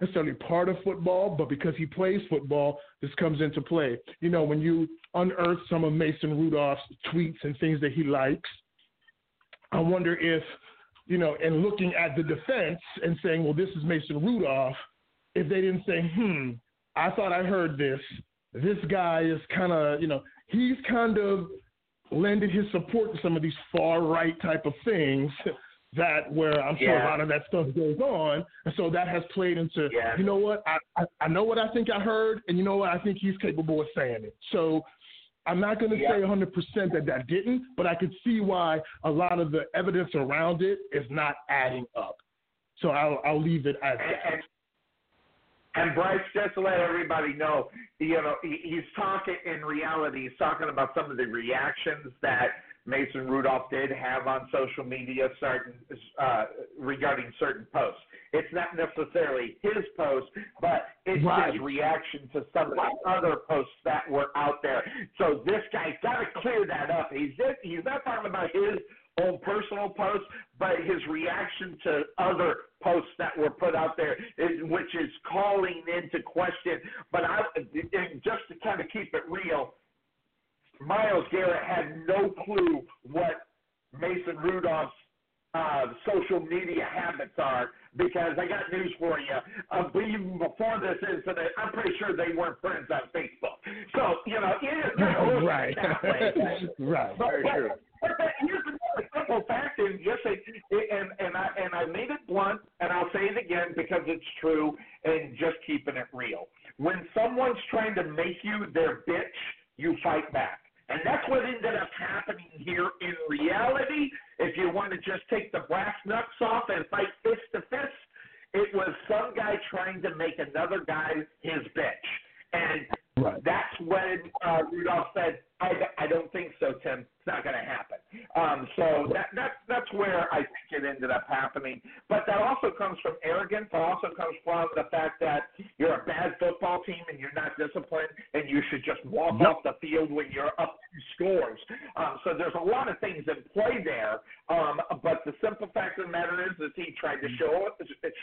[0.00, 3.98] necessarily part of football, but because he plays football, this comes into play.
[4.20, 6.82] You know, when you unearth some of Mason Rudolph's
[7.12, 8.48] tweets and things that he likes,
[9.72, 10.42] I wonder if,
[11.06, 14.76] you know, in looking at the defense and saying, well, this is Mason Rudolph,
[15.34, 16.52] if they didn't say, hmm,
[16.96, 18.00] I thought I heard this.
[18.52, 21.46] This guy is kind of, you know, he's kind of
[22.10, 25.30] lended his support to some of these far right type of things
[25.96, 27.04] that where I'm sure Yeah.
[27.04, 30.16] a lot of that stuff goes on, and so that has played into Yeah.
[30.16, 32.76] you know what I, I I know what I think I heard, and you know
[32.76, 34.36] what I think he's capable of saying it.
[34.52, 34.84] So
[35.46, 36.10] I'm not going to Yeah.
[36.10, 40.14] say 100% that that didn't, but I could see why a lot of the evidence
[40.14, 42.16] around it is not adding up.
[42.80, 44.32] So I'll I'll leave it at that.
[44.32, 44.42] And,
[45.74, 50.28] and Bryce, just to let everybody know, you know, he, he's talking in reality.
[50.28, 52.48] He's talking about some of the reactions that
[52.86, 55.74] Mason Rudolph did have on social media, certain
[56.18, 56.44] uh,
[56.78, 58.00] regarding certain posts.
[58.32, 60.26] It's not necessarily his post,
[60.60, 61.52] but it's Right.
[61.52, 64.82] his reaction to some of the other posts that were out there.
[65.18, 67.10] So this guy's got to clear that up.
[67.12, 67.32] He's
[67.62, 68.78] he's not talking about his
[69.20, 70.26] own personal posts,
[70.58, 75.82] but his reaction to other posts that were put out there, is, which is calling
[75.94, 76.80] into question.
[77.12, 77.42] But I,
[78.24, 79.74] just to kind of keep it real,
[80.80, 83.46] Myles Garrett had no clue what
[83.98, 84.92] Mason Rudolph's
[85.52, 89.36] uh, social media habits are because I got news for you.
[89.72, 93.58] Uh, even before this incident, I'm pretty sure they weren't friends on Facebook.
[93.96, 94.92] So, you know, it is
[95.38, 95.74] of right,
[96.78, 97.14] right.
[97.18, 97.52] But, but,
[98.00, 100.40] but that- here's another simple fact, and just say,
[100.70, 104.24] and and I and I made it blunt, and I'll say it again because it's
[104.40, 106.46] true, and just keeping it real.
[106.78, 109.36] When someone's trying to make you their bitch,
[109.76, 110.60] you fight back.
[110.90, 114.10] And that's what ended up happening here in reality.
[114.40, 117.94] If you want to just take the brass knucks off and fight fist to fist,
[118.54, 121.12] it was some guy trying to make another guy
[121.42, 122.08] his bitch.
[122.52, 122.86] And
[123.20, 123.42] Right.
[123.44, 127.00] that's when uh, Rudolph said, I, I don't think so, Tim.
[127.00, 127.98] It's not going to happen.
[128.34, 131.82] Um, so that, that, that's where I think it ended up happening.
[132.08, 133.68] But that also comes from arrogance.
[133.70, 137.58] It also comes from the fact that you're a bad football team and you're not
[137.58, 139.48] disciplined and you should just walk Yep.
[139.48, 141.60] off the field when you're up two scores.
[141.96, 144.20] Um, so there's a lot of things in play there.
[144.48, 147.68] Um, but the simple fact of the matter is, is he tried to show,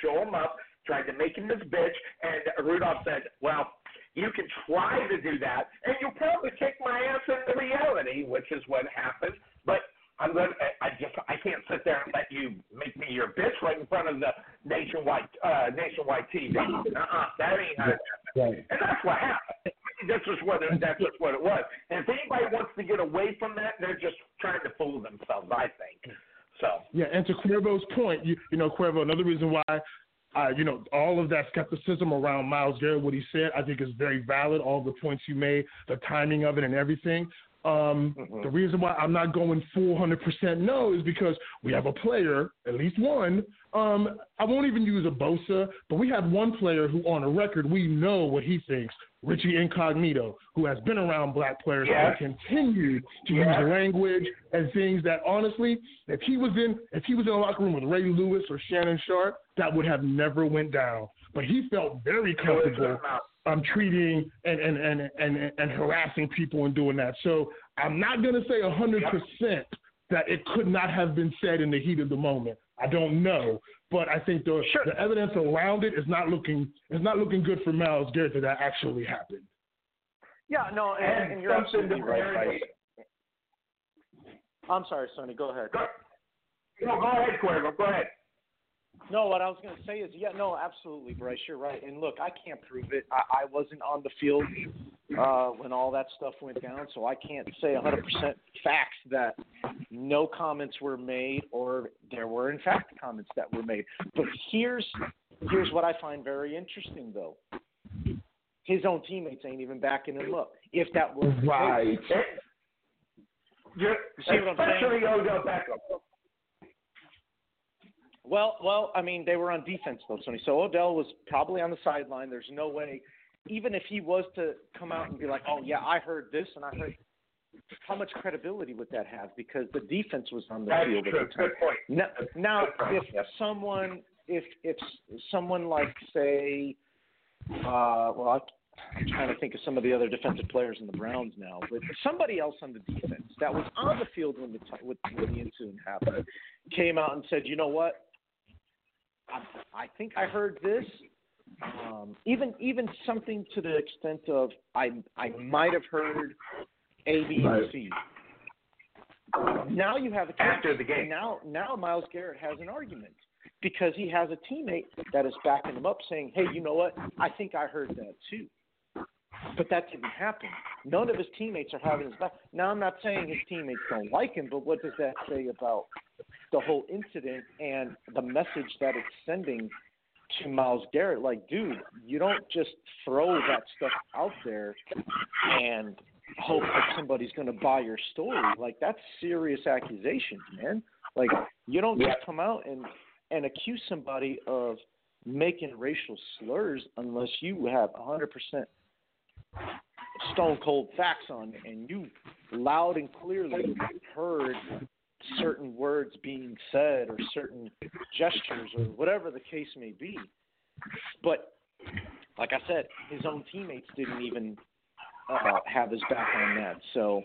[0.02, 0.56] show him up,
[0.88, 1.94] tried to make him his bitch,
[2.24, 3.74] and Rudolph said, well,
[4.18, 8.50] you can try to do that, and you'll probably kick my ass into reality, which
[8.52, 9.38] is what happened.
[9.64, 9.86] But
[10.20, 10.50] I'm going.
[10.50, 11.14] to I just.
[11.30, 14.20] I can't sit there and let you make me your bitch right in front of
[14.20, 14.34] the
[14.66, 16.58] nationwide uh, nationwide TV.
[16.58, 18.58] Uh-uh, that ain't how it happened.
[18.58, 18.66] Right.
[18.74, 19.74] And that's what happened.
[20.10, 21.62] That's just what it, that's just what it was.
[21.90, 25.50] And if anybody wants to get away from that, they're just trying to fool themselves.
[25.54, 26.18] I think.
[26.60, 26.68] So.
[26.92, 29.64] Yeah, and to Cuervo's point, you, you know, Cuervo, another reason why,
[30.36, 33.82] uh, you know, all of that skepticism around Myles Garrett, what he said, I think
[33.82, 34.62] is very valid.
[34.62, 37.28] All the points you made, the timing of it, and everything.
[37.66, 41.92] Um, The reason why I'm not going full 100% no is because we have a
[41.92, 43.44] player, at least one.
[43.74, 47.30] Um, I won't even use a Bosa, but we have one player who, on a
[47.30, 48.94] record, we know what he thinks
[49.24, 52.16] Richie Incognito, who has been around black players Yes.
[52.22, 53.60] and continued to Yes.
[53.60, 57.38] use language and things that honestly, if he was in if he was in a
[57.38, 61.08] locker room with Ray Lewis or Shannon Sharpe, that would have never went down.
[61.34, 63.00] But he felt very comfortable
[63.46, 67.16] um, treating and, and, and, and, and harassing people and doing that.
[67.24, 69.64] So I'm not going to say 100%
[70.10, 72.58] that it could not have been said in the heat of the moment.
[72.80, 73.60] I don't know,
[73.90, 77.60] but I think the, the evidence around it is not looking is not looking good
[77.64, 79.42] for Myles Garrett that that actually happened.
[80.48, 82.20] Yeah, no, and, And and you're absolutely to right.
[82.20, 82.60] bear
[84.70, 85.34] I'm sorry, Sonny.
[85.34, 85.70] Go ahead.
[86.82, 87.76] No, go ahead, Cuervo.
[87.76, 88.08] Go ahead.
[89.10, 91.82] No, what I was going to say is, yeah, no, absolutely, Bryce, you're right.
[91.82, 93.06] And look, I can't prove it.
[93.12, 94.44] I, I wasn't on the field
[95.18, 98.02] uh, when all that stuff went down, so I can't say 100%
[98.64, 99.36] facts that
[99.90, 103.86] no comments were made or there were in fact comments that were made.
[104.16, 104.86] But here's
[105.50, 107.38] here's what I find very interesting, though.
[108.64, 110.52] His own teammates ain't even backing him up.
[110.74, 111.98] If that was Right.
[113.78, 114.70] You're, You see what I'm saying?
[114.76, 116.00] especially Odell Beckham.
[118.30, 120.42] Well, well, I mean, they were on defense though, Sonny.
[120.46, 122.30] So Odell was probably on the sideline.
[122.30, 123.02] There's no way,
[123.48, 126.48] even if he was to come out and be like, "Oh yeah, I heard this
[126.56, 126.96] and I heard,"
[127.88, 129.36] how much credibility would that have?
[129.36, 131.20] Because the defense was on the That's field true.
[131.20, 131.48] at the time.
[131.48, 131.78] Good point.
[131.90, 134.76] Now, now Good if someone, if if
[135.32, 136.76] someone like say,
[137.50, 138.40] uh, well, I,
[139.00, 141.60] I'm trying to think of some of the other defensive players in the Browns now,
[141.70, 145.40] but somebody else on the defense that was on the field when the when the
[145.40, 146.26] incident happened
[146.76, 148.07] came out and said, you know what,
[149.30, 150.86] I, I think I heard this.
[151.64, 156.36] Um, even even something to the extent of I I might have heard
[157.08, 157.90] A, B, and C.
[159.70, 160.42] Now you have a.
[160.42, 161.10] After the game.
[161.10, 163.14] Now now Myles Garrett has an argument
[163.62, 166.96] because he has a teammate that is backing him up, saying, "Hey, you know what?
[167.20, 168.48] I think I heard that too."
[169.56, 170.50] But that didn't happen.
[170.86, 172.34] None of his teammates are having his back.
[172.54, 175.86] Now I'm not saying his teammates don't like him, but what does that say about
[176.52, 179.70] the whole incident and the message that it's sending
[180.42, 181.22] to Myles Garrett?
[181.22, 182.70] Like, dude, you don't just
[183.04, 184.76] throw that stuff out there
[185.62, 185.96] and
[186.40, 188.42] hope that somebody's going to buy your story.
[188.58, 190.84] Like, that's serious accusations, man.
[191.16, 191.30] Like,
[191.68, 192.86] you don't just come out and
[193.32, 194.78] and accuse somebody of
[195.26, 198.28] making racial slurs unless you have 100%
[200.34, 202.08] stone cold facts on and you
[202.52, 203.76] loud and clearly
[204.16, 204.56] heard
[205.40, 207.70] certain words being said or certain
[208.18, 210.18] gestures or whatever the case may be.
[211.24, 211.54] But
[212.38, 214.58] like I said, his own teammates didn't even
[215.30, 216.78] uh, have his back on that.
[216.94, 217.24] So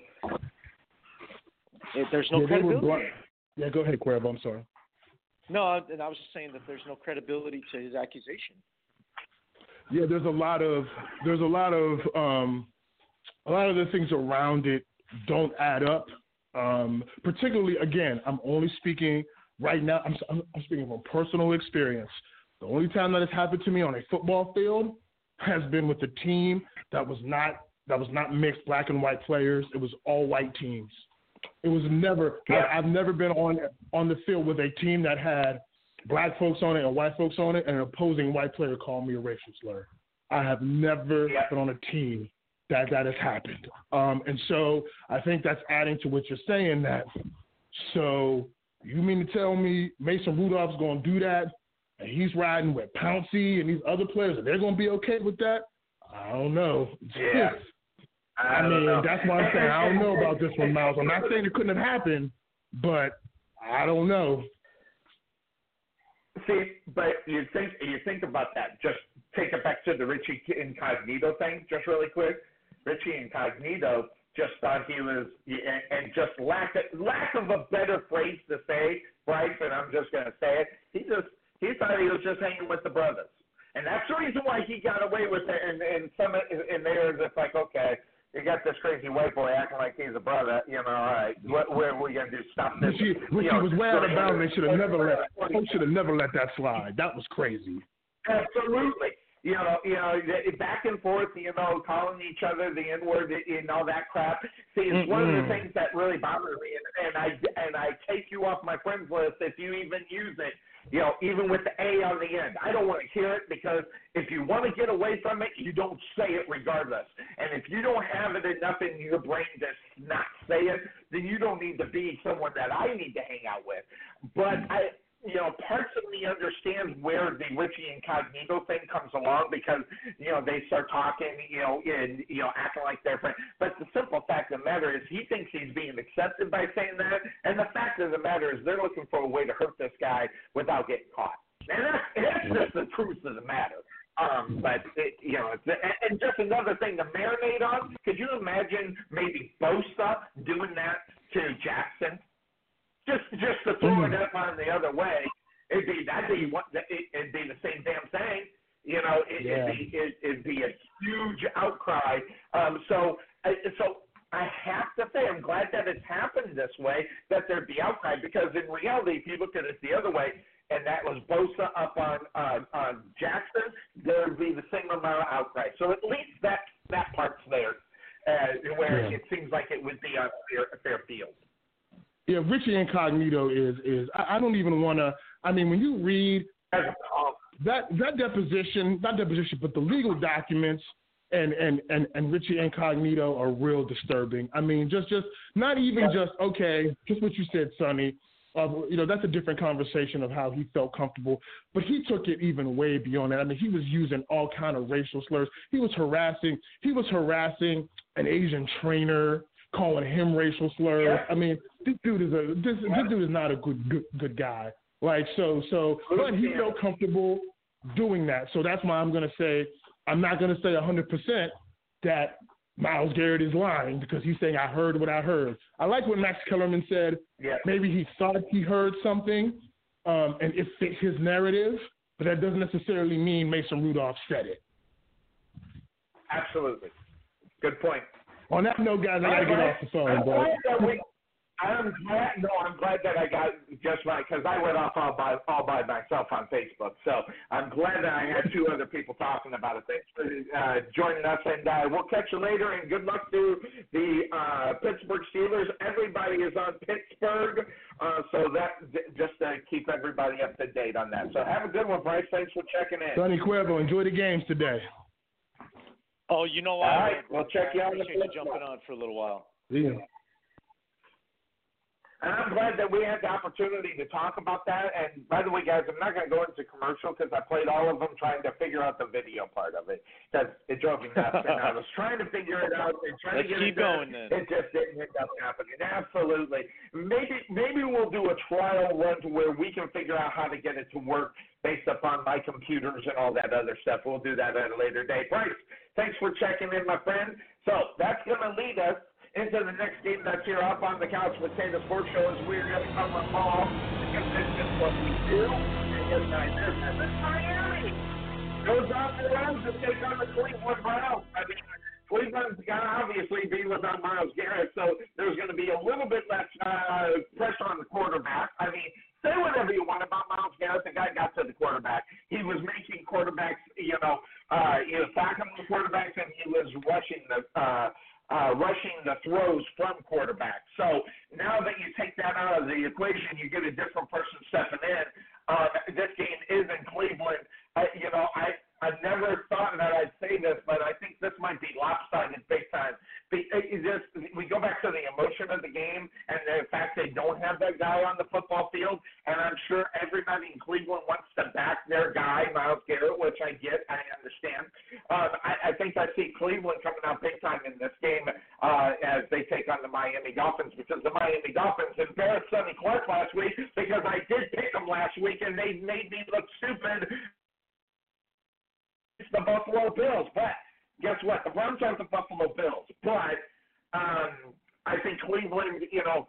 [1.95, 3.05] it, there's no yeah, credibility.
[3.57, 4.31] Yeah, go ahead, Cuervo.
[4.31, 4.65] I'm sorry.
[5.49, 8.57] No, and I was just saying that there's no credibility to his accusation.
[9.93, 10.87] Yeah, there's a lot of
[11.25, 12.67] there's a lot of um,
[13.47, 14.85] a lot of the things around it
[15.27, 16.07] don't add up.
[16.55, 19.23] Um, particularly, again, I'm only speaking
[19.61, 20.01] right now.
[20.05, 22.11] I'm, I'm I'm speaking from personal experience.
[22.61, 24.95] The only time that has happened to me on a football field
[25.39, 26.63] has been with a team
[26.93, 27.57] that was not
[27.89, 29.67] that was not mixed black and white players.
[29.75, 30.91] It was all white teams.
[31.65, 32.41] It was never.
[32.49, 33.59] I, I've never been on
[33.93, 35.61] on the field with a team that had
[36.07, 39.07] black folks on it and white folks on it, and an opposing white player called
[39.07, 39.87] me a racial slur.
[40.31, 42.29] I have never been on a team
[42.71, 43.67] that that has happened.
[43.93, 46.83] Um, and so I think that's adding to what you're saying.
[46.83, 47.05] That
[47.95, 48.49] so
[48.83, 51.47] you mean to tell me Mason Rudolph's going to do that,
[51.99, 55.19] and he's riding with Pouncey and these other players, and they're going to be okay
[55.19, 55.61] with that?
[56.15, 56.89] I don't know.
[57.17, 57.51] Yeah.
[58.39, 59.03] I, don't mean, know.
[59.05, 60.97] that's why I'm saying I don't know about this one, Myles.
[60.99, 62.31] I'm not saying it couldn't have happened,
[62.73, 63.21] but
[63.63, 64.43] I don't know.
[66.47, 68.81] See, but you think you think about that.
[68.81, 68.99] Just
[69.37, 72.37] take it back to the Richie Incognito thing, just really quick.
[72.85, 78.39] Richie Incognito just thought he was, and just lack of, lack of a better phrase
[78.49, 80.69] to say, Bryce, and I'm just going to say it.
[80.93, 81.29] He just
[81.61, 83.31] he thought he was just hanging with the brothers,
[83.75, 85.61] and that's the reason why he got away with it.
[85.63, 87.99] And and some in there is it's like, okay,
[88.35, 90.63] you got this crazy white boy acting like he's a brother.
[90.67, 92.43] You know, all right, what what are we going to do?
[92.53, 92.93] Stop this?
[92.93, 94.41] Richie, Richie you know, was way out of bounds.
[94.41, 95.53] They should have never let.
[95.53, 96.95] Coach should have never let that slide.
[96.97, 97.79] That was crazy.
[98.29, 99.13] Absolutely.
[99.43, 100.21] You know, you know,
[100.59, 101.29] back and forth.
[101.37, 104.41] You know, calling each other the N word and all that crap.
[104.75, 107.27] See, it's one of the things that really bothers me, and, and I
[107.67, 110.55] and I take you off my friends list if you even use it.
[110.91, 113.43] You know, even with the A on the end, I don't want to hear it
[113.49, 113.85] because
[114.15, 117.07] if you want to get away from it, you don't say it regardless.
[117.39, 120.81] And if you don't have it enough in your brain to not say it,
[121.11, 123.85] then you don't need to be someone that I need to hang out with.
[124.35, 124.91] But I,
[125.25, 129.83] you know, parts of me understand where the Richie Incognito thing comes along because
[130.19, 133.37] you know they start talking, you know, and you know acting like they're friends.
[133.61, 136.99] But the simple fact of the matter is he thinks he's being accepted by saying
[136.99, 139.79] that, and the fact of the matter is they're looking for a way to hurt
[139.79, 141.39] this guy without getting caught.
[141.71, 143.87] And that's, that's just the truth of the matter.
[144.19, 147.97] Um, but it, you know, it's, and just another thing to marinate on.
[148.05, 152.19] Could you imagine maybe Bosa doing that to Jackson?
[153.07, 155.25] Just just to throw it up on the other way,
[155.71, 158.49] it'd be that'd be what it'd be the same damn thing.
[158.85, 159.53] You know, it, Yeah.
[159.55, 160.71] it'd be it, it'd be a
[161.03, 162.21] huge outcry.
[162.55, 163.19] Um, so
[163.79, 164.03] so
[164.33, 168.17] I have to say, I'm glad that it's happened this way, that there'd be outcry,
[168.23, 171.71] because in reality, if you look at it the other way, and that was Bosa
[171.77, 173.73] up on on, on Jackson,
[174.05, 175.69] there'd be the same amount of outcry.
[175.79, 176.61] So at least that
[176.91, 177.77] that part's there,
[178.29, 179.17] uh, where Yeah.
[179.17, 181.35] it seems like it would be on fair, a fair field.
[182.27, 185.15] Yeah, Richie Incognito is is I, I don't even want to.
[185.45, 190.83] I mean, when you read that that deposition, not deposition, but the legal documents
[191.33, 194.49] and and and and Richie Incognito are real disturbing.
[194.55, 198.15] I mean, just just not even just okay, just what you said, Sonny.
[198.55, 201.41] Uh, you know, that's a different conversation of how he felt comfortable,
[201.73, 203.41] but he took it even way beyond that.
[203.41, 205.49] I mean, he was using all kind of racial slurs.
[205.71, 206.59] He was harassing.
[206.83, 209.45] He was harassing an Asian trainer,
[209.75, 211.19] calling him racial slurs.
[211.31, 214.37] I mean, this dude is a this this dude is not a good good good
[214.37, 214.71] guy.
[215.01, 217.41] Like so so, but he felt comfortable
[217.97, 218.47] doing that.
[218.53, 219.67] So that's why I'm gonna say
[220.07, 221.53] I'm not gonna say 100 percent
[222.03, 222.39] that
[222.77, 225.57] Myles Garrett is lying because he's saying I heard what I heard.
[225.79, 227.19] I like what Max Kellerman said.
[227.41, 227.57] Yeah.
[227.67, 229.53] Maybe he thought he heard something,
[230.07, 231.75] um, and it fit his narrative,
[232.19, 234.63] but that doesn't necessarily mean Mason Rudolph said it.
[236.31, 236.89] Absolutely,
[237.61, 238.03] good point.
[238.51, 240.11] On that note, guys, I gotta get off the phone.
[240.11, 240.99] I'm But glad that
[241.63, 242.43] I'm glad.
[242.43, 243.51] No, I'm glad that I got
[243.83, 246.99] just right because I went off all by all by myself on Facebook.
[247.05, 249.85] So I'm glad that I had two other people talking about it.
[249.87, 252.73] Thanks for uh, joining us, and uh, we'll catch you later.
[252.73, 253.61] And good luck to
[253.93, 255.67] the uh, Pittsburgh Steelers.
[255.87, 257.67] Everybody is on Pittsburgh,
[258.01, 258.83] uh, so that
[259.17, 261.27] just to keep everybody up to date on that.
[261.33, 262.25] So have a good one, Bryce.
[262.31, 263.15] Thanks for checking in.
[263.15, 264.81] Sonny Cuervo, enjoy the games today.
[266.33, 266.89] Oh, you know All what?
[266.89, 267.25] right, man?
[267.31, 269.49] we'll check you I on the appreciate you jumping on for a little while.
[269.69, 269.91] Yeah.
[272.23, 274.95] And I'm glad that we had the opportunity to talk about that.
[274.95, 277.67] And by the way, guys, I'm not going to go into commercial because I played
[277.67, 281.03] all of them trying to figure out the video part of it because it drove
[281.03, 281.43] me nuts.
[281.43, 283.81] and I was trying to figure it out and trying Let's to get keep it
[283.83, 284.07] done.
[284.07, 284.39] going then.
[284.39, 285.75] It just didn't end up happening.
[285.83, 286.63] Absolutely.
[286.95, 290.57] Maybe maybe we'll do a trial run to where we can figure out how to
[290.57, 294.01] get it to work based upon my computers and all that other stuff.
[294.05, 295.31] We'll do that at a later date.
[295.31, 295.49] Bryce,
[295.97, 297.37] thanks for checking in, my friend.
[297.65, 298.99] So that's going to lead us
[299.35, 302.39] into the next game that's here up on the Couch with Potato Sports Show as
[302.47, 305.43] we're going to come cover all because this is what we do.
[305.49, 307.89] And yes, I this and then Miami
[308.67, 311.25] goes on the road to take on the Cleveland Browns.
[311.33, 311.63] I mean,
[312.13, 316.05] Cleveland's got to obviously be without Myles Garrett, so there's going to be a little
[316.05, 318.53] bit less uh, pressure on the quarterback.
[318.61, 318.85] I mean,
[319.25, 320.85] say whatever you want about Myles Garrett.
[320.85, 322.05] The guy got to the quarterback.
[322.29, 324.21] He was making quarterbacks, you know,
[324.53, 327.41] uh, he was sacking the quarterbacks, and he was rushing the.
[327.57, 327.89] Uh,
[328.31, 330.65] uh, rushing the throws from quarterbacks.
[330.81, 331.05] So
[331.37, 334.81] now that you take that out of the equation, you get a different person stepping
[334.81, 335.05] in.
[335.53, 337.45] Uh, this game is in Cleveland.
[337.77, 341.31] Uh, you know, I I never thought that I'd say this, but I think this
[341.39, 342.99] might be lopsided big time.
[343.31, 346.99] Be- it just we go back to the emotion of the game and the fact
[346.99, 348.99] they don't have that guy on the football field,
[349.31, 353.55] and I'm sure everybody in Cleveland wants to back their guy, Myles Garrett, which I
[353.55, 354.67] get, I understand.
[355.15, 358.99] Um, I, I think I see Cleveland coming out big time in this game uh,
[359.07, 363.31] as they take on the Miami Dolphins because the Miami Dolphins embarrassed Sonny Clark last
[363.39, 367.07] week because I did pick them last week and they made me look stupid.
[369.23, 370.51] It's the Buffalo Bills, but
[371.01, 371.47] guess what?
[371.47, 373.39] The Browns aren't the Buffalo Bills, but
[373.95, 374.51] um,
[374.85, 376.27] I think Cleveland, you know,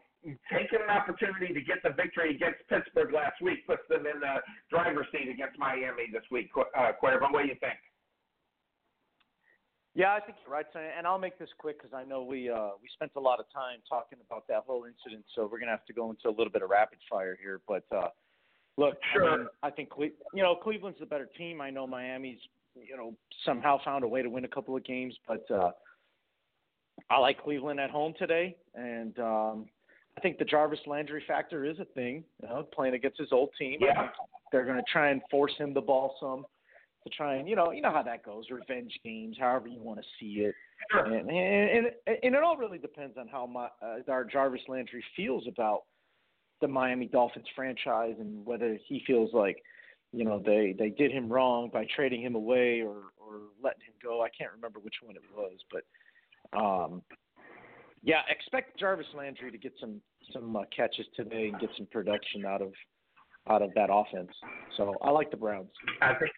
[0.53, 4.45] taking an opportunity to get the victory against Pittsburgh last week puts them in the
[4.70, 6.52] driver's seat against Miami this week.
[6.53, 7.82] Uh, Cuervo, what do you think?
[9.95, 10.86] Yeah, I think you're right, Sonny.
[10.95, 13.45] And I'll make this quick because I know we uh, we spent a lot of
[13.52, 16.53] time talking about that whole incident, so we're gonna have to go into a little
[16.53, 17.61] bit of rapid fire here.
[17.68, 18.10] But uh,
[18.78, 19.30] look, Sure.
[19.30, 21.60] I, mean, I think Cle- you know Cleveland's the better team.
[21.60, 22.40] I know Miami's
[22.76, 23.14] you know
[23.45, 25.72] somehow found a way to win a couple of games, but uh,
[27.10, 29.66] I like Cleveland at home today, and um,
[30.18, 32.24] I think the Jarvis Landry factor is a thing.
[32.41, 34.10] You know, playing against his old team, Yeah.
[34.52, 36.45] they're going to try and force him the ball some
[37.04, 40.00] to try and you know you know how that goes, revenge games, however you want
[40.00, 40.56] to see it.
[40.94, 41.88] And, and and
[42.24, 45.84] and it all really depends on how my, uh, our Jarvis Landry feels about
[46.62, 49.62] the Miami Dolphins franchise and whether he feels like
[50.14, 53.94] you know they they did him wrong by trading him away or or letting him
[54.02, 54.22] go.
[54.22, 57.02] I can't remember which one it was, but um,
[58.03, 59.99] yeah, expect Jarvis Landry to get some
[60.31, 62.72] some uh, catches today and get some production out of
[63.49, 64.31] out of that offense.
[64.77, 65.72] So I like the Browns.
[66.02, 66.31] I think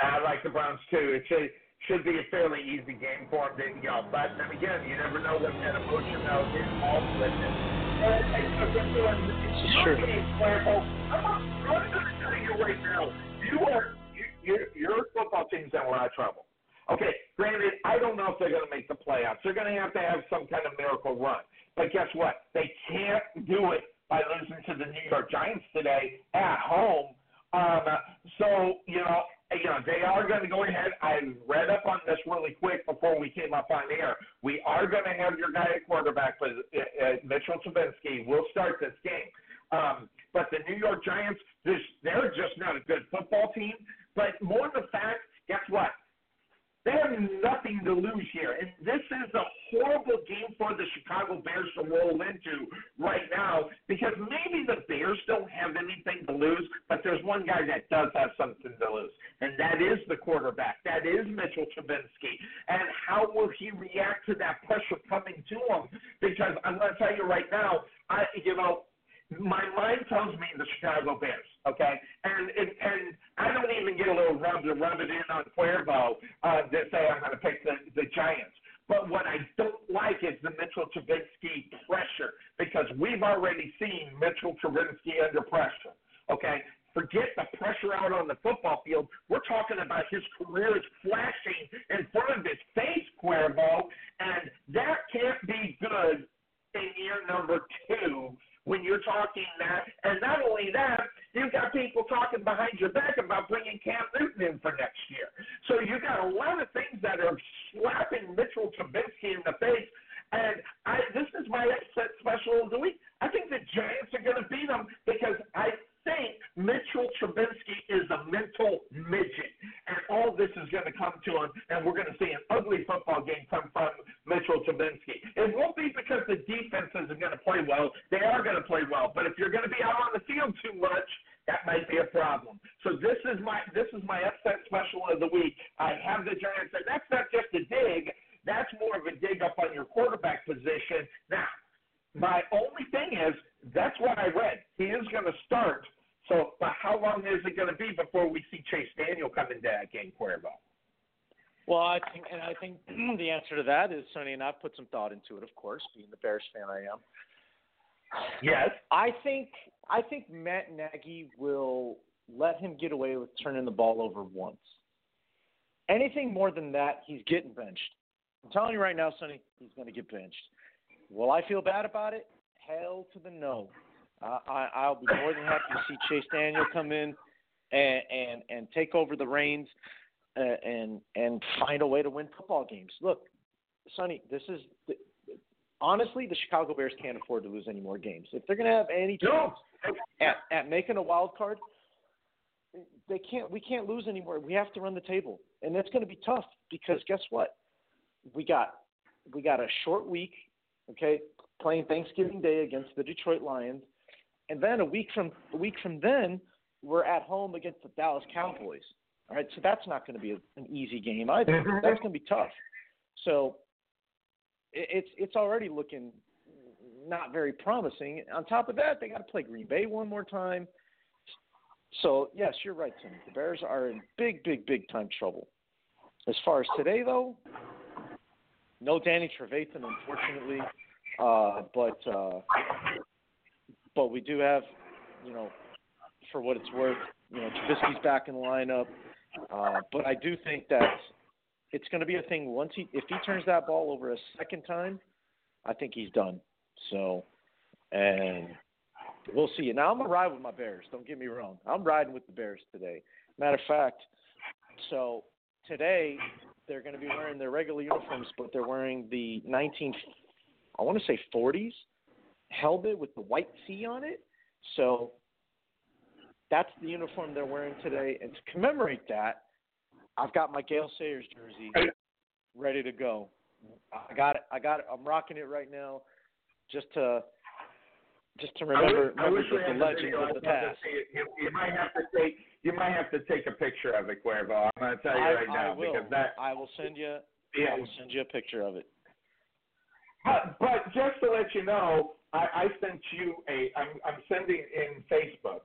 [0.00, 1.20] I like the Browns too.
[1.20, 1.50] It should
[1.86, 4.08] should be a fairly easy game for them know.
[4.10, 7.65] But then again, you never know what kind of emotion they'll get involved
[9.82, 9.96] true.
[9.96, 13.12] I'm going to tell you right now,
[13.50, 16.46] you are you, your your football team's in a lot of trouble.
[16.90, 19.38] Okay, granted, I don't know if they're going to make the playoffs.
[19.42, 21.40] They're going to have to have some kind of miracle run.
[21.76, 22.46] But guess what?
[22.54, 27.14] They can't do it by losing to the New York Giants today at home.
[27.52, 27.82] Um,
[28.38, 30.92] so you know, you know, they are going to go ahead.
[31.02, 34.16] I read up on this really quick before we came up on air.
[34.42, 38.76] We are going to have your guy at quarterback, but uh, Mitchell Trubisky will start
[38.80, 39.30] this game.
[39.72, 43.74] Um, but the New York Giants, they're just not a good football team.
[44.14, 45.90] But more the fact, guess what?
[46.86, 48.54] They have nothing to lose here.
[48.54, 49.42] And this is a
[49.74, 55.18] horrible game for the Chicago Bears to roll into right now because maybe the Bears
[55.26, 59.10] don't have anything to lose, but there's one guy that does have something to lose,
[59.40, 60.76] and that is the quarterback.
[60.84, 62.38] That is Mitchell Trubisky.
[62.68, 65.90] And how will he react to that pressure coming to him?
[66.20, 68.82] Because I'm going to tell you right now, I, you know,
[69.30, 72.00] my mind tells me the Chicago Bears, okay?
[72.24, 73.02] And and, and
[73.38, 76.78] I don't even get a little rub to rub it in on Cuervo uh, to
[76.90, 78.54] say I'm going to pick the, the Giants.
[78.88, 84.54] But what I don't like is the Mitchell Trubisky pressure because we've already seen Mitchell
[84.62, 85.98] Trubisky under pressure,
[86.30, 86.62] okay?
[86.94, 89.08] Forget the pressure out on the football field.
[89.28, 93.90] We're talking about his career is flashing in front of his face, Cuervo,
[94.20, 96.24] and that can't be good
[96.74, 98.36] in year number two
[98.66, 99.86] when you're talking that.
[100.04, 104.42] And not only that, you've got people talking behind your back about bringing Cam Newton
[104.42, 105.30] in for next year.
[105.70, 107.38] So you've got a lot of things that are
[107.72, 109.86] slapping Mitchell Trubisky in the face.
[110.34, 112.98] And I, this is my upset special of the week.
[113.22, 115.70] I think the Giants are going to beat them because I
[116.06, 119.52] think Mitchell Trubisky is a mental midget.
[119.90, 122.40] And all this is going to come to him, and we're going to see an
[122.54, 123.90] ugly football game come from
[124.24, 125.18] Mitchell Trubisky.
[125.34, 127.90] It won't be because the defense isn't going to play well.
[128.14, 129.10] They are going to play well.
[129.10, 131.10] But if you're going to be out on the field too much,
[131.50, 132.58] that might be a problem.
[132.82, 135.54] So this is my this is my upset special of the week.
[135.78, 138.10] I have the Giants, and that's not just a dig.
[138.46, 141.06] That's more of a dig up on your quarterback position.
[141.30, 141.46] Now,
[142.14, 143.34] my only thing is
[143.74, 144.62] that's what I read.
[144.78, 145.86] He is going to start
[146.28, 149.46] so, but how long is it going to be before we see Chase Daniel come
[149.50, 150.50] into that game, Cuervo?
[151.66, 152.78] Well, I think, and I think
[153.18, 155.82] the answer to that is Sonny, and I've put some thought into it, of course,
[155.94, 156.98] being the Bears fan I am.
[158.42, 158.70] Yes.
[158.90, 159.48] I think
[159.90, 161.98] I think Matt Nagy will
[162.34, 164.56] let him get away with turning the ball over once.
[165.88, 167.80] Anything more than that, he's getting benched.
[168.44, 170.34] I'm telling you right now, Sonny, he's going to get benched.
[171.10, 172.26] Will I feel bad about it?
[172.66, 173.68] Hell to the no.
[174.22, 177.14] Uh, I, I'll be more than happy to see Chase Daniel come in
[177.72, 179.68] and and, and take over the reins
[180.36, 182.92] uh, and and find a way to win football games.
[183.02, 183.22] Look,
[183.94, 184.60] Sonny, this is
[185.80, 188.28] honestly the Chicago Bears can't afford to lose any more games.
[188.32, 189.52] If they're going to have any chance
[190.20, 191.58] at, at making a wild card,
[193.08, 193.50] they can't.
[193.50, 194.40] We can't lose anymore.
[194.40, 197.56] We have to run the table, and that's going to be tough because guess what?
[198.32, 198.74] We got
[199.34, 200.32] we got a short week.
[200.90, 201.20] Okay,
[201.60, 203.82] playing Thanksgiving Day against the Detroit Lions
[204.48, 206.40] and then a week from a week from then,
[206.82, 208.82] we're at home against the Dallas Cowboys.
[209.28, 211.52] All right, so that's not going to be a, an easy game either.
[211.52, 211.78] Mm-hmm.
[211.82, 212.50] That's going to be tough.
[213.24, 213.56] So
[214.72, 216.12] it, it's it's already looking
[217.08, 218.24] not very promising.
[218.34, 220.66] On top of that, they got to play Green Bay one more time.
[222.02, 223.12] So yes, you're right, Tim.
[223.26, 225.48] The Bears are in big, big, big time trouble.
[226.28, 227.36] As far as today, though,
[228.80, 230.58] no Danny Trevathan, unfortunately.
[231.18, 232.40] Uh, but uh,
[233.96, 234.62] but we do have,
[235.26, 235.48] you know,
[236.30, 236.98] for what it's worth,
[237.30, 238.86] you know, Trubisky's back in the lineup.
[239.52, 240.94] Uh, but I do think that
[241.72, 244.16] it's going to be a thing once he, if he turns that ball over a
[244.38, 245.00] second time,
[245.64, 246.40] I think he's done.
[246.90, 247.24] So,
[247.90, 248.48] and
[249.34, 249.72] we'll see.
[249.72, 250.84] Now I'm gonna ride with my Bears.
[250.92, 251.58] Don't get me wrong.
[251.66, 253.02] I'm riding with the Bears today.
[253.38, 254.02] Matter of fact,
[254.90, 255.24] so
[255.66, 256.16] today
[256.68, 259.94] they're going to be wearing their regular uniforms, but they're wearing the 19,
[260.78, 261.72] I want to say 40s
[262.50, 264.20] helmet with the white C on it.
[264.76, 265.12] So
[266.50, 268.18] that's the uniform they're wearing today.
[268.20, 269.42] And to commemorate that,
[270.16, 271.70] I've got my Gale Sayers jersey
[272.56, 273.28] ready to go.
[273.92, 274.42] I got it.
[274.52, 274.86] I got it.
[274.92, 276.02] I'm rocking it right now,
[276.70, 277.22] just to
[278.40, 280.78] just to remember, I wish, I the, the legends of the past.
[281.14, 284.24] You, you might have to take you might have to take a picture of it,
[284.24, 284.68] Cuervo.
[284.76, 285.92] I'm going to tell you I, right now will.
[285.92, 286.34] because that.
[286.38, 287.18] I will send you.
[287.56, 287.74] Yeah.
[287.74, 288.86] I will send you a picture of it.
[290.24, 293.72] But, but just to let you know, I, I sent you a.
[293.76, 295.62] I'm, I'm sending in Facebook,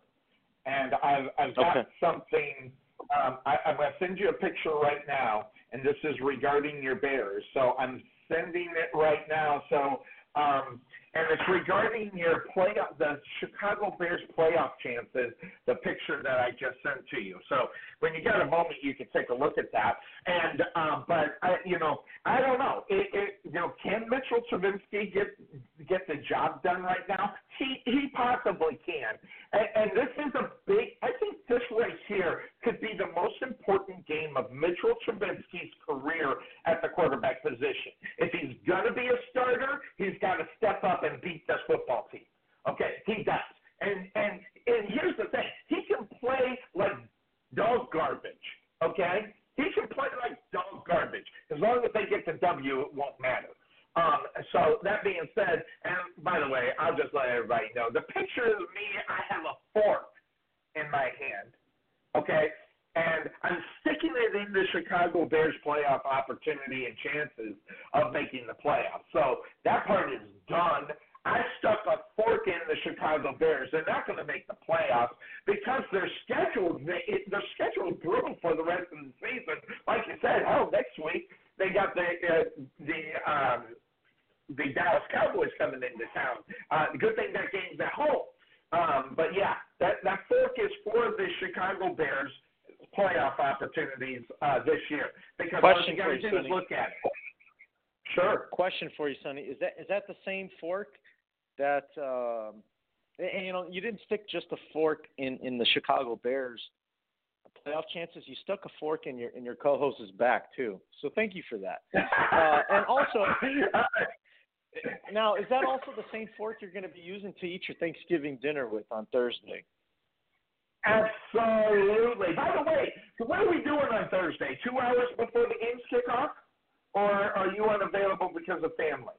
[0.65, 1.89] and I've I've got Okay.
[2.01, 2.73] something.
[3.15, 6.83] Um, I, I'm going to send you a picture right now, and this is regarding
[6.83, 7.43] your Bears.
[7.53, 9.63] So I'm sending it right now.
[9.69, 10.01] So
[10.41, 10.81] um,
[11.13, 15.33] and it's regarding your playoff, the Chicago Bears playoff chances.
[15.67, 17.37] The picture that I just sent to you.
[17.49, 17.67] So
[17.99, 19.95] when you got a moment, you can take a look at that.
[20.25, 22.83] And um, but I, you know, I don't know.
[22.89, 25.35] It, it, you know, can Mitchell Trubisky get
[25.89, 27.33] get the job done right now?
[27.59, 29.19] He he possibly can.
[29.51, 30.95] And, and this is a big.
[31.03, 36.35] I think this right here could be the most important game of Mitchell Trubisky's career
[36.65, 37.91] at the quarterback position.
[38.17, 42.07] If he's gonna be a starter, he's got to step up and beat this football
[42.11, 42.25] team.
[42.69, 43.39] Okay, he does.
[43.81, 46.97] And and and here's the thing: he can play like
[47.55, 48.47] dog garbage.
[48.83, 51.25] Okay, he can play like dog garbage.
[51.51, 53.53] As long as they get the W, it won't matter.
[53.95, 54.23] Um,
[54.53, 58.47] so that being said, and by the way, I'll just let everybody know the picture
[58.47, 58.87] of me.
[59.09, 60.15] I have a fork
[60.75, 61.51] in my hand.
[62.15, 62.47] Okay,
[62.95, 67.55] and I'm sticking it in the Chicago Bears playoff opportunity and chances
[67.93, 69.07] of making the playoffs.
[69.13, 70.91] So that part is done.
[71.23, 73.69] I stuck a fork in the Chicago Bears.
[73.71, 75.13] They're not going to make the playoffs
[75.45, 76.81] because they're scheduled.
[76.85, 79.61] They, they're scheduled brutal for the rest of the season.
[79.87, 82.43] Like you said, hell, next week they got the uh,
[82.79, 83.01] the
[83.31, 83.61] um,
[84.49, 86.43] the Dallas Cowboys coming into town.
[86.71, 88.27] Uh, good thing that game's at home.
[88.73, 92.31] Um, but yeah, that that fork is for the Chicago Bears
[92.97, 95.07] playoff opportunities uh, this year
[95.37, 96.49] because all Question you got for to you, do is Sonny.
[96.49, 97.11] look at it.
[98.15, 98.47] Sure.
[98.51, 99.41] Question for you, Sonny.
[99.41, 100.89] Is that is that the same fork
[101.57, 102.55] that um
[103.19, 106.61] and, and, you know you didn't stick just a fork in in the Chicago Bears
[107.65, 108.23] playoff chances.
[108.25, 110.79] You stuck a fork in your in your co-host's back too.
[111.01, 111.81] So thank you for that.
[112.31, 113.25] Uh, and also,
[115.11, 117.75] now is that also the same fork you're going to be using to eat your
[117.77, 119.63] Thanksgiving dinner with on Thursday?
[120.85, 122.33] Absolutely.
[122.35, 124.57] By the way, so what are we doing on Thursday?
[124.63, 126.31] Two hours before the games kick off,
[126.93, 129.13] or are you unavailable because of family?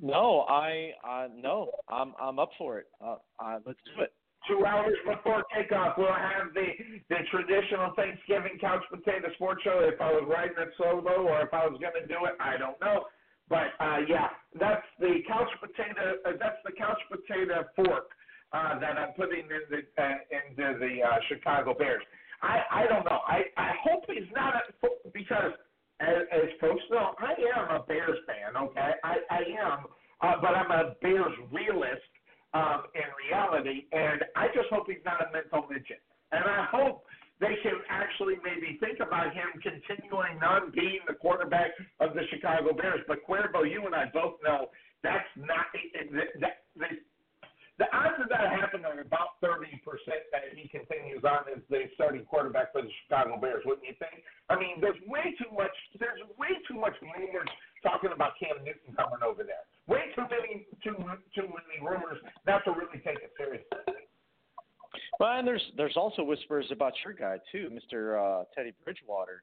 [0.00, 2.86] No, I uh, no, I'm I'm up for it.
[3.04, 4.14] Uh, uh, let's do it.
[4.48, 6.68] Two hours before kickoff, we'll have the
[7.10, 9.80] the traditional Thanksgiving couch potato sports show.
[9.82, 12.56] If I was riding it solo, or if I was going to do it, I
[12.56, 13.04] don't know.
[13.48, 14.28] But uh, yeah,
[14.58, 16.16] that's the couch potato.
[16.24, 18.08] Uh, that's the couch potato fork
[18.52, 22.02] uh, that I'm putting in the uh, into the uh, Chicago Bears.
[22.42, 23.20] I I don't know.
[23.26, 25.52] I I hope he's not a, because
[26.00, 28.56] as, as folks know, I am a Bears fan.
[28.56, 29.84] Okay, I I am,
[30.20, 32.10] uh, but I'm a Bears realist
[32.54, 36.02] um, in reality, and I just hope he's not a mental midget.
[36.32, 37.04] And I hope
[37.40, 42.72] they can actually maybe think about him continuing on being the quarterback of the Chicago
[42.72, 43.00] Bears.
[43.08, 44.68] But Cuervo, you and I both know
[45.02, 45.66] that's not
[46.12, 46.90] that, that, that
[47.80, 51.88] the odds of that happening are about thirty percent that he continues on as the
[51.96, 54.20] starting quarterback for the Chicago Bears, wouldn't you think?
[54.52, 57.48] I mean, there's way too much there's way too much rumors
[57.82, 59.64] talking about Cam Newton coming over there.
[59.88, 60.92] Way too many too
[61.32, 63.96] too many rumors not to really take it seriously.
[65.18, 68.20] Well, and there's there's also whispers about your guy too, Mr.
[68.20, 69.42] Uh, Teddy Bridgewater,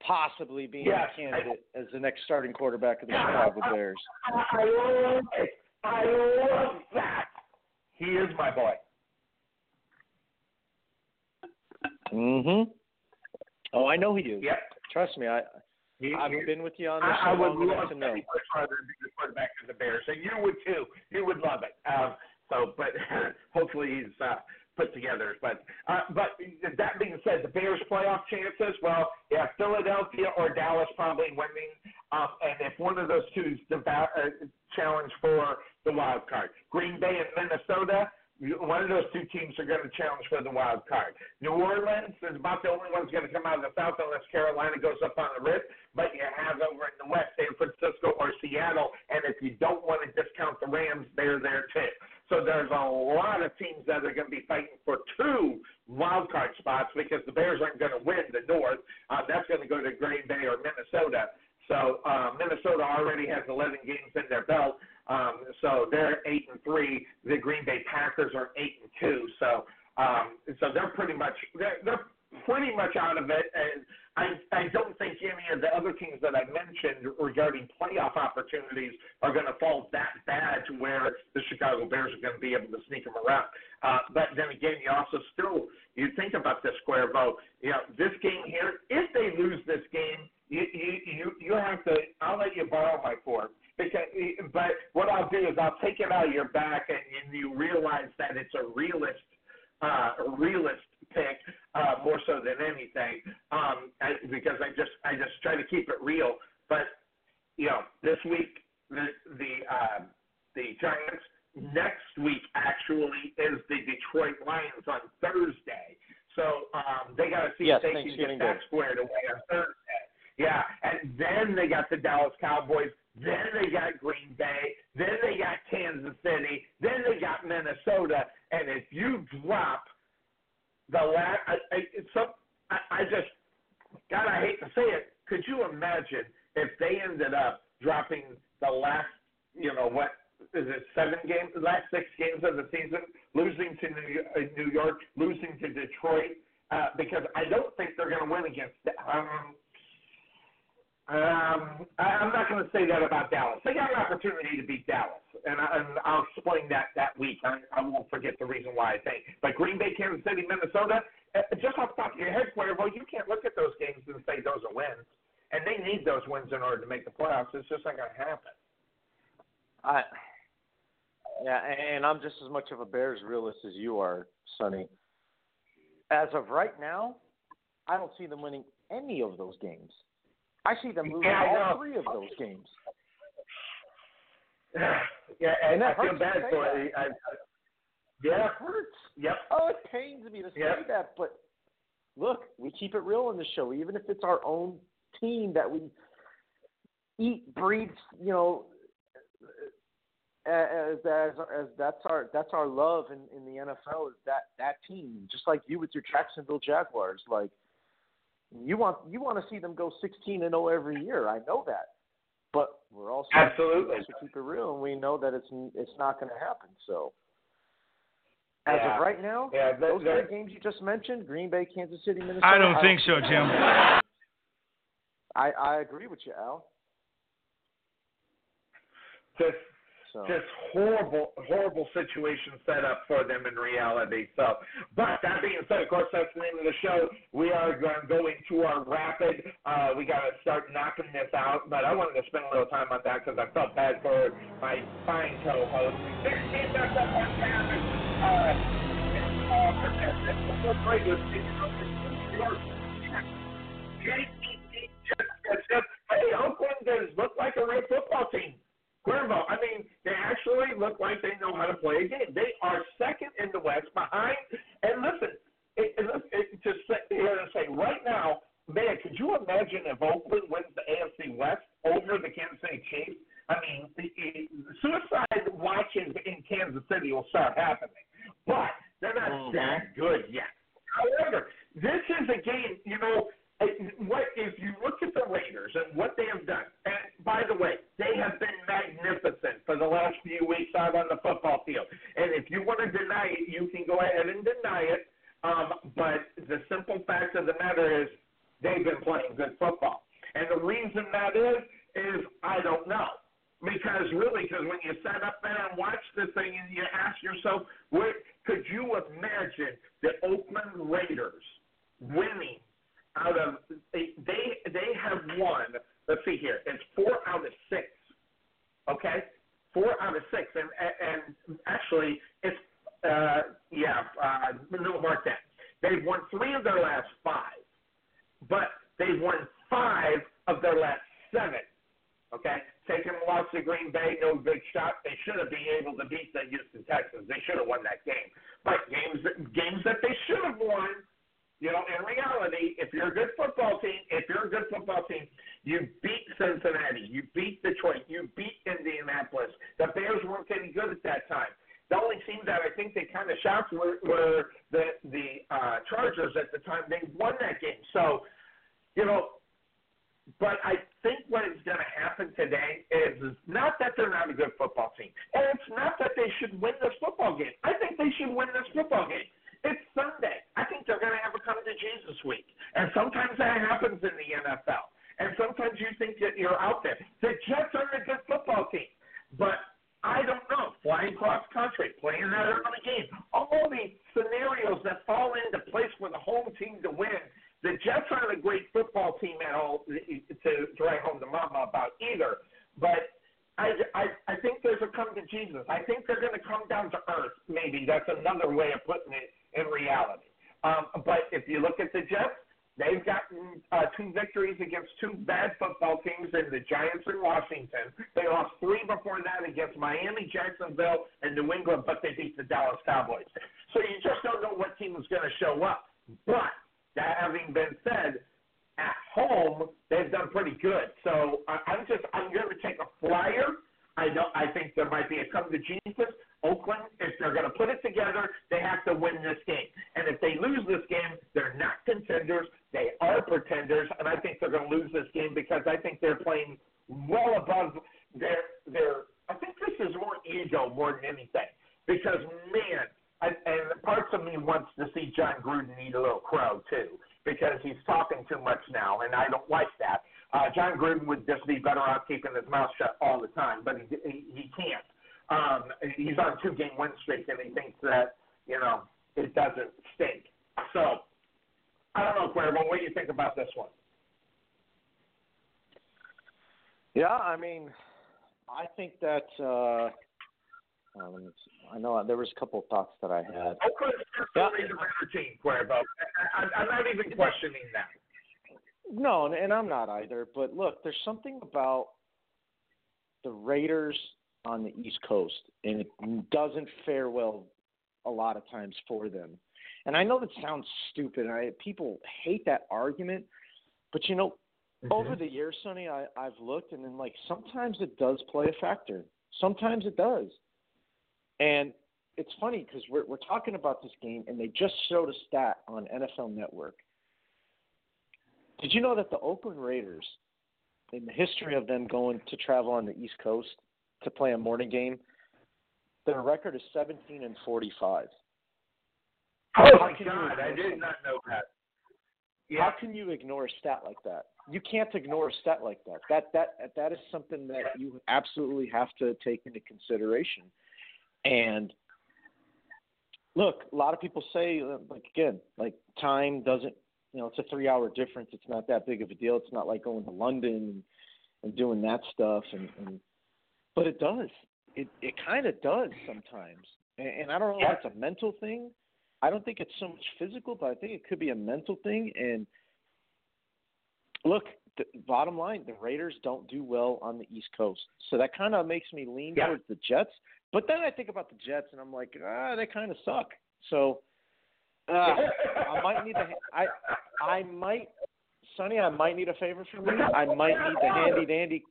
[0.00, 3.96] possibly being Yes, a candidate as the next starting quarterback of the Chicago Bears.
[4.24, 5.50] I love it.
[5.84, 7.23] I love that.
[8.04, 8.72] He is my boy.
[12.12, 12.70] Mm-hmm.
[13.72, 14.42] Oh, I know he is.
[14.42, 14.58] Yep.
[14.92, 15.40] Trust me, I
[15.98, 18.12] He, I've he- been with you on this I, I would love to know.
[18.12, 20.84] Bridgewater to be the quarterback of the Bears, and you would too.
[21.10, 21.74] You would love it.
[21.90, 22.14] Um,
[22.50, 22.88] so, but
[23.54, 24.34] hopefully he's uh,
[24.76, 25.36] put together.
[25.40, 26.36] But uh, but
[26.76, 28.76] that being said, the Bears' playoff chances.
[28.82, 31.72] Well, yeah, Philadelphia or Dallas probably winning.
[32.12, 34.46] Um, and if one of those two is the ba- uh,
[34.76, 38.10] challenge for the wild card, Green Bay and Minnesota.
[38.42, 41.14] One of those two teams are going to challenge for the wild card.
[41.40, 44.26] New Orleans is about the only one's going to come out of the South unless
[44.34, 45.62] Carolina goes up on the wrist.
[45.94, 48.90] But you have over in the West, San Francisco or Seattle.
[49.08, 51.86] And if you don't want to discount the Rams, they're there too.
[52.28, 56.30] So there's a lot of teams that are going to be fighting for two wild
[56.30, 58.78] card spots because the Bears aren't going to win the North.
[59.10, 61.28] Uh, that's going to go to Green Bay or Minnesota.
[61.68, 64.78] So uh, Minnesota already has 11 games in their belt.
[65.08, 67.06] Um, so they're eight and three.
[67.24, 69.28] The Green Bay Packers are eight and two.
[69.38, 69.64] So
[69.96, 72.06] um, so they're pretty much they're, they're
[72.44, 73.46] pretty much out of it.
[73.54, 73.84] And
[74.16, 78.92] I I don't think any of the other teams that I mentioned regarding playoff opportunities
[79.22, 82.54] are going to fall that bad to where the Chicago Bears are going to be
[82.54, 83.46] able to sneak them around.
[83.82, 87.34] Uh, but then again, you also still you think about this Cuervo.
[87.60, 88.80] You know, this game here.
[88.90, 91.96] If they lose this game, you you you, you have to.
[92.20, 93.50] I'll let you borrow my fork.
[93.76, 94.06] Because,
[94.52, 97.52] but what I'll do is I'll take it out of your back, and, and you
[97.56, 99.18] realize that it's a realist,
[99.82, 101.38] uh, a realist pick
[101.74, 103.22] uh, more so than anything.
[103.52, 106.36] Um, I, because I just I just try to keep it real.
[106.68, 106.86] But
[107.56, 109.06] you know, this week the
[109.38, 110.04] the uh,
[110.54, 111.24] the Giants.
[111.56, 115.94] Next week actually is the Detroit Lions on Thursday.
[116.34, 119.40] So um, they got to see Yes, if they can get that squared away on
[119.48, 120.02] Thursday.
[120.36, 122.90] Yeah, and then they got the Dallas Cowboys.
[123.14, 124.74] Then they got Green Bay.
[124.96, 126.66] Then they got Kansas City.
[126.80, 128.26] Then they got Minnesota.
[128.50, 129.84] And if you drop
[130.90, 132.28] the last, I, I, it's some,
[132.70, 133.30] I, I just,
[134.10, 135.12] God, I hate to say it.
[135.26, 138.22] Could you imagine if they ended up dropping
[138.60, 139.08] the last,
[139.54, 140.10] you know, what
[140.52, 143.00] is it, seven games, the last six games of the season,
[143.34, 146.36] losing to New, uh, New York, losing to Detroit,
[146.70, 148.76] uh, because I don't think they're going to win against.
[149.10, 149.54] Um,
[151.04, 153.60] um, I, I'm not going to say that about Dallas.
[153.64, 157.38] They got an opportunity to beat Dallas, and, I, and I'll explain that that week.
[157.44, 159.28] I, I won't forget the reason why I think.
[159.42, 161.04] But Green Bay, Kansas City, Minnesota,
[161.36, 164.00] uh, just off the top of your head, Cuervo, you can't look at those games
[164.08, 165.04] and say those are wins.
[165.52, 167.52] And they need those wins in order to make the playoffs.
[167.52, 168.54] It's just not going to happen.
[169.84, 170.02] I
[171.44, 171.60] yeah,
[171.94, 174.28] and I'm just as much of a Bears realist as you are,
[174.58, 174.88] Sonny.
[176.10, 177.16] As of right now,
[177.88, 179.90] I don't see them winning any of those games.
[180.66, 182.66] I see them losing Yeah, all three of those games.
[184.74, 186.92] yeah, and, And that I feel hurts bad for it.
[186.96, 187.06] I, I,
[188.22, 188.96] yeah, It hurts.
[189.16, 189.36] Yep.
[189.50, 190.88] Oh, it pains me to say Yep.
[190.88, 191.38] that, but
[192.16, 194.78] look, we keep it real in the show, even if it's our own
[195.20, 195.80] team that we
[197.18, 198.64] eat, breathe, you know,
[200.46, 204.76] as as as that's our that's our love in in the NFL is that that
[204.86, 207.50] team, just like you with your Jacksonville Jaguars, like
[208.62, 211.28] you want you want to see them go 16 and 0 every year.
[211.28, 211.86] I know that,
[212.52, 213.84] but we're also Absolutely.
[213.94, 216.68] we also keep it real, and we know that it's it's not going to happen.
[216.86, 217.12] So.
[218.66, 218.94] As Yeah.
[218.96, 222.02] of right now, Yeah, that- those that- three games you just mentioned, Green Bay, Kansas
[222.02, 222.46] City, Minnesota.
[222.46, 223.44] I don't think so, Jim.
[225.36, 226.66] I I agree with you, Al.
[229.36, 229.56] just
[230.14, 234.28] So just horrible, horrible situation set up for them in reality.
[234.36, 234.62] So,
[234.94, 237.10] but that being said, of course, that's the name of the show.
[237.32, 239.42] We are going to go into our rapid.
[239.66, 242.70] Uh, we got to start knocking this out, but I wanted to spend a little
[242.70, 244.30] time on that because I felt bad for
[244.62, 245.98] my fine co-host.
[248.22, 248.54] Uh,
[249.50, 249.74] uh,
[256.10, 258.54] Hey, Oakland does look like a real football team.
[259.06, 262.32] Cuervo, I mean, they actually look like they know how to play a game.
[262.34, 264.36] They are second in the West behind.
[264.82, 265.36] And listen,
[265.76, 268.40] it, it, it, to say, here to say right now,
[268.72, 273.20] man, could you imagine if Oakland wins the AFC West over the Kansas City Chiefs?
[273.48, 278.08] I mean, the, the suicide watches in Kansas City will start happening,
[278.46, 279.56] but they're not mm-hmm.
[279.56, 280.48] that good yet.
[280.88, 283.28] However, this is a game, you know.
[283.60, 286.64] It- What if you look at the Raiders and what they have done?
[286.84, 291.08] And by the way, they have been magnificent for the last few weeks out on
[291.08, 291.86] the football field.
[292.16, 295.06] And if you want to deny it, you can go ahead and deny it.
[295.42, 298.08] Um, but the simple fact of the matter is,
[298.60, 300.06] they've been playing good football.
[300.34, 301.62] And the reason that is,
[301.94, 303.08] is I don't know.
[303.62, 307.22] Because really, because when you sat up there and watched this thing and you ask
[307.22, 311.44] yourself, what, could you imagine the Oakland Raiders
[312.00, 312.60] winning
[313.16, 313.54] out of
[313.92, 315.66] they they have won.
[316.08, 316.60] Let's see here.
[316.66, 317.86] It's four out of six.
[318.90, 319.24] Okay,
[319.72, 322.56] four out of six, and and actually it's
[323.04, 325.38] uh yeah uh no mark that
[325.82, 327.60] they've won three of their last five,
[328.48, 331.00] but they've won five of their last
[331.32, 331.60] seven.
[332.34, 332.56] Okay,
[332.90, 334.98] taking a loss to Green Bay, no big shot.
[335.04, 337.28] They should have been able to beat the Houston Texans.
[337.28, 338.26] They should have won that game.
[338.64, 339.22] But games
[339.54, 341.06] games that they should have won,
[341.64, 345.00] you know, in reality, if you're a good football team, if you're a good football
[345.08, 345.24] team,
[345.64, 349.48] you beat Cincinnati, you beat Detroit, you beat Indianapolis.
[349.80, 351.48] The Bears weren't getting good at that time.
[351.88, 355.80] The only team that I think they kind of shocked were, were the the uh,
[355.88, 356.84] Chargers at the time.
[356.92, 357.80] They won that game.
[357.96, 358.28] So,
[358.94, 359.40] you know,
[360.36, 364.28] but I think what is going to happen today is, is not that they're not
[364.28, 367.56] a good football team, and it's not that they should win this football game.
[367.64, 369.32] I think they should win this football game.
[369.64, 370.44] It's Sunday.
[370.56, 372.44] I think they're going to have a come to Jesus week,
[372.76, 374.92] and sometimes that happens in the NFL.
[375.18, 376.98] And sometimes you think that you're out there.
[377.22, 378.90] The Jets are a good football team,
[379.38, 379.56] but
[380.04, 380.76] I don't know.
[380.82, 386.10] flying cross country, playing that early game, all these scenarios that fall into place for
[386.10, 387.24] the home team to win.
[387.62, 391.20] The Jets aren't a great football team at all eh, eh, to, to write home
[391.20, 392.44] to mama about either.
[392.76, 393.16] But
[393.56, 395.64] I, I, I think there's a come to Jesus.
[395.70, 397.32] I think they're going to come down to earth.
[397.48, 400.28] Maybe that's another way of putting it in reality.
[400.62, 402.40] Um, but if you look at the Jets,
[402.76, 407.94] They've gotten uh, two victories against two bad football teams in the Giants and Washington.
[408.16, 412.42] They lost three before that against Miami, Jacksonville, and New England, but they beat the
[412.42, 413.30] Dallas Cowboys.
[413.72, 415.86] So you just don't know what team is going to show up.
[416.26, 416.50] But
[416.96, 418.18] that having been said,
[418.76, 420.90] at home they've done pretty good.
[421.04, 423.62] So I'm just I'm going to take a flyer.
[423.96, 424.34] I don't.
[424.34, 426.10] I think there might be a come to Jesus.
[426.42, 429.70] Oakland, if they're going to put it together, they have to win this game.
[429.96, 432.46] And if they lose this game, they're not contenders.
[432.72, 436.00] They are pretenders, and I think they're going to lose this game because I think
[436.00, 436.58] they're playing
[436.88, 437.78] well above
[438.14, 439.08] their their.
[439.28, 441.48] I think this is more ego more than anything
[441.86, 442.20] because
[442.52, 442.84] man,
[443.22, 446.98] I, and parts of me wants to see Jon Gruden eat a little crow too
[447.24, 450.02] because he's talking too much now, and I don't like that.
[450.34, 453.60] Uh, Jon Gruden would just be better off keeping his mouth shut all the time,
[453.64, 454.84] but he he, he can't.
[455.30, 458.82] Um, he's on a two game win streak, and he thinks that you know
[459.16, 460.24] it doesn't stink.
[460.72, 460.98] So
[461.94, 463.68] I don't know, Cuervo, what do you think about this one?
[466.94, 467.70] Yeah, I mean,
[468.48, 469.26] I think that.
[469.40, 469.90] uh
[470.96, 471.32] um,
[471.74, 473.58] I know there was a couple of thoughts that I had.
[473.66, 473.98] Oakland's
[474.36, 474.46] yeah.
[474.46, 475.82] the better team, Cuervo.
[476.38, 477.90] I, I'm not even questioning that.
[478.90, 480.28] No, and I'm not either.
[480.34, 481.88] But look, there's something about
[483.22, 483.98] the Raiders
[484.44, 487.46] on the East Coast, and it doesn't fare well
[488.04, 489.30] a lot of times for them.
[489.86, 491.26] And I know that sounds stupid.
[491.26, 493.24] I people hate that argument,
[493.92, 494.30] but you know,
[494.84, 494.92] mm-hmm.
[494.92, 498.60] over the years, Sonny, I, I've looked, and then like sometimes it does play a
[498.60, 499.04] factor.
[499.40, 500.28] Sometimes it does,
[501.40, 501.72] and
[502.16, 505.58] it's funny because we're we're talking about this game, and they just showed a stat
[505.68, 506.76] on NFL Network.
[508.64, 510.06] Did you know that the Oakland Raiders,
[510.94, 513.50] in the history of them going to travel on the East Coast,
[514.04, 514.98] to play a morning game.
[516.06, 518.06] Their record is 17 and 45.
[519.58, 520.40] Oh my God!
[520.40, 521.44] I did not know that.
[522.48, 522.64] Yeah.
[522.64, 524.28] How can you ignore a stat like that?
[524.50, 526.00] You can't ignore a stat like that.
[526.08, 530.44] That that that is something that you absolutely have to take into consideration.
[531.26, 531.70] And
[533.36, 536.74] look, a lot of people say, like again, like time doesn't,
[537.14, 538.28] you know, it's a three-hour difference.
[538.32, 539.36] It's not that big of a deal.
[539.36, 540.82] It's not like going to London and
[541.44, 542.42] and doing that stuff.
[542.52, 543.00] And, and
[543.76, 544.28] but it does.
[544.74, 546.66] It it kind of does sometimes,
[546.98, 548.70] and, and I don't know if it's a mental thing.
[549.22, 551.76] I don't think it's so much physical, but I think it could be a mental
[551.84, 552.10] thing.
[552.16, 552.46] And
[554.24, 554.44] look,
[554.76, 558.56] the bottom line, the Raiders don't do well on the East Coast, so that kind
[558.56, 559.46] of makes me lean yeah.
[559.46, 560.10] towards the Jets.
[560.52, 563.28] But then I think about the Jets, and I'm like, ah, they kind of suck.
[563.70, 564.00] So
[564.88, 564.92] uh,
[565.72, 566.66] I might need the I
[567.22, 567.88] I might
[568.56, 570.02] Sonny, I might need a favor from you.
[570.02, 571.64] I might need the handy dandy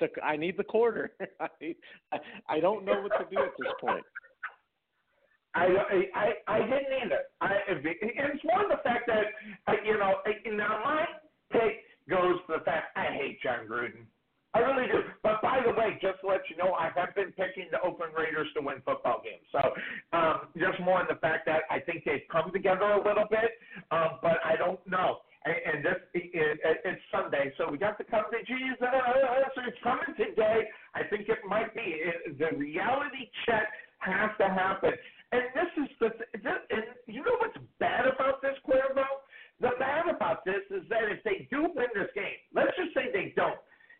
[0.00, 1.12] the I need the quarter.
[1.40, 1.48] I,
[2.12, 2.18] I
[2.48, 4.04] I don't know what to do at this point.
[5.54, 5.66] I
[6.14, 7.20] I I didn't either.
[7.40, 9.24] I it's more the fact that
[9.66, 10.14] uh, you know
[10.56, 11.04] now my
[11.52, 14.06] take goes to the fact I hate Jon Gruden.
[14.54, 15.04] I really do.
[15.22, 18.12] But by the way, just to let you know, I have been picking the Oakland
[18.16, 19.44] Raiders to win football games.
[19.52, 19.60] So
[20.16, 23.60] um, just more in the fact that I think they've come together a little bit,
[23.90, 28.24] um, but I don't know and this it, it's Sunday, so we got to come
[28.30, 28.78] to Jesus.
[28.80, 30.68] It's coming today.
[30.94, 32.02] I think it might be.
[32.38, 33.68] the reality check
[33.98, 34.92] has to happen,
[35.32, 36.08] and this is the.
[36.38, 39.04] This, and you know what's bad about this, Cuervo?
[39.60, 43.10] The bad about this is that if they do win this game, let's just say
[43.12, 43.58] they don't,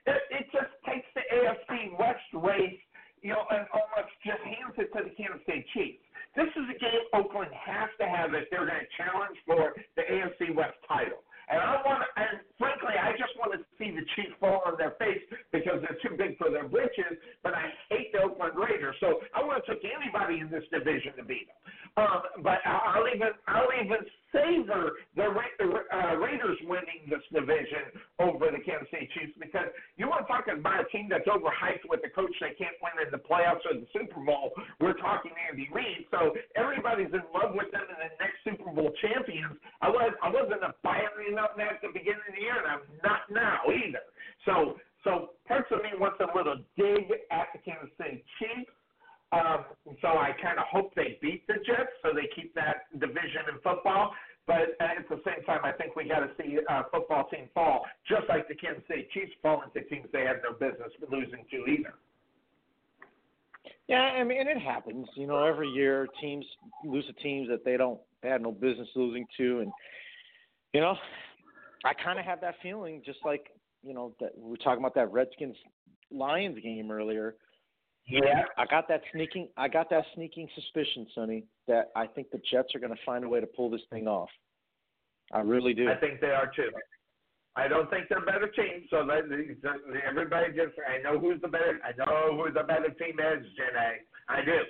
[0.09, 2.81] it, it just takes the AFC West race,
[3.23, 6.05] you know, and almost just hands it to the Kansas City Chiefs.
[6.37, 10.05] This is a game Oakland has to have if they're going to challenge for the
[10.07, 11.25] AFC West title.
[11.49, 14.93] And I want, and frankly, I just want to see the Chiefs fall on their
[15.01, 17.17] face because they're too big for their britches.
[17.43, 21.17] But I hate the Oakland Raiders, so I want to take anybody in this division
[21.17, 21.60] to beat them.
[21.97, 28.60] Um, but I'll even, I'll even savor the uh, Raiders winning this division over the
[28.60, 32.12] Kansas City Chiefs because you want to talk about a team that's overhyped with a
[32.12, 34.52] coach they can't win in the playoffs or the Super Bowl.
[34.81, 38.93] We're talking Andy Reid, so everybody's in love with them and the next Super Bowl
[39.01, 39.57] champions.
[39.81, 42.84] I was I wasn't a firing up at the beginning of the year, and I'm
[43.02, 44.05] not now either.
[44.44, 48.70] So so parts of me wants a little dig at the Kansas City Chiefs.
[49.31, 49.65] Um,
[50.00, 53.60] so I kind of hope they beat the Jets so they keep that division in
[53.62, 54.12] football.
[54.47, 57.50] But at the same time, I think we got to see a uh, football team
[57.52, 61.44] fall, just like the Kansas City Chiefs fall into teams they have no business losing
[61.50, 61.92] to either.
[63.89, 65.07] Yeah, I mean, it happens.
[65.15, 66.47] You know, every year teams
[66.83, 69.73] lose to teams that they don't they had no business losing to, and
[70.73, 70.97] you know,
[71.84, 73.50] I kind of have that feeling, just like
[73.82, 75.57] you know that we were talking about that Redskins
[76.10, 77.36] Lions game earlier.
[78.07, 78.44] Yeah.
[78.57, 82.74] I got that sneaking I got that sneaking suspicion, Sonny, that I think the Jets
[82.74, 84.31] are going to find a way to pull this thing off.
[85.32, 85.90] I really do.
[85.90, 86.70] I think they are too.
[87.55, 89.24] I don't think they're a better team, so that,
[90.08, 93.98] everybody just I know who's the better I know who the better team is, Janae.
[94.28, 94.60] I do.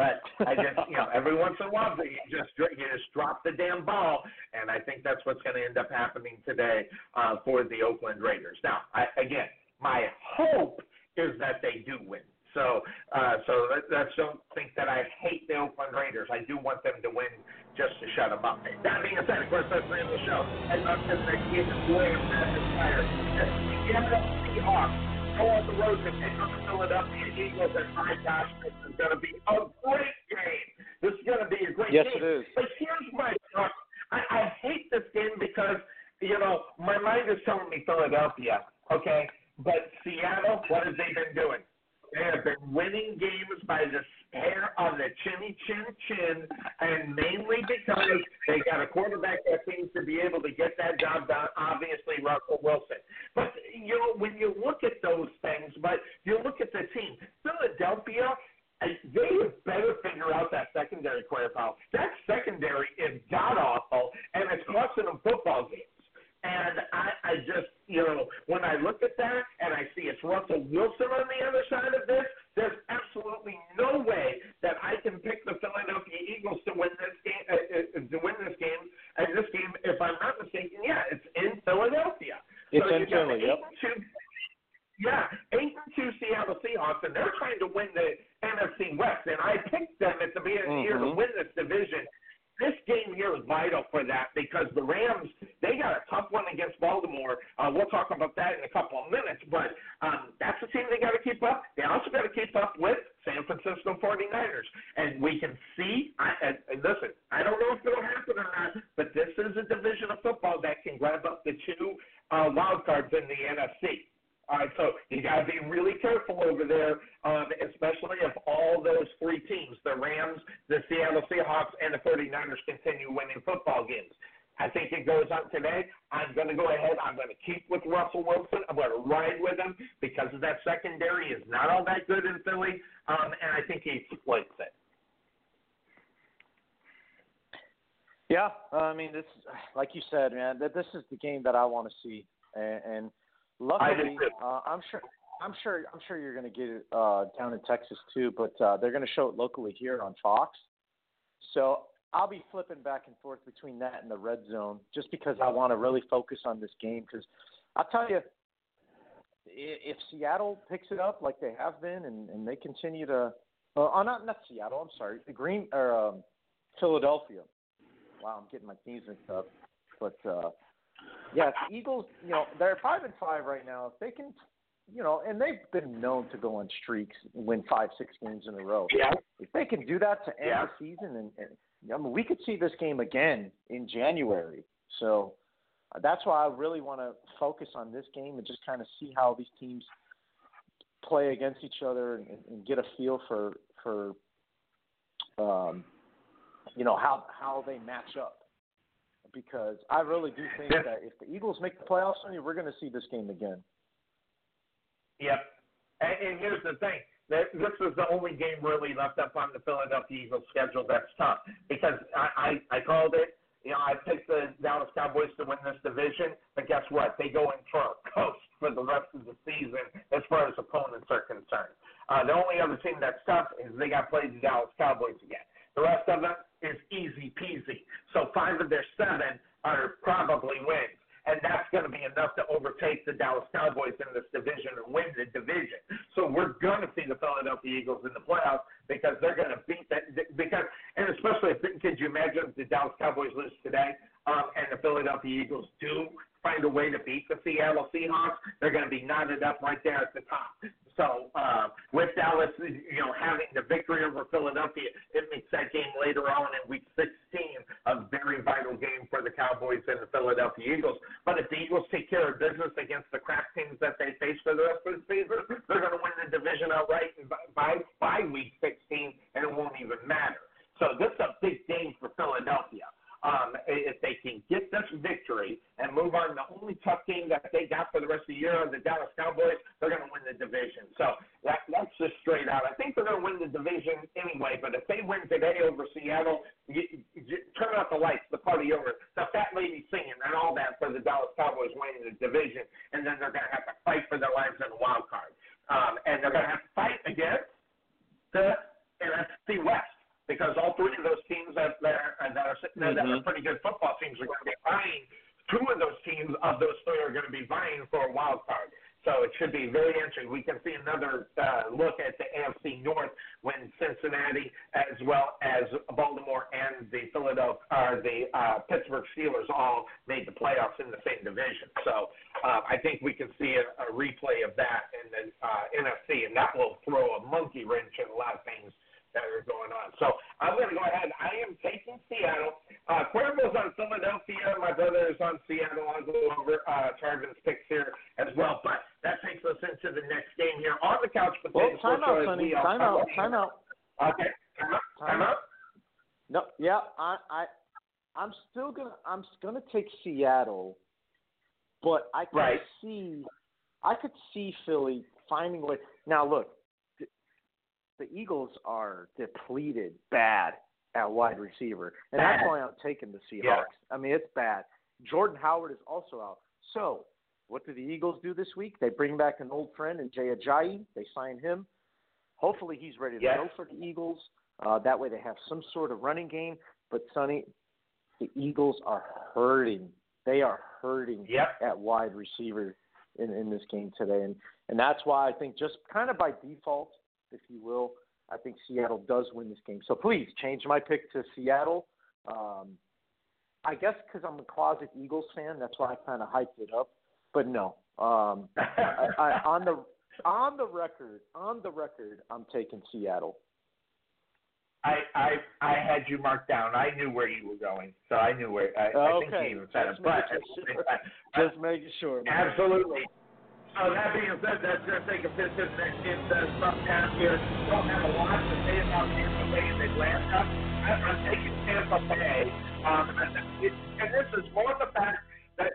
[0.00, 3.44] But I just, you know, every once in a while, you just you just drop
[3.44, 4.24] the damn ball,
[4.56, 8.24] and I think that's what's going to end up happening today uh, for the Oakland
[8.24, 8.56] Raiders.
[8.64, 10.80] Now, I, again, my hope
[11.20, 12.24] is that they do win.
[12.56, 12.80] So,
[13.12, 16.32] uh, so let, let's don't think that I hate the Oakland Raiders.
[16.32, 17.30] I do want them to win
[17.76, 18.64] just to shut them up.
[18.64, 20.40] That being said, of course, that's the end of the show.
[20.40, 23.04] And uh, the game is way fire.
[23.04, 28.12] The NFL Seahawks go on the road to pick up the Philadelphia Eagles, and my
[28.20, 30.68] gosh, this is going to be a great game.
[31.00, 32.22] This is going to be a great yes, game.
[32.22, 32.44] It is.
[32.54, 33.72] But here's my thought.
[34.12, 35.76] I, I hate this game because
[36.20, 38.64] you know my mind is telling me Philadelphia.
[38.90, 41.60] Okay, but Seattle, what have they been doing?
[42.14, 44.02] They have been winning games by the
[44.36, 46.48] hair on the chinny chin chin,
[46.80, 50.98] and mainly because they got a quarterback that seems to be able to get that
[50.98, 51.48] job done.
[51.56, 52.98] Obviously, Russell Wilson.
[53.34, 57.16] But you know, when you look at those things, but you look at the team,
[57.42, 58.34] Philadelphia.
[59.12, 59.28] They
[59.66, 61.74] better figure out that secondary firepower.
[61.92, 66.00] That secondary is god awful, and it's costing them football games.
[66.40, 70.24] And I, I just, you know, when I look at that and I see it's
[70.24, 72.24] Russell Wilson on the other side of this,
[72.56, 77.44] there's absolutely no way that I can pick the Philadelphia Eagles to win this game.
[77.44, 78.82] Uh, uh, to win this game,
[79.20, 82.40] and this game, if I'm not mistaken, yeah, it's in Philadelphia.
[82.72, 83.44] It's so in Philly.
[83.44, 83.60] Yep.
[83.84, 83.94] Two,
[84.96, 85.28] yeah,
[85.60, 89.28] eight and two Seattle Seahawks, and they're trying to win the NFC West.
[89.28, 91.20] And I picked them at the beginning of the year to Mhm.
[91.20, 92.08] win this division
[92.60, 95.32] this game here is vital for that because the Rams
[95.64, 97.40] they got a tough one against Baltimore.
[97.58, 99.72] Uh, we'll talk about that in a couple of minutes, but
[100.04, 101.64] um, that's the team they got to keep up.
[101.76, 104.68] They also got to keep up with San Francisco 49ers,
[105.00, 106.12] and we can see.
[106.20, 109.56] I, and, and listen, I don't know if it'll happen or not, but this is
[109.56, 111.96] a division of football that can grab up the two
[112.30, 114.04] uh, wild cards in the NFC.
[114.50, 118.82] All right, so you got to be really careful over there, um, especially if all
[118.82, 124.10] those three teams, the Rams, the Seattle Seahawks, and the 49ers, continue winning football games.
[124.58, 125.86] I think it goes on today.
[126.10, 126.98] I'm going to go ahead.
[127.02, 128.66] I'm going to keep with Russell Wilson.
[128.68, 132.40] I'm going to ride with him because that secondary is not all that good in
[132.44, 134.74] Philly, um, and I think he exploits it.
[138.28, 139.24] Yeah, I mean, this,
[139.76, 142.80] like you said, man, that this is the game that I want to see, and,
[142.84, 143.10] and
[143.60, 145.00] luckily, uh, I'm sure,
[145.42, 148.58] I'm sure, I'm sure you're going to get it uh, down in Texas too, but
[148.60, 150.56] uh, they're going to show it locally here on Fox.
[151.54, 151.80] So
[152.12, 155.48] I'll be flipping back and forth between that and the red zone, just because I
[155.48, 157.04] want to really focus on this game.
[157.10, 157.26] Because
[157.74, 158.20] I'll tell you,
[159.46, 163.32] if Seattle picks it up like they have been, and, and they continue to,
[163.76, 166.22] uh, oh, not not Seattle, I'm sorry, the Green or um,
[166.78, 167.40] Philadelphia.
[168.22, 169.48] Wow, I'm getting my teams mixed up,
[169.98, 170.16] but.
[170.24, 170.50] uh
[171.34, 173.86] yeah, Eagles, you know, they're five and five right now.
[173.86, 174.32] If they can,
[174.92, 178.54] you know, and they've been known to go on streaks, win five, six games in
[178.54, 178.86] a row.
[178.96, 179.12] Yeah.
[179.38, 180.66] If they can do that to end Yeah.
[180.66, 184.64] the season, and, and I mean, we could see this game again in January.
[184.98, 185.34] So
[185.94, 188.86] uh, that's why I really want to focus on this game and just kind of
[188.98, 189.84] see how these teams
[191.04, 194.14] play against each other and, and get a feel for for
[195.38, 195.84] um,
[196.76, 198.36] you know how how they match up
[199.32, 200.82] because I really do think Yeah.
[200.82, 203.62] that if the Eagles make the playoffs, we're going to see this game again.
[205.20, 205.40] Yep.
[206.00, 207.00] And, and here's the thing.
[207.30, 211.38] This is the only game really left up on the Philadelphia Eagles schedule that's tough
[211.68, 213.38] because I, I, I called it.
[213.62, 217.14] You know, I picked the Dallas Cowboys to win this division, but guess what?
[217.20, 220.54] They go in for a coast for the rest of the season as far as
[220.58, 221.76] opponents are concerned.
[222.08, 225.46] Uh, the only other team that's tough is they got played the Dallas Cowboys again.
[225.76, 227.86] The rest of them is easy peasy.
[228.12, 230.99] So five of their seven are probably wins.
[231.26, 234.88] And that's going to be enough to overtake the Dallas Cowboys in this division and
[234.92, 235.80] win the division.
[236.16, 239.60] So we're going to see the Philadelphia Eagles in the playoffs because they're going to
[239.68, 240.08] beat that.
[240.36, 240.64] Because
[240.96, 243.92] and especially, if, could you imagine if the Dallas Cowboys lose today
[244.26, 246.08] um, and the Philadelphia Eagles do
[246.42, 248.40] find a way to beat the Seattle Seahawks?
[248.60, 250.56] They're going to be knotted up right there at the top.
[251.00, 255.88] So uh, with Dallas, you know, having the victory over Philadelphia, it makes that game
[255.96, 257.08] later on in Week 16
[257.88, 261.00] a very vital game for the Cowboys and the Philadelphia Eagles.
[261.24, 264.36] But if the Eagles take care of business against the crap teams that they face
[264.44, 265.40] for the rest of the season,
[265.72, 267.16] they're going to win the division outright
[267.56, 268.76] by by week 16,
[269.36, 270.44] and it won't even matter.
[270.76, 272.84] So this is a big game for Philadelphia
[273.22, 276.32] um, if they can get this victory and move on.
[276.36, 278.80] The only tough game that they got for the rest of the year are the
[278.80, 279.60] Dallas Cowboys.
[279.78, 280.88] They're going to win the division.
[280.96, 282.64] So that, that's just straight out.
[282.64, 284.56] I think they're going to win the division anyway.
[284.56, 288.72] But if they win today over Seattle, you, you, turn out the lights, the party
[288.72, 288.96] over.
[289.20, 292.64] The fat lady singing and all that for the Dallas Cowboys winning the division,
[292.96, 295.36] and then they're going to have to fight for their lives in the wild card.
[295.68, 297.52] Um, and they're going to have to fight against
[298.32, 298.56] the
[299.04, 299.99] NFC West
[300.30, 303.02] because all three of those teams that that are, that are sitting there mm-hmm.
[303.02, 305.02] that are pretty good football teams are going to be vying.
[305.50, 308.46] Two of those teams of those three are going to be vying for a wild
[308.46, 308.70] card.
[309.02, 310.30] So it should be very interesting.
[310.30, 313.10] We can see another uh, look at the AFC North
[313.40, 315.64] when Cincinnati, as well as
[315.96, 321.00] Baltimore and the Philadelphia, uh, the uh, Pittsburgh Steelers, all made the playoffs in the
[321.00, 321.72] same division.
[321.82, 322.12] So
[322.44, 326.28] uh, I think we can see a, a replay of that in the uh, NFC,
[326.28, 328.70] and that will throw a monkey wrench in a lot of things
[329.14, 329.90] that are going on.
[329.98, 331.10] So I'm going to go ahead.
[331.18, 332.58] I am taking Seattle.
[332.86, 334.54] Uh, Cuervo's on Philadelphia.
[334.58, 335.90] My brother is on Seattle.
[335.90, 338.60] I'll go over uh, Tarvin's picks here as well.
[338.62, 341.34] But that takes us into the next game here on the couch.
[341.52, 342.52] Well, time out, Sonny.
[342.54, 343.06] Time out.
[343.16, 343.62] Time out.
[343.98, 344.30] Okay.
[344.58, 344.86] Time out.
[344.98, 345.36] Time out.
[346.30, 347.44] No, yeah, I, I,
[348.14, 350.78] I'm still gonna, I'm gonna take Seattle,
[351.82, 352.60] but I could right.
[352.80, 353.24] see,
[353.82, 355.76] I could see Philly finding a way.
[356.06, 356.50] Now, look,
[358.00, 360.54] the Eagles are depleted bad
[360.96, 362.38] at wide receiver, and bad.
[362.38, 363.44] that's why I'm taking the Seahawks.
[363.44, 363.62] Yeah.
[363.92, 364.64] I mean, it's bad.
[365.08, 366.38] Jordan Howard is also out.
[366.74, 367.04] So,
[367.48, 368.74] what do the Eagles do this week?
[368.80, 370.84] They bring back an old friend in Jay Ajayi.
[370.96, 371.66] They sign him.
[372.36, 373.36] Hopefully, he's ready to yes.
[373.36, 374.18] go for the Eagles.
[374.64, 376.56] Uh, that way, they have some sort of running game.
[376.90, 377.44] But Sonny,
[378.20, 379.04] the Eagles are
[379.34, 379.88] hurting.
[380.26, 381.56] They are hurting yep.
[381.62, 382.74] at wide receiver
[383.18, 384.34] in, in this game today, and
[384.68, 386.90] and that's why I think just kind of by default,
[387.32, 387.92] if you will.
[388.32, 389.80] I think Seattle does win this game.
[389.86, 391.86] So please change my pick to Seattle.
[392.28, 392.78] Um,
[393.64, 396.70] I guess because I'm a closet Eagles fan, that's why I kind of hyped it
[396.76, 396.90] up.
[397.34, 399.84] But no, um, I, I, on the
[400.24, 403.36] on the record, on the record, I'm taking Seattle.
[404.84, 405.28] I I
[405.60, 406.74] I had you marked down.
[406.74, 408.70] I knew where you were going, so I knew where.
[408.78, 408.98] I, okay.
[408.98, 410.84] I think you even said it, but sure.
[411.48, 412.22] just making sure.
[412.22, 412.34] Man.
[412.34, 413.02] Absolutely.
[413.76, 417.38] So that being said, that's take a visit next game to some down here.
[417.70, 420.40] Don't have a lot to say about Tampa Bay and Atlanta.
[420.90, 422.50] I'm taking Tampa Bay.
[422.82, 423.30] Um, and,
[423.62, 425.29] this is more the fact that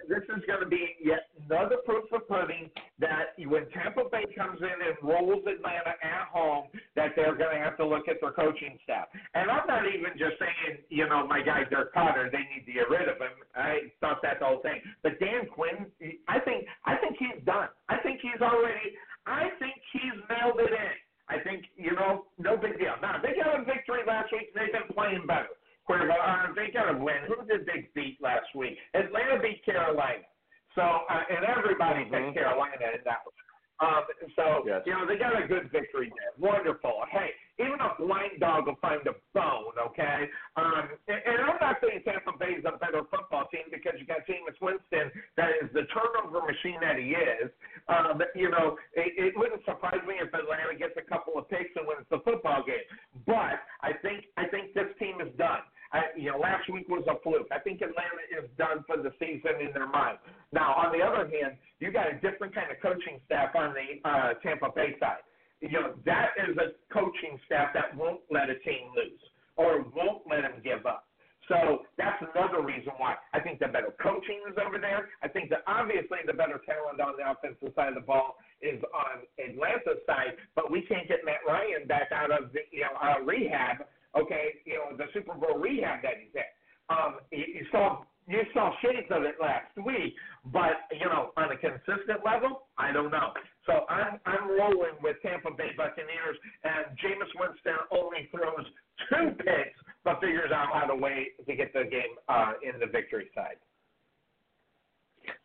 [0.08, 4.60] this is going to be yet another proof of pudding that when Tampa Bay comes
[4.62, 8.32] in and rolls Atlanta at home, that they're going to have to look at their
[8.32, 9.08] coaching staff.
[9.34, 12.74] And I'm not even just saying, you know, my guy Dirk Koetter, they need to
[12.74, 13.36] get rid of him.
[13.56, 14.82] I thought that's the whole thing.
[15.04, 15.86] But Dan Quinn,
[16.28, 17.70] I think, I think he's done.
[17.90, 18.96] I think he's already.
[19.26, 20.96] I think he's nailed it in.
[21.28, 22.94] I think, you know, no big deal.
[23.02, 24.54] Now, they got a victory last week.
[24.54, 25.50] They've been playing better.
[25.90, 27.26] Cuervo, uh, they got to win.
[27.28, 28.78] Who did they beat last week?
[28.94, 30.26] Atlanta beat Carolina.
[30.74, 32.34] So, uh, and everybody mm-hmm.
[32.34, 33.36] picked Carolina in that one.
[33.84, 34.08] Um,
[34.40, 34.88] so, yes.
[34.88, 36.32] you know, they got a good victory there.
[36.40, 37.04] Wonderful.
[37.12, 40.32] Hey, even a blind dog will find a bone, okay?
[40.56, 44.08] Um, and, and I'm not saying Tampa Bay is a better football team because you
[44.08, 47.52] got Jameis Winston that is the turnover machine that he is.
[47.92, 51.76] Um, you know, it, it wouldn't surprise me if Atlanta gets a couple of picks
[51.76, 52.88] and wins the football game.
[53.28, 55.68] But I think I think this team is done.
[55.96, 57.48] I, you know, last week was a fluke.
[57.56, 60.20] I think Atlanta is done for the season in their mind.
[60.52, 64.04] Now, on the other hand, you got a different kind of coaching staff on the
[64.04, 65.24] uh, Tampa Bay side.
[65.62, 69.24] You know, that is a coaching staff that won't let a team lose
[69.56, 71.08] or won't let them give up.
[71.48, 75.08] So that's another reason why I think the better coaching is over there.
[75.24, 78.82] I think that obviously the better talent on the offensive side of the ball is
[78.92, 82.98] on Atlanta's side, but we can't get Matt Ryan back out of the you know
[82.98, 83.86] uh, rehab
[84.18, 86.50] okay, you know, the Super Bowl rehab that he's in.
[86.90, 91.58] Um, you saw you saw shades of it last week, but you know, on a
[91.58, 93.34] consistent level, I don't know.
[93.66, 98.66] So I'm I'm rolling with Tampa Bay Buccaneers, and Jameis Winston only throws
[99.10, 102.88] two picks, but figures out how to way to get the game uh, in the
[102.88, 103.58] victory side.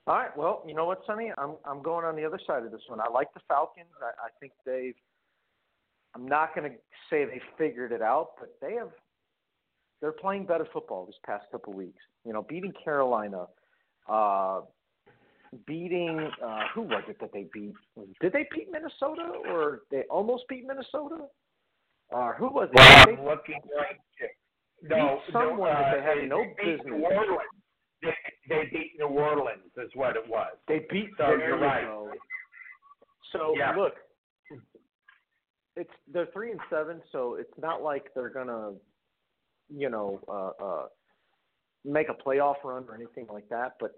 [0.06, 0.36] All right.
[0.36, 1.32] Well, you know what, Sonny?
[1.36, 3.00] I'm I'm going on the other side of this one.
[3.00, 3.88] I like the Falcons.
[4.00, 4.96] I, I think they've
[6.14, 6.76] I'm not going to
[7.08, 8.90] say they figured it out, but they have.
[10.00, 12.02] They're playing better football this past couple weeks.
[12.24, 13.46] You know, beating Carolina,
[14.08, 14.62] uh,
[15.66, 17.74] beating uh, who was it that they beat?
[18.20, 21.26] Did they beat Minnesota or they almost beat Minnesota?
[22.10, 22.78] Or uh, who was it?
[22.78, 23.96] Well, they I'm looking right.
[24.82, 26.86] No, someone no, uh, that they had they, no they business.
[26.86, 27.50] New Orleans.
[28.02, 28.14] They
[28.48, 30.56] they beat New Orleans, is what it was.
[30.66, 31.10] They beat.
[31.18, 31.84] So you're right.
[31.84, 32.10] go.
[33.32, 33.76] So Yeah.
[33.76, 33.94] look,
[35.76, 38.72] it's they're three and seven, so it's not like they're gonna,
[39.68, 40.86] you know, uh, uh,
[41.84, 43.74] make a playoff run or anything like that.
[43.78, 43.92] But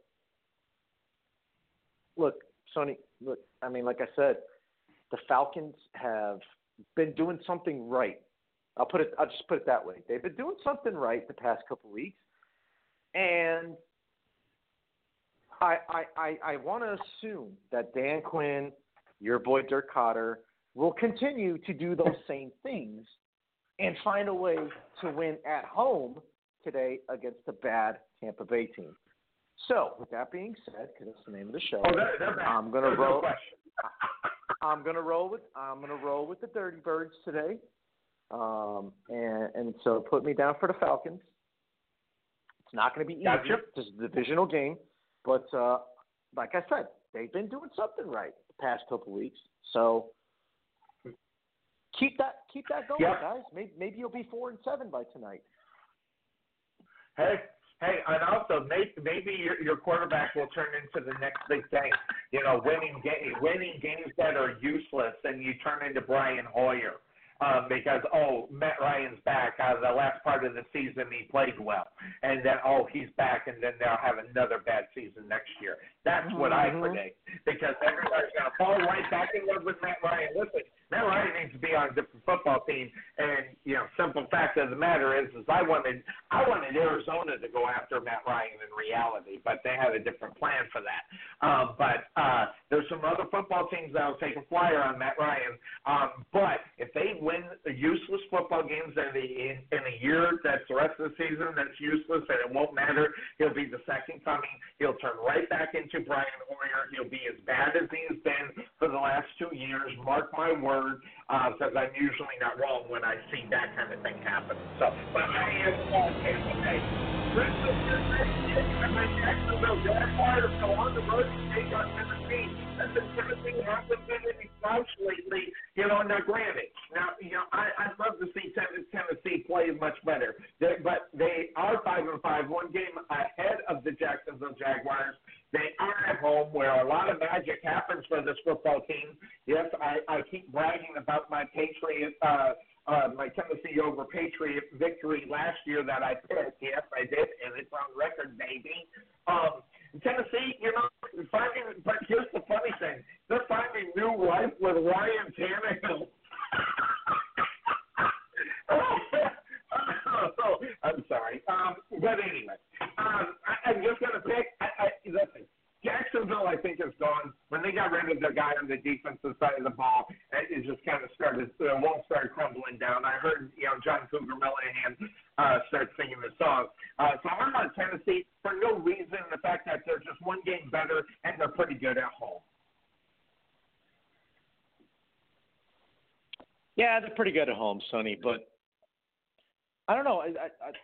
[2.16, 2.34] look,
[2.74, 4.36] Sonny, look, I mean, like I said,
[5.10, 6.40] the Falcons have
[6.96, 8.20] been doing something right.
[8.76, 9.12] I'll put it.
[9.18, 9.96] I'll just put it that way.
[10.08, 12.20] They've been doing something right the past couple weeks,
[13.14, 13.74] and
[15.60, 18.72] I I I, I want to assume that Dan Quinn,
[19.20, 20.36] your boy Dirk Koetter,
[20.74, 23.04] will continue to do those same things
[23.78, 24.56] and find a way
[25.00, 26.20] to win at home
[26.64, 28.94] today against the bad Tampa Bay team.
[29.68, 32.40] So, with that being said, because that's the name of the show, Oh, they're.
[32.40, 33.24] I'm gonna There's no roll.
[34.62, 37.56] I'm gonna roll with I'm gonna roll with the Dirty Birds today,
[38.30, 41.20] um, and and so put me down for the Falcons.
[42.72, 43.24] It's not going to be easy.
[43.24, 43.58] Gotcha.
[43.76, 44.78] It's a divisional game,
[45.24, 45.78] but uh,
[46.34, 49.38] like I said, they've been doing something right the past couple weeks.
[49.72, 50.06] So
[51.98, 53.20] keep that keep that going, Yep.
[53.20, 53.42] guys.
[53.54, 55.42] Maybe maybe you'll be four and seven by tonight.
[57.16, 57.42] Hey,
[57.80, 61.92] hey, and also maybe, maybe your, your quarterback will turn into the next big thing.
[62.30, 67.00] You know, winning ga- winning games that are useless, and you turn into Brian Hoyer.
[67.40, 71.58] Um, because oh Matt Ryan's back of the last part of the season he played
[71.58, 71.88] well
[72.22, 75.78] and then oh he's back and then they'll have another bad season next year.
[76.04, 76.82] That's what I Mhm.
[76.82, 80.28] predict because everybody's gonna fall right back in love with Matt Ryan.
[80.36, 80.62] Listen,
[80.92, 84.58] Matt Ryan needs to be on a different football team and you know, simple fact
[84.58, 88.60] of the matter is is I wanted I wanted Arizona to go after Matt Ryan
[88.60, 91.08] in reality, but they had a different plan for that.
[91.40, 95.56] Um, but uh, there's some other football teams that'll take a flyer on Matt Ryan.
[95.86, 100.66] Um, but if they win useless football games in, the, in, in a year that's
[100.68, 104.24] the rest of the season that's useless and it won't matter, he'll be the second
[104.24, 104.50] coming.
[104.78, 106.90] He'll turn right back into Brian Hoyer.
[106.90, 109.92] He'll be as bad as he has been for the last two years.
[110.04, 110.81] Mark my word,
[111.58, 114.56] because I'm usually not wrong when I see that kind of thing happen.
[114.78, 116.80] So, but I am uh, Tampa Bay.
[118.92, 122.61] My Jacksonville Jaguars go on the road to take on Tennessee.
[122.82, 126.66] Listen, Tennessee hasn't been any slouch lately, you know, now granted.
[126.92, 130.34] Now, you know, I, I'd love to see Ten- Tennessee play much better.
[130.58, 135.14] They, but they are 5 and 5, one game ahead of the Jacksonville Jaguars.
[135.52, 139.14] They are at home where a lot of magic happens for this football team.
[139.46, 142.54] Yes, I, I keep bragging about my Patriot, uh,
[142.88, 146.58] uh, my Tennessee over Patriot victory last year that I picked.
[146.60, 148.88] Yes, I did, and it's on record, baby.
[149.28, 149.62] Um,
[150.00, 150.88] Tennessee, you know,
[151.30, 156.08] finding, but here's the funny thing: they're finding new life with Ryan Tannehill.
[160.40, 161.42] oh, I'm sorry.
[161.48, 162.56] Um, but anyway,
[162.98, 164.46] um, I, I'm just going to pick.
[164.60, 165.44] I, I, listen,
[165.84, 167.34] Jacksonville, I think, is gone.
[167.50, 170.62] When they got rid of the guy on the defensive side of the ball, it
[170.62, 173.04] just kind of started, uh, won't start crumbling down.
[173.04, 174.96] I heard, you know, John Cougar Mellencamp
[175.38, 176.70] uh, start singing the song.
[176.98, 179.18] Uh, so I'm on Tennessee for no reason.
[179.30, 182.40] The fact that they're just one game better and they're pretty good at home.
[186.82, 188.48] Yeah, they're pretty good at home, Sonny, but
[189.86, 190.20] I don't know.
[190.20, 190.32] I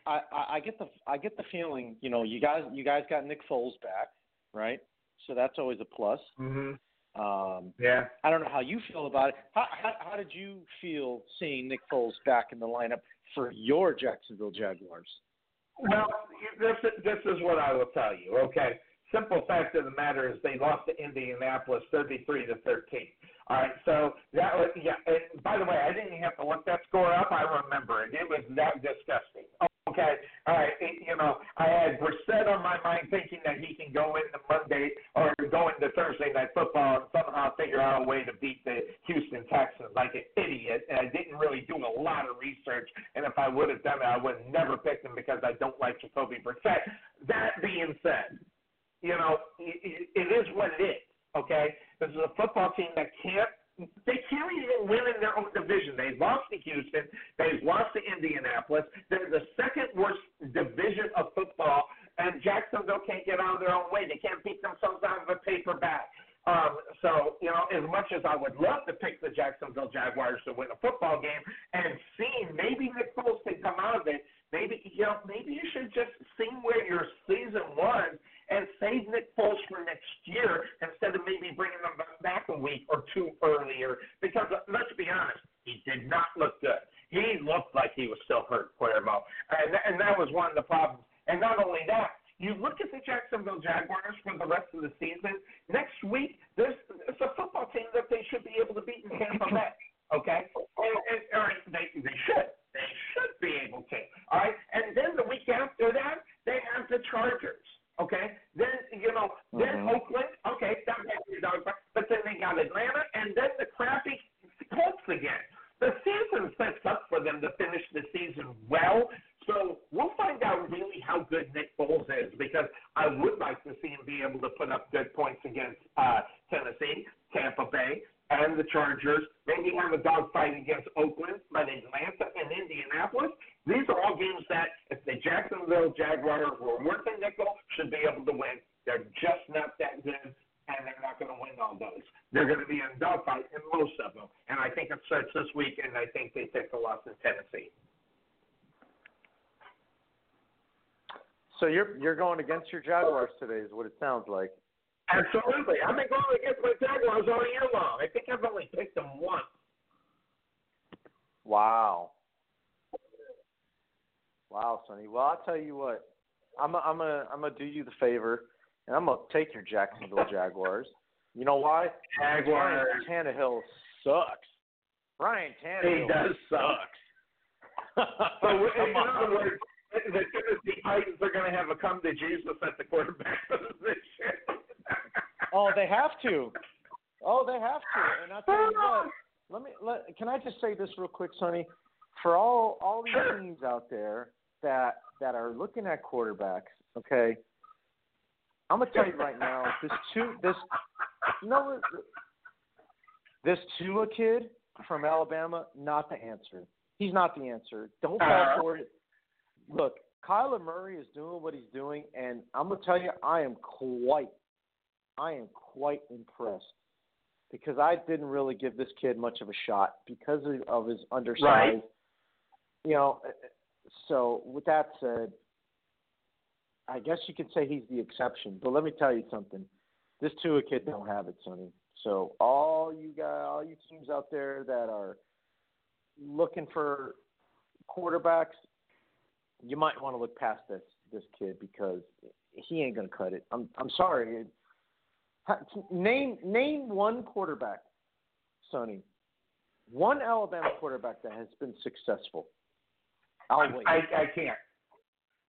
[0.09, 3.03] I, I I get the I get the feeling, you know, you guys you guys
[3.11, 4.11] got Nick Foles back,
[4.53, 4.79] right?
[5.27, 6.21] So that's always a plus.
[6.39, 7.21] Mm-hmm.
[7.21, 8.05] Um, Yeah.
[8.23, 9.35] I don't know how you feel about it.
[9.55, 13.01] How, how how did you feel seeing Nick Foles back in the lineup
[13.35, 15.09] for your Jacksonville Jaguars?
[15.81, 16.07] Well,
[16.61, 18.39] this this is what I will tell you.
[18.45, 18.79] Okay,
[19.13, 23.09] simple fact of the matter is they lost to Indianapolis thirty-three to thirteen.
[23.49, 25.01] All right, so that was yeah.
[25.07, 27.33] And by the way, I didn't have to look that score up.
[27.33, 28.13] I remember it.
[28.13, 29.49] It was that disgusting.
[29.89, 30.75] Okay, all right.
[30.83, 34.91] You know, I had Brissett on my mind, thinking that he can go into Monday
[35.17, 38.81] or go into Thursday night football and somehow figure out a way to beat the
[39.07, 40.85] Houston Texans like an idiot.
[40.91, 42.91] And I didn't really do a lot of research.
[43.17, 45.53] And if I would have done it, I would have never picked him because I
[45.53, 46.85] don't like Jacoby Brissett.
[47.27, 48.37] That being said,
[49.03, 51.03] you know, it, it is what it is.
[51.37, 53.51] Okay, this is a football team that can't.
[53.79, 55.95] They can't even win in their own division.
[55.95, 57.07] They lost to Houston.
[57.39, 58.83] They've lost to Indianapolis.
[59.09, 60.19] They're the second worst
[60.51, 61.87] division of football,
[62.19, 64.11] and Jacksonville can't get out of their own way.
[64.11, 66.11] They can't beat themselves out of a paper bag.
[66.49, 70.41] Um, so, you know, as much as I would love to pick the Jacksonville Jaguars
[70.47, 71.45] to win a football game
[71.75, 75.67] and seeing maybe Nick Foles can come out of it, maybe, you know, maybe you
[75.77, 76.11] should just
[76.41, 78.17] see where your season was
[78.51, 82.87] and save Nick Foles for next year instead of maybe bringing him back a week
[82.89, 83.99] or two earlier.
[84.21, 86.81] Because let's be honest, he did not look good.
[87.11, 89.25] He looked like he was still hurt, Cuervo.
[89.51, 91.05] And, and that was one of the problems.
[91.27, 94.93] And not only that, you look at the Jacksonville Jaguars for the rest of the
[95.01, 95.41] season.
[95.69, 99.13] Next week, there's, there's a football team that they should be able to beat in
[99.19, 99.75] Tampa Bay.
[100.09, 104.01] Okay, and, and, or they they should they should be able to.
[104.33, 107.61] All right, and then the week after that, they have the Chargers.
[108.01, 109.95] Okay, then you know, then Mhm.
[109.97, 110.29] Oakland.
[110.47, 111.75] Okay, that might be a dog fight.
[111.95, 114.21] But then they got Atlanta, and then the crappy
[114.73, 115.43] Colts again.
[115.81, 119.11] The season sets up for them to finish the season well.
[119.47, 123.75] So we'll find out really how good Nick Foles is because I would like to
[123.81, 128.59] see him be able to put up good points against uh, Tennessee, Tampa Bay, and
[128.59, 129.25] the Chargers.
[129.47, 133.33] Maybe have a dogfight against Oakland, but Atlanta and Indianapolis.
[133.67, 138.05] These are all games that if the Jacksonville Jaguars were worth a nickel, should be
[138.05, 138.61] able to win.
[138.85, 142.05] They're just not that good, and they're not going to win all those.
[142.33, 145.29] They're going to be in dogfight in most of them, and I think it starts
[145.35, 147.73] this week, and I think they take the loss in Tennessee.
[151.61, 154.53] So you're you're going against your Jaguars today, is what it sounds like.
[155.11, 155.77] Absolutely.
[155.87, 157.99] I've been going against my Jaguars all year long.
[158.01, 159.45] I think I've only picked them once.
[161.45, 162.11] Wow.
[164.51, 165.09] Wow, Sonny.
[165.09, 166.05] Well, I'll tell you what.
[166.61, 168.47] I'm a, I'm a, I'm gonna do you the favor,
[168.87, 170.87] and I'm gonna take your Jacksonville Jaguars.
[171.35, 171.89] You know why?
[172.21, 172.87] Jaguars.
[173.09, 173.61] Ryan Tannehill
[174.05, 174.49] sucks.
[175.21, 176.61] Ryan Tannehill He does suck.
[176.61, 178.09] sucks.
[178.43, 179.57] So, in other words,
[179.93, 184.58] the Tennessee Titans are going to have a come to Jesus at the quarterback position.
[185.55, 186.53] Oh, they have to.
[187.25, 188.25] Oh, they have to.
[188.25, 189.07] And I'll tell you what.
[189.51, 189.71] Let me.
[189.83, 191.67] Let, can I just say this real quick, Sonny?
[192.23, 194.31] For all all these teams out there
[194.63, 196.63] that that are looking at quarterbacks,
[196.97, 197.37] okay.
[198.71, 200.57] I'm gonna tell you right now, this two this
[201.43, 201.81] what
[203.45, 204.51] this Tua kid
[204.87, 206.67] from Alabama, not the answer.
[206.99, 207.91] He's not the answer.
[208.03, 208.91] Don't fall for it.
[209.69, 209.95] Look,
[210.29, 214.29] Kyler Murray is doing what he's doing, and I'm gonna tell you, I am quite,
[215.21, 216.65] I am quite impressed
[217.51, 221.01] because I didn't really give this kid much of a shot because of, of his
[221.13, 221.43] undersize.
[221.43, 221.83] Right.
[222.85, 223.31] You know, uh,
[224.07, 225.33] so with that said,
[226.89, 228.59] I guess you could say he's the exception.
[228.63, 229.65] But let me tell you something:
[230.21, 231.71] this Tua kid don't have it, Sonny.
[232.05, 235.19] So all you guys, all you teams out there that are
[236.21, 237.17] looking for
[237.91, 238.57] quarterbacks,
[239.63, 240.83] you might want to look past this
[241.13, 242.01] this kid because
[242.53, 243.45] he ain't gonna cut it.
[243.51, 244.45] I'm I'm sorry.
[245.91, 247.81] Name name one quarterback,
[248.71, 249.03] Sonny.
[249.91, 252.49] One Alabama quarterback that has been successful.
[253.51, 253.87] I'll wait.
[253.87, 254.59] I, I can't.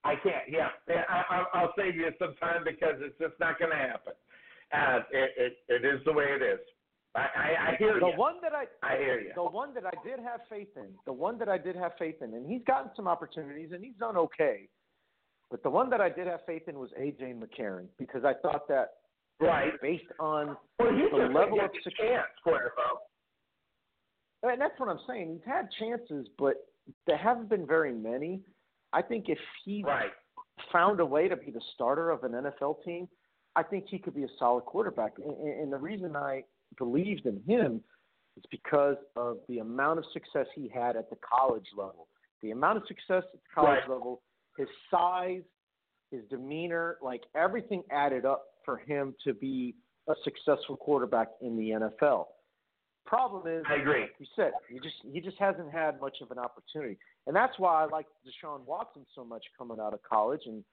[0.06, 0.44] I can't.
[0.48, 4.14] Yeah, I, I'll save you some time because it's just not going to happen.
[4.74, 6.60] Uh, it, it it is the way it is.
[7.16, 8.18] I I, I hear the you.
[8.18, 9.32] one that I I hear you.
[9.36, 12.16] the one that I did have faith in, the one that I did have faith
[12.22, 14.70] in, and he's gotten some opportunities and he's done okay.
[15.52, 18.68] But the one that I did have faith in was AJ McCarron because I thought
[18.68, 18.92] that
[19.40, 19.80] Right.
[19.82, 21.94] based on Well, the level of success.
[21.98, 23.00] chance, Cuervo.
[24.44, 25.34] And that's what I'm saying.
[25.34, 26.56] He's had chances, but
[27.06, 28.44] there haven't been very many.
[28.94, 30.12] I think if he Right.
[30.72, 33.08] found a way to be the starter of an NFL team,
[33.56, 35.18] I think he could be a solid quarterback.
[35.20, 36.46] And, and and the reason I
[36.78, 37.84] believed in him
[38.38, 42.08] is because of the amount of success he had at the college level.
[42.42, 43.90] The amount of success at the college Right.
[43.90, 44.22] level,
[44.58, 45.44] his size,
[46.12, 49.76] his demeanor, like everything added up for him to be
[50.08, 52.26] a successful quarterback in the NFL.
[53.06, 54.02] Problem is, I agree.
[54.02, 57.58] like you said, he just he just hasn't had much of an opportunity, and that's
[57.58, 60.42] why I like Deshaun Watson so much coming out of college.
[60.46, 60.64] And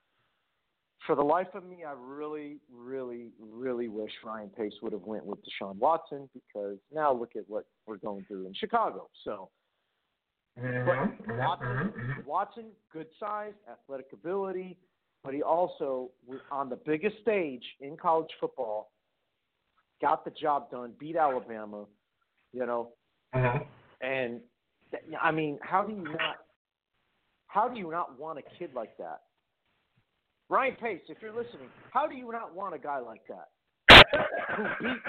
[1.07, 5.25] for the life of me, I really, really, really wish Ryan Pace would have went
[5.25, 9.09] with Deshaun Watson because now look at what we're going through in Chicago.
[9.25, 9.49] So,
[10.59, 11.27] Mm-hmm.
[11.29, 11.93] but Watson,
[12.25, 14.79] Watson, good size, athletic ability,
[15.27, 18.93] but he also was on the biggest stage in college football,
[20.01, 21.85] got the job done, beat Alabama,
[22.53, 22.91] you know,
[23.35, 23.65] Mm-hmm.
[24.07, 24.41] and
[25.21, 26.37] I mean, how do you not?
[27.49, 29.23] How do you not want a kid like that?
[30.49, 33.49] Ryan Pace, if you're listening, how do you not want a guy like that?
[34.57, 35.03] who beat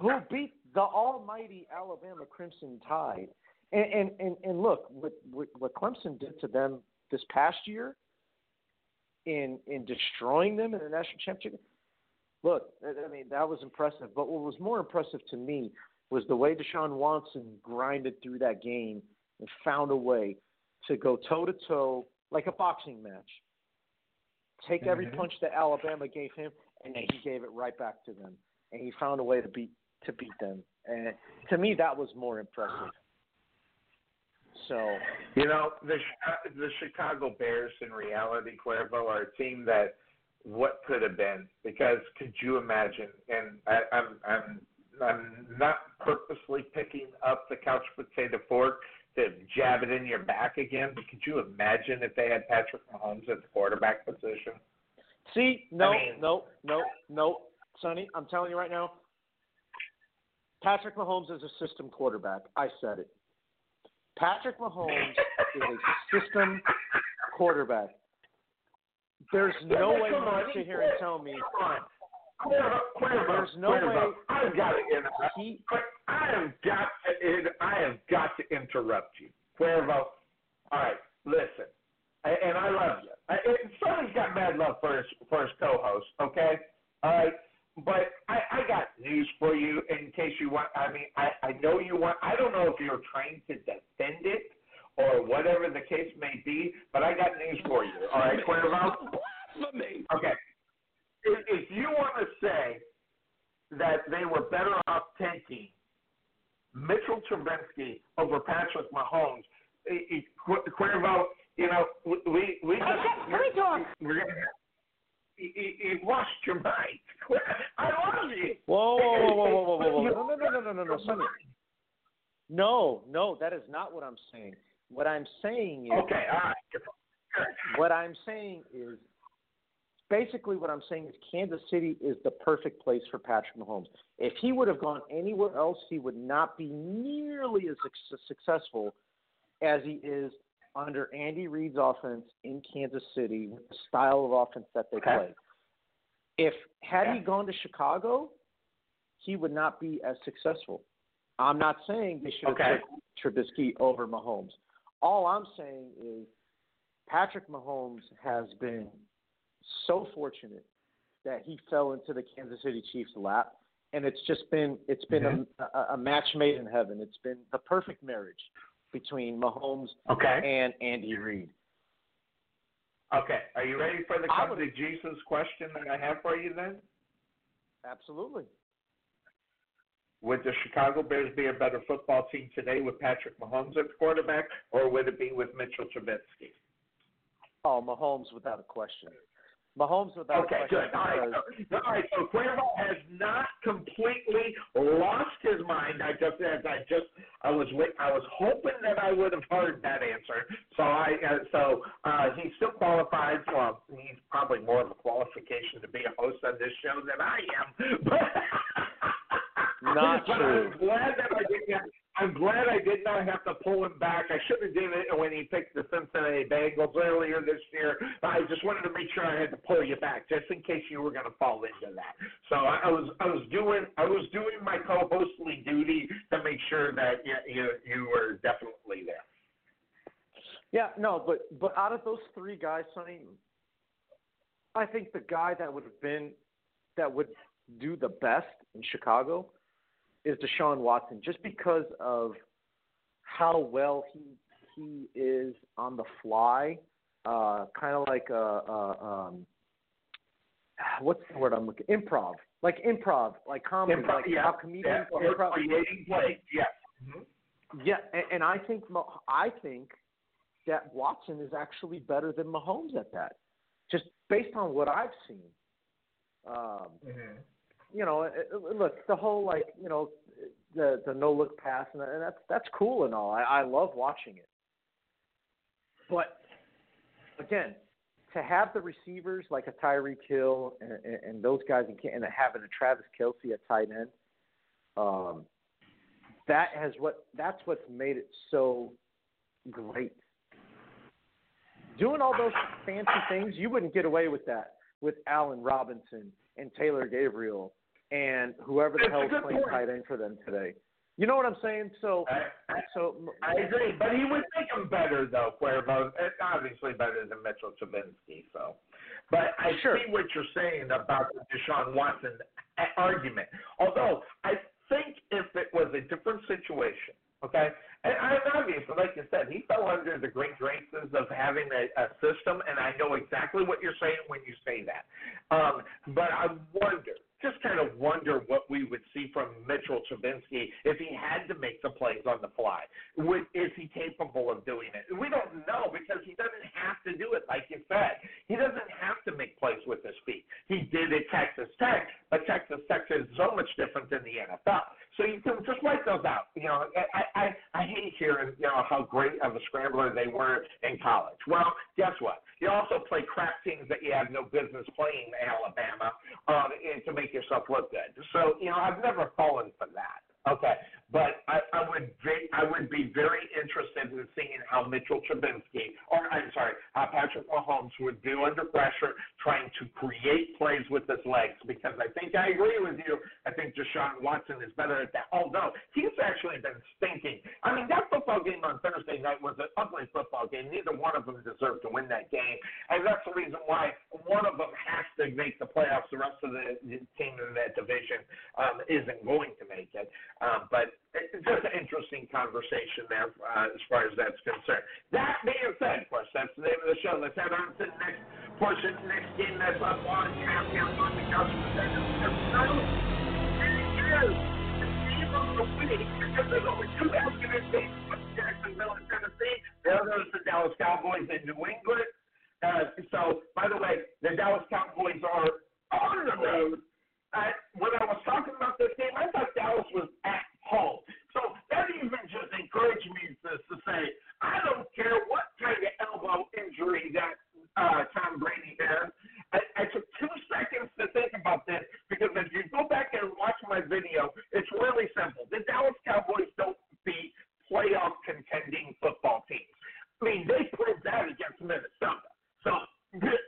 [0.00, 3.28] who beat the almighty Alabama Crimson Tide?
[3.72, 6.78] And and and, and look, what, what what Clemson did to them
[7.10, 7.96] this past year
[9.28, 11.60] in in destroying them in the national championship.
[12.42, 14.14] Look, I mean that was impressive.
[14.14, 15.70] But what was more impressive to me
[16.10, 19.02] was the way Deshaun Watson grinded through that game
[19.40, 20.36] and found a way
[20.86, 23.30] to go toe to toe like a boxing match.
[24.66, 25.16] Take every Mhm.
[25.16, 26.50] punch that Alabama gave him,
[26.84, 28.36] and then he gave it right back to them,
[28.72, 29.70] and he found a way to beat
[30.04, 30.64] to beat them.
[30.86, 31.14] And
[31.50, 32.92] to me, that was more impressive.
[34.66, 34.98] So
[35.36, 35.96] You know, the
[36.56, 39.96] the Chicago Bears in reality, Cuervo, are a team that
[40.44, 43.08] what could have been because could you imagine?
[43.28, 44.60] And I, I'm I'm
[45.02, 48.80] I'm not purposely picking up the couch potato fork
[49.16, 52.82] to jab it in your back again, but could you imagine if they had Patrick
[52.92, 54.54] Mahomes at the quarterback position?
[55.34, 57.42] See, no, I mean- no, no, no,
[57.80, 58.08] Sonny.
[58.14, 58.92] I'm telling you right now.
[60.62, 62.42] Patrick Mahomes is a system quarterback.
[62.56, 63.08] I said it.
[64.18, 65.14] Patrick Mahomes
[65.56, 66.60] is a system
[67.36, 67.88] quarterback.
[69.32, 71.34] There's no way you can sit here and tell me
[72.48, 75.36] There's no way I've got to interrupt.
[75.36, 75.60] he
[76.08, 80.04] I have got to, I have got to interrupt you, Cuervo.
[80.70, 81.66] All right, listen,
[82.24, 83.54] I, and I love you.
[83.82, 86.06] Sonny's got mad love for his for his co-host.
[86.20, 86.58] Okay,
[87.02, 87.32] all right,
[87.84, 90.68] but I, I got news for you in case you want.
[90.74, 92.16] I mean, I, I know you want.
[92.22, 94.50] I don't know if you're trying to defend it
[94.96, 97.92] or whatever the case may be, but I got news for you.
[98.12, 98.96] All right, Cuervo.
[100.16, 100.32] Okay.
[101.24, 102.78] If, if you want to say
[103.78, 105.68] that they were better off taking
[106.74, 109.44] Mitchell Trubisky over Patrick Mahomes,
[109.90, 111.24] eh, eh, it, it, Cuervo,
[111.56, 112.90] you know, we we, we just
[113.30, 113.82] let me talk.
[114.00, 114.26] We're gonna.
[114.26, 114.57] You,
[115.38, 117.00] you you lost your mind.
[117.78, 118.54] I love you.
[118.66, 120.08] Whoa, whoa, whoa, whoa, whoa, whoa, whoa, whoa.
[120.10, 121.24] No, no, no, no, no, no, no, Sonny.
[122.50, 124.54] No, no, that is not what I'm saying.
[124.90, 127.76] What I'm saying is Okay, all right.
[127.76, 128.98] what I'm saying is
[130.08, 133.86] basically what I'm saying is Kansas City is the perfect place for Patrick Mahomes.
[134.18, 137.76] If he would have gone anywhere else, he would not be nearly as
[138.26, 138.94] successful
[139.62, 140.32] as he is
[140.78, 145.14] under Andy Reid's offense in Kansas City with the style of offense that they Okay.
[145.16, 145.34] play.
[146.38, 148.30] If had he gone to Chicago,
[149.18, 150.82] he would not be as successful.
[151.40, 152.80] I'm not saying they should have Okay.
[153.20, 154.52] took Trubisky over Mahomes.
[155.02, 156.26] All I'm saying is
[157.08, 158.88] Patrick Mahomes has been
[159.86, 160.64] so fortunate
[161.24, 163.56] that he fell into the Kansas City Chiefs' lap,
[163.92, 165.62] and it's just been it's been Mm-hmm.
[165.76, 167.00] a, a match made in heaven.
[167.00, 168.52] It's been the perfect marriage
[168.92, 170.40] between Mahomes Okay.
[170.44, 171.48] and Andy Reid.
[173.14, 173.40] Okay.
[173.56, 176.76] Are you ready for the come to Jesus question that I have for you then?
[177.88, 178.44] Absolutely.
[180.20, 184.46] Would the Chicago Bears be a better football team today with Patrick Mahomes at quarterback,
[184.72, 186.52] or would it be with Mitchell Trubisky?
[187.64, 189.10] Oh, Mahomes without a question.
[189.78, 190.90] Mahomes without Okay, good.
[190.94, 191.30] All right,
[191.70, 192.04] so, all right.
[192.14, 196.02] So Cuervo has not completely lost his mind.
[196.02, 197.06] I just, as I just,
[197.42, 200.46] I was, I was hoping that I would have heard that answer.
[200.76, 203.38] So I, uh, so uh, he's still qualified.
[203.46, 207.20] Well, he's probably more of a qualification to be a host on this show than
[207.20, 207.98] I am.
[208.04, 210.70] But Not but true.
[210.72, 211.82] I'm glad that I did not.
[212.18, 214.26] I'm glad I did not have to pull him back.
[214.30, 217.96] I should have done it when he picked the Cincinnati Bengals earlier this year.
[218.22, 220.82] I just wanted to make sure I had to pull you back, just in case
[220.90, 222.16] you were going to fall into that.
[222.48, 226.58] So I, I was, I was doing, I was doing my co-hostly duty to make
[226.68, 229.24] sure that you, you, you were definitely there.
[230.72, 233.20] Yeah, no, but but out of those three guys, Sonny,
[234.74, 236.32] I think the guy that would have been
[236.96, 237.28] that would
[237.80, 239.46] do the best in Chicago
[240.24, 242.32] is Deshaun Watson, just because of
[243.22, 244.20] how well he
[244.74, 246.78] he is on the fly,
[247.24, 249.46] uh, kind of like a, a um,
[251.00, 255.06] what's the word I'm looking improv, like improv, like comedy, Improv, like yeah, how comedians
[255.12, 255.52] yeah, improv.
[255.52, 256.66] creating plays, yes.
[257.04, 257.24] Mhm.
[257.84, 259.90] Yeah, and, and I think Mo- I think
[260.66, 263.36] that Watson is actually better than Mahomes at that,
[263.90, 265.38] just based on what I've seen.
[266.46, 266.88] Um,
[267.94, 268.28] you know,
[268.74, 270.10] look, the whole like you know
[270.74, 273.30] the the no look pass and, and that's that's cool and all.
[273.30, 274.48] I, I love watching it,
[276.10, 276.38] but
[277.38, 277.74] again,
[278.34, 282.24] to have the receivers like a Tyreek Hill and, and, and those guys and, and
[282.24, 284.08] having a Travis Kelce at tight end,
[284.96, 285.44] um,
[286.46, 288.92] that has what that's what's made it so
[289.70, 290.12] great.
[291.98, 292.52] Doing all those
[292.86, 297.72] fancy things, you wouldn't get away with that with Allen Robinson and Taylor Gabriel
[298.10, 299.70] and whoever the hell's good playing point.
[299.70, 300.74] tight end for them today.
[301.18, 301.90] You know what I'm saying?
[302.00, 302.24] So,
[302.94, 306.12] so I agree, but he would make him better though, Cuervo.
[306.40, 308.44] Obviously better than Mitchell Trubisky.
[308.52, 308.76] So,
[309.28, 309.98] but I Sure.
[309.98, 312.38] see what you're saying about the Deshaun Watson
[312.96, 313.48] argument.
[313.80, 317.14] Although I think if it was a different situation,
[317.44, 317.70] okay,
[318.04, 322.00] and I'm obviously, like you said, he fell under the great graces of having a,
[322.00, 325.02] a system, and I know exactly what you're saying when you say that.
[325.50, 325.82] Um,
[326.14, 330.98] but I wonder, just kind of wonder what we would see from Mitchell Trubisky if
[330.98, 332.84] he had to make the plays on the fly.
[333.54, 335.06] Is he capable of doing it?
[335.14, 338.18] We don't know because he doesn't have to do it, like you said.
[338.46, 340.44] He doesn't have to make plays with his feet.
[340.68, 344.82] he did at Texas Tech, but Texas Tech is so much different than the NFL.
[345.18, 346.54] So you can just write those out.
[346.54, 350.30] You know, I I, I hate hearing you know how great of a scrambler they
[350.30, 351.36] were in college.
[351.46, 352.42] Well, guess what?
[352.60, 356.14] You also play crap teams that you have no business playing, Alabama,
[356.46, 356.70] um,
[357.04, 358.14] to make yourself look good.
[358.32, 360.22] So you know, I've never fallen for that.
[360.48, 360.74] Okay,
[361.10, 362.12] but I, I would
[362.52, 367.48] I would be very interested in seeing how Mitchell Trubisky, or I'm sorry, how Patrick
[367.48, 371.56] Mahomes would do under pressure, trying to create plays with his legs.
[371.66, 373.16] Because I think I agree with you.
[373.48, 375.32] I think Deshaun Watson is better at that.
[375.32, 377.40] Although he's actually been stinking.
[377.64, 380.68] I mean, that football game on Thursday night was an ugly football game.
[380.68, 382.60] Neither one of them deserved to win that game,
[382.92, 383.96] and that's the reason why
[384.28, 386.12] one of them has to make the playoffs.
[386.12, 388.20] The rest of the team in that division
[388.60, 390.12] um, isn't going to make it.
[390.44, 394.84] Um, but just an interesting conversation there uh, as far as that's concerned.
[395.12, 397.16] That being said, of course, that's the name of the show.
[397.16, 398.20] Let's head on to the next
[398.60, 401.52] portion, next game that's up on here on the couch.
[408.36, 409.56] Jacksonville and Tennessee.
[409.84, 412.08] The other is the Dallas Cowboys in New England.
[412.62, 415.50] Uh, so, by the way, the Dallas Cowboys are
[415.90, 416.78] on the road
[417.36, 421.00] uh, when I was talking about this game, I thought Dallas was at home.
[421.32, 421.40] So
[421.72, 424.00] that even just encouraged me to, to say,
[424.44, 427.40] I don't care what kind of elbow injury that
[427.80, 429.08] uh, Tom Brady has.
[429.56, 431.80] I, I took two seconds to think about this
[432.12, 435.48] because if you go back and watch my video, it's really simple.
[435.48, 436.76] The Dallas Cowboys don't
[437.08, 437.32] beat
[437.72, 439.72] playoff contending football teams.
[440.20, 442.28] I mean, they proved that against Minnesota.
[442.60, 442.72] So,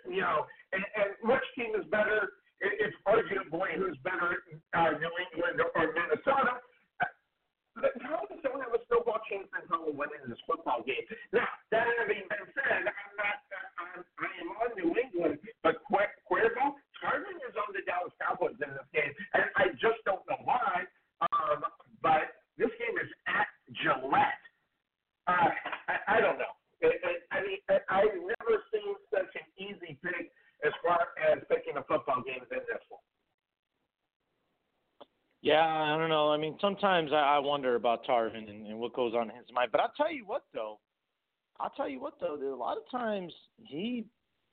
[0.08, 2.40] you know, and, and which team is better?
[2.60, 4.44] it's arguably who's better,
[4.76, 6.60] uh, New England or Minnesota.
[7.80, 11.00] The Cowboys don't have a snowball chance hell of winning this football game.
[11.32, 13.36] Now, that having been said, I'm not,
[13.80, 18.68] I'm, I am on New England, but Cuervo, Tarvin is on the Dallas Cowboys in
[18.76, 20.84] this game, and I just don't know why.
[21.32, 21.64] Um,
[22.04, 23.48] but this game is at
[23.80, 24.44] Gillette.
[25.24, 25.48] Uh,
[25.88, 26.52] I, I don't know.
[26.84, 30.32] It, it, I mean, I've never seen such an easy pick
[30.64, 33.00] as far as picking a football game in this one.
[35.42, 36.30] Yeah, I don't know.
[36.30, 39.46] I mean, sometimes I, I wonder about Tarvin and, and what goes on in his
[39.52, 39.70] mind.
[39.72, 40.78] But I'll tell you what, though.
[41.58, 42.36] I'll tell you what, though.
[42.38, 44.04] There, A lot of times he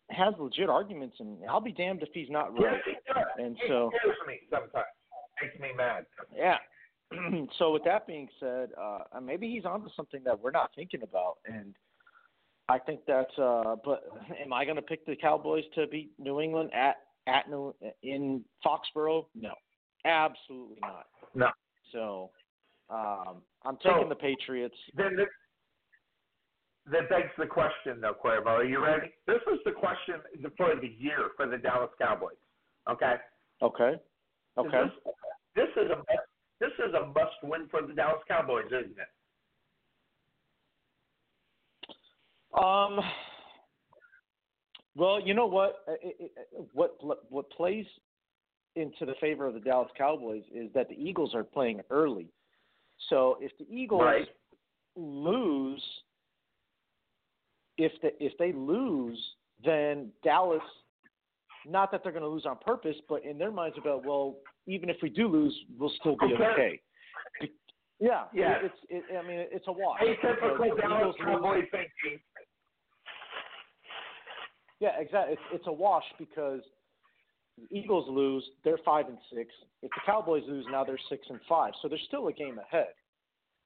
[0.09, 2.79] has legit arguments, and I'll be damned if he's not right.
[2.85, 3.25] Yes, he does.
[3.37, 4.85] And so, scares me sometimes.
[5.41, 6.05] Makes me mad.
[6.35, 6.57] Yeah.
[7.59, 11.35] so with that being said, uh, maybe he's onto something that we're not thinking about,
[11.45, 11.75] and
[12.69, 13.37] I think that's.
[13.37, 14.03] Uh, but
[14.43, 18.43] am I going to pick the Cowboys to beat New England at at New in
[18.65, 19.25] Foxborough?
[19.35, 19.53] No,
[20.07, 21.07] absolutely not.
[21.35, 21.49] No.
[21.91, 22.31] So
[22.89, 24.75] um, I'm taking So, the Patriots.
[24.95, 25.27] Then this,
[26.91, 28.47] that begs the question, though, Cuervo.
[28.47, 29.11] Are you ready?
[29.25, 30.15] This is the question
[30.55, 32.35] for the year for the Dallas Cowboys.
[32.89, 33.15] Okay.
[33.61, 33.95] Okay.
[34.57, 34.83] Okay.
[34.83, 35.13] This,
[35.55, 36.03] this is a
[36.59, 39.11] this is a must win for the Dallas Cowboys, isn't it?
[42.57, 42.99] Um.
[44.95, 45.83] Well, you know what?
[46.01, 46.31] It, it,
[46.73, 46.97] what
[47.29, 47.85] what plays
[48.77, 52.27] into the favor of the Dallas Cowboys is that the Eagles are playing early.
[53.09, 54.27] So if the Eagles Right.
[54.95, 55.83] lose,
[57.77, 60.61] if the, if they lose, then Dallas,
[61.65, 64.35] not that they're going to lose on purpose, but in their minds about well,
[64.67, 66.45] even if we do lose, we'll still be Okay.
[66.45, 66.81] okay.
[67.99, 68.59] Yeah, Yeah.
[68.61, 69.99] It's it, I mean it's a wash.
[70.01, 72.19] Atypical the Dallas Cowboy thinking.
[74.79, 75.33] Yeah, exactly.
[75.33, 76.61] It's, it's a wash because
[77.71, 79.53] Eagles lose, they're five and six.
[79.81, 81.73] If the Cowboys lose, now they're six and five.
[81.81, 82.93] So there's still a game ahead.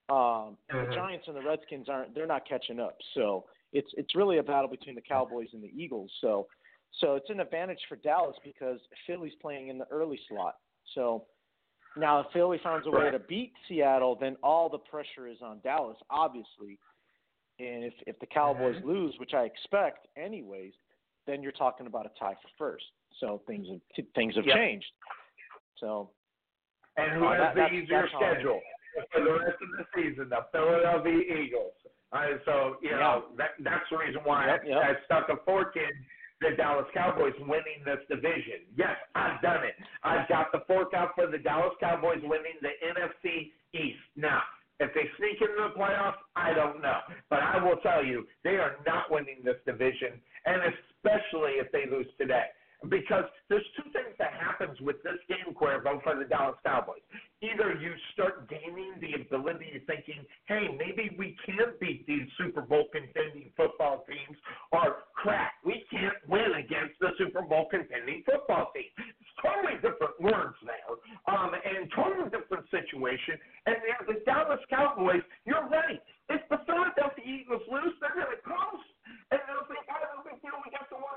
[0.09, 0.89] Um, Mhm.
[0.89, 2.97] The Giants and the Redskins aren't; they're not catching up.
[3.13, 6.11] So it's it's really a battle between the Cowboys and the Eagles.
[6.19, 6.47] So
[6.91, 10.57] so it's an advantage for Dallas because Philly's playing in the early slot.
[10.93, 11.25] So
[11.95, 15.59] now if Philly finds a way to beat Seattle, then all the pressure is on
[15.61, 16.79] Dallas, obviously.
[17.59, 18.85] And if if the Cowboys Mhm.
[18.85, 20.73] lose, which I expect anyways,
[21.25, 22.91] then you're talking about a tie for first.
[23.19, 24.55] So things have things have Yep.
[24.55, 24.91] changed.
[25.77, 26.11] So
[26.97, 28.61] And who Uh, has that- the easier schedule
[29.11, 30.27] for the rest of the season?
[30.29, 31.73] The Philadelphia Eagles.
[32.11, 34.83] Uh, so you know that that's the reason why Yep, I, yep.
[34.99, 36.05] I stuck a fork in
[36.41, 38.65] the Dallas Cowboys winning this division.
[38.75, 39.75] Yes, I've done it.
[40.03, 44.03] I've got the fork out for the Dallas Cowboys winning the NFC East.
[44.17, 44.43] Now,
[44.81, 46.99] if they sneak into the playoffs, I don't know.
[47.29, 51.85] But I will tell you, they are not winning this division, and especially if they
[51.85, 52.47] lose today.
[52.89, 57.05] Because there's two things that happens with this game, Cuervo, for the Dallas Cowboys.
[57.41, 62.61] Either you start gaining the ability of thinking, hey, maybe we can beat these Super
[62.61, 64.37] Bowl contending football teams,
[64.71, 68.89] or crap, we can't win against the Super Bowl contending football team.
[68.97, 70.89] It's totally different words there,
[71.29, 73.37] um, and totally different situation.
[73.65, 73.77] And
[74.09, 76.01] the Dallas Cowboys, you're right.
[76.29, 78.89] If the Philadelphia Eagles lose, they're going to coast.
[79.31, 79.83] And they'll think,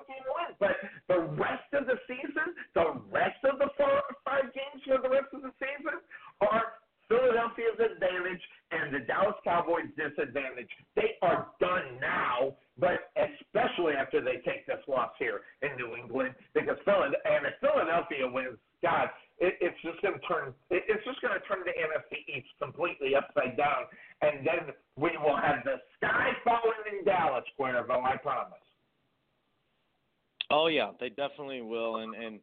[0.09, 0.53] the one.
[0.61, 0.77] But
[1.09, 5.11] the rest of the season, the rest of the four or five games for the
[5.11, 6.01] rest of the season
[6.41, 8.41] are Philadelphia's advantage
[8.73, 10.71] and the Dallas Cowboys' disadvantage.
[10.97, 16.35] They are done now, but especially after they take this loss here in New England,
[16.55, 19.09] because Philadelphia, and if Philadelphia wins, God,
[19.39, 20.55] it, it's just going to turn.
[20.71, 23.89] It, it's just going to turn the NFC East completely upside down,
[24.23, 28.03] and then we will have the sky falling in Dallas, Cuervo.
[28.05, 28.61] I promise.
[30.55, 32.39] Oh yeah, they definitely will, and and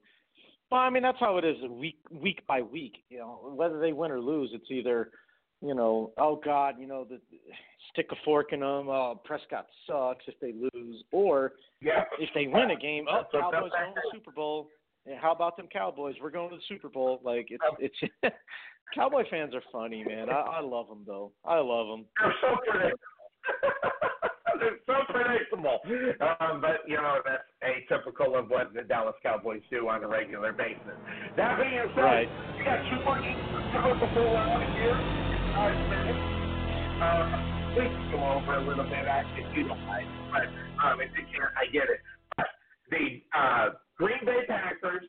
[0.69, 2.97] well, I mean that's how it is week week by week.
[3.09, 5.11] You know, whether they win or lose, it's either
[5.61, 7.19] you know, oh God, you know, the,
[7.91, 8.89] stick a fork in them.
[8.89, 12.03] Oh, Prescott sucks if they lose, or yeah.
[12.19, 14.69] if they win a game, oh, Cowboys going to the Super Bowl.
[15.05, 16.15] And how about them Cowboys?
[16.21, 17.21] We're going to the Super Bowl.
[17.23, 18.35] Like it's it's
[18.95, 20.29] Cowboy fans are funny, man.
[20.29, 21.31] I, I love them though.
[21.45, 22.05] I love them.
[22.19, 22.99] They're so predictable.
[24.59, 25.79] They're so predictable.
[26.39, 30.53] Um, but you know that's atypical of what the Dallas Cowboys do on a regular
[30.53, 30.97] basis.
[31.37, 32.29] That being said, right.
[32.57, 34.97] we got two more games to go before we're out of here.
[35.53, 36.21] Five minutes.
[37.01, 37.23] Uh,
[37.77, 39.05] we can go over a little bit.
[39.05, 40.45] Actually, you don't mind, but
[40.83, 42.01] um, if you can't, I get it.
[42.37, 42.47] But
[42.89, 45.05] the uh, Green Bay Packers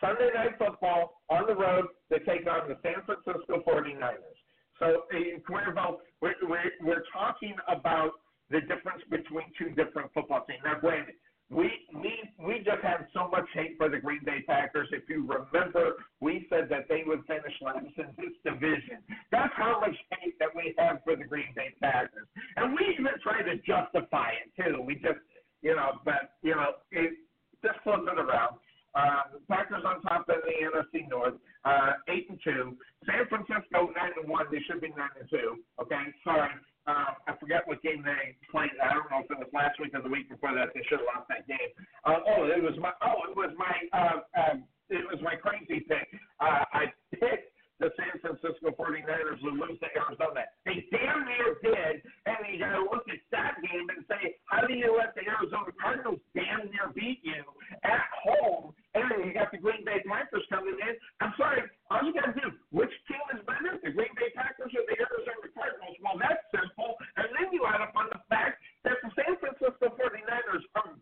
[0.00, 1.86] Sunday Night Football on the road.
[2.10, 4.38] They take on the San Francisco 49ers.
[4.78, 8.12] So, in Cuervo, we're, we're, we're talking about
[8.50, 10.60] the difference between two different football teams.
[10.64, 11.14] Now, granted,
[11.54, 12.12] we we
[12.44, 14.88] we just had so much hate for the Green Bay Packers.
[14.92, 18.98] If you remember, we said that they would finish last in this division.
[19.30, 22.26] That's how much hate that we have for the Green Bay Packers,
[22.56, 24.82] and we even try to justify it too.
[24.82, 25.22] We just,
[25.62, 27.14] you know, but you know, it,
[27.62, 28.56] just flip it around.
[28.94, 31.34] Uh, Packers on top in the NFC North,
[31.64, 32.76] uh, eight and two.
[33.06, 34.46] San Francisco nine and one.
[34.50, 35.58] They should be nine and two.
[35.80, 36.50] Okay, sorry.
[36.86, 38.76] Uh, I forget what game they played.
[38.82, 40.68] I don't know if it was last week or the week before that.
[40.74, 41.72] They should have lost that game.
[42.04, 42.92] Uh, oh, it was my.
[43.00, 43.72] Oh, it was my.
[43.96, 44.56] Uh, uh,
[44.90, 46.08] it was my crazy pick.
[46.40, 50.46] Uh, I picked the San Francisco 49ers to lose to Arizona.
[50.62, 54.62] They damn near did, and you got to look at that game and say, how
[54.62, 57.42] do you let the Arizona Cardinals damn near beat you
[57.82, 58.78] at home?
[58.94, 60.94] And then you got the Green Bay Packers coming in.
[61.18, 64.70] I'm sorry, all you got to do, which team is better, the Green Bay Packers
[64.70, 65.98] or the Arizona Cardinals?
[65.98, 66.94] Well, that's simple.
[67.18, 70.94] And then you add up on the fact that the San Francisco 49ers are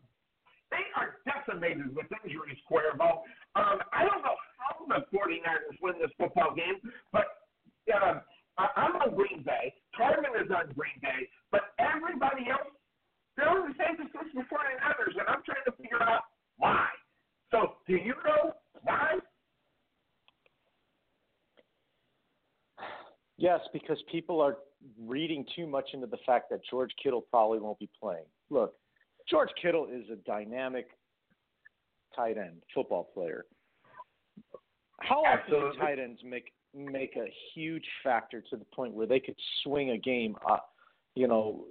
[0.72, 3.28] they are decimated with injuries, Cuervo.
[3.52, 6.78] Um, I don't know how the 49ers win this football game,
[7.12, 7.26] but
[7.92, 8.20] uh,
[8.58, 9.74] I'm on Green Bay.
[9.96, 12.70] Carmen is on Green Bay, but everybody else,
[13.36, 16.22] they're on the same San Francisco 49ers, and I'm trying to figure out
[16.58, 16.86] why.
[17.50, 19.18] So, do you know why?
[23.38, 24.58] Yes, because people are
[25.00, 28.26] reading too much into the fact that George Kittle probably won't be playing.
[28.50, 28.74] Look,
[29.28, 30.86] George Kittle is a dynamic
[32.14, 33.44] tight end football player.
[35.08, 39.20] How often do tight ends make make a huge factor to the point where they
[39.20, 40.56] could swing a game, uh,
[41.14, 41.64] you know,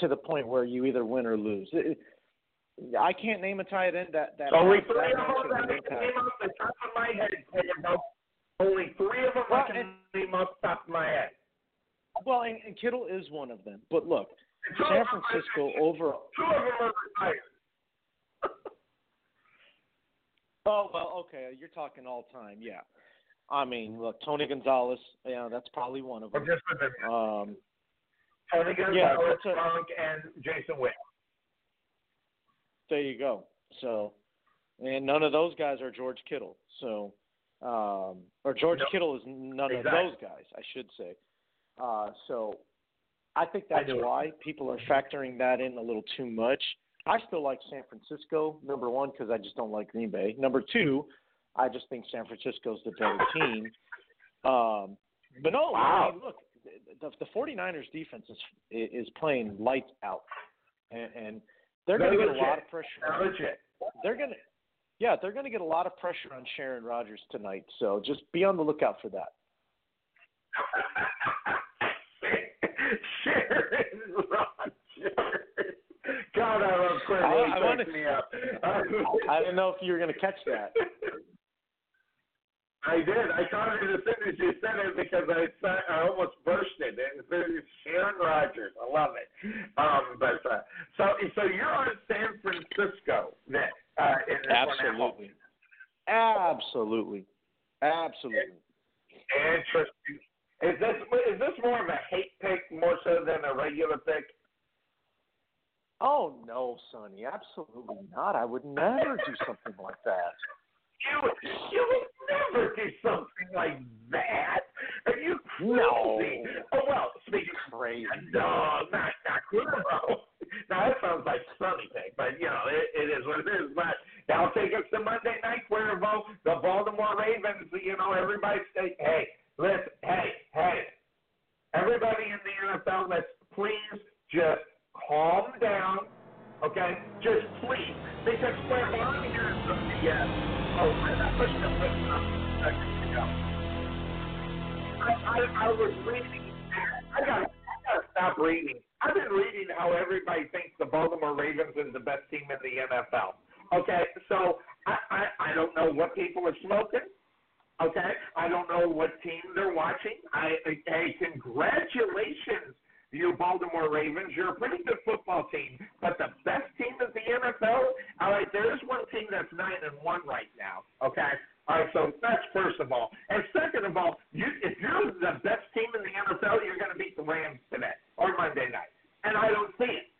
[0.00, 1.68] to the point where you either win or lose?
[1.72, 1.98] It,
[2.98, 5.60] I can't name a tight end that that only has three that of them of
[5.62, 6.02] an that impact.
[6.02, 7.30] came off the top of my head.
[8.60, 11.30] Only three of them Well, I can and- name off the top of my head.
[12.24, 13.80] Well, and, and Kittle is one of them.
[13.90, 14.28] But look,
[14.78, 16.12] San Francisco over.
[16.36, 17.40] Two of them are retired.
[20.66, 21.50] Oh well, okay.
[21.58, 22.80] You're talking all time, yeah.
[23.50, 26.46] I mean, look, Tony Gonzalez, yeah, that's probably one of them.
[26.46, 27.56] just with the Um,
[28.52, 28.86] Tony Yeah,
[29.16, 30.94] Gonzalez, that's a- and Jason Witt.
[32.88, 33.46] there you go.
[33.80, 34.14] So,
[34.82, 36.56] and none of those guys are George Kittle.
[36.80, 37.12] So,
[37.60, 38.86] um, or George No.
[38.90, 40.00] Kittle is none Exactly.
[40.06, 41.14] of those guys, I should say.
[41.78, 42.58] Uh, so,
[43.36, 43.96] I think that's it.
[44.02, 46.62] why people are factoring that in a little too much.
[47.06, 50.34] I still like San Francisco, number one, because I just don't like Green Bay.
[50.38, 51.06] Number two,
[51.56, 53.70] I just think San Francisco's the better team.
[54.44, 54.96] Um,
[55.42, 56.36] but no, I mean, look,
[57.00, 58.36] the, the 49ers defense is
[58.70, 60.22] is playing lights out,
[60.90, 61.40] and, and
[61.86, 63.34] they're going to get a lot of pressure.
[63.38, 63.56] They're.
[64.02, 64.36] They're going to,
[64.98, 67.64] yeah, they're going to get a lot of pressure on Sharon Rogers tonight.
[67.78, 69.32] So just be on the lookout for that.
[73.24, 73.84] Sharon
[74.30, 74.73] Rodgers.
[76.36, 77.22] God, I love Quinn.
[77.22, 78.32] I- I wanted- me up.
[79.28, 80.72] I didn't know if you were going to catch that.
[82.86, 83.30] I did.
[83.32, 85.48] I caught it as soon as you said it because I
[85.90, 86.98] I almost bursted.
[86.98, 88.72] And it's Sharon Rogers.
[88.76, 89.28] I love it.
[89.78, 90.60] Um, but uh,
[90.98, 95.12] so so you're on San Francisco then uh, in this one at home.
[95.16, 95.30] Absolutely.
[96.08, 97.24] Absolutely.
[97.80, 98.60] Absolutely.
[99.32, 100.20] Interesting.
[100.60, 100.96] Is this
[101.32, 104.24] is this more of a hate pick more so than a regular pick?
[106.00, 108.34] Oh no, Sonny, absolutely not.
[108.36, 110.34] I would never do something like that.
[111.04, 111.32] You would
[111.70, 113.78] you would never do something like
[114.10, 114.60] that.
[115.06, 116.42] Are you oh, crazy?
[116.42, 116.60] No.
[116.72, 118.06] Oh well, speaking Crazy.
[118.32, 120.16] no, not not Cuervo.
[120.70, 123.74] Now that sounds like Sonny pick, but you know it, it is what it is.
[123.74, 123.98] But
[124.28, 126.22] that'll take us to Monday night Cuervo.
[126.44, 127.68] The Baltimore Ravens.
[127.72, 129.26] You know everybody say, hey,
[129.58, 130.84] listen, hey, hey,
[131.74, 133.98] everybody in the NFL, let's please
[134.30, 134.62] just
[134.94, 135.98] calm down.
[136.64, 140.24] Okay, just please, because Cuervo, I'm hearing some yes.
[140.80, 142.22] Oh, I, I, let's just let's not
[142.64, 143.24] second ago.
[145.04, 146.50] I, I, I was reading.
[147.14, 148.80] I gotta I gotta stop reading.
[149.02, 152.88] I've been reading how everybody thinks the Baltimore Ravens is the best team in the
[152.88, 153.36] NFL.
[153.76, 157.04] Okay, so I, I, I don't know what people are smoking.
[157.82, 160.16] Okay, I don't know what team they're watching.
[160.32, 160.54] I,
[160.86, 162.72] hey, congratulations,
[163.14, 164.34] you Baltimore Ravens.
[164.34, 167.94] You're a pretty good football team, but the best team in the NFL.
[168.20, 170.82] All right, there is one team that's nine and one right now.
[171.06, 171.32] Okay,
[171.66, 173.10] all right, so that's first of all.
[173.30, 176.92] And second of all, you, if you're the best team in the NFL, you're going
[176.92, 178.92] to beat the Rams today or Monday night.
[179.24, 180.12] And I don't see it.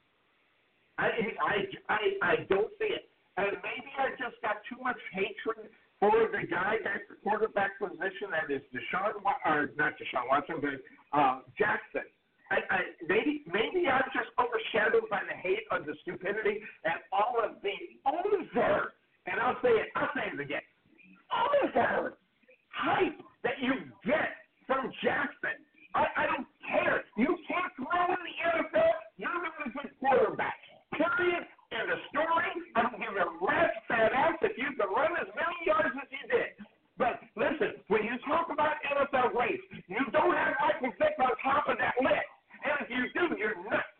[0.97, 1.10] I,
[1.42, 1.55] I,
[1.90, 3.10] I, I don't see it.
[3.36, 5.68] And maybe I just got too much hatred
[6.00, 10.81] for the guy at the quarterback position that is Deshaun, or not Deshaun Watson, but
[11.12, 12.08] uh, Jackson.
[12.50, 17.40] I, I, maybe maybe I'm just overshadowed by the hate of the stupidity and all
[17.42, 18.92] of the over,
[19.26, 20.64] and I'll say it, I'll say it again,
[21.32, 22.18] over
[22.74, 23.73] hype that you
[24.05, 24.34] get
[24.66, 25.56] from Jackson.
[25.94, 27.06] I, I don't care.
[27.16, 28.94] You can't throw in the NFL.
[29.16, 30.58] You're not a good quarterback.
[30.90, 31.47] Period.
[31.74, 35.31] And the story, I don't give a rat's fat ass if you can run as
[35.34, 36.55] many yards as you did.
[36.98, 41.66] But listen, when you talk about NFL race, you don't have Michael Vick on top
[41.66, 42.31] of that list.
[42.62, 43.90] And if you do, you're nuts.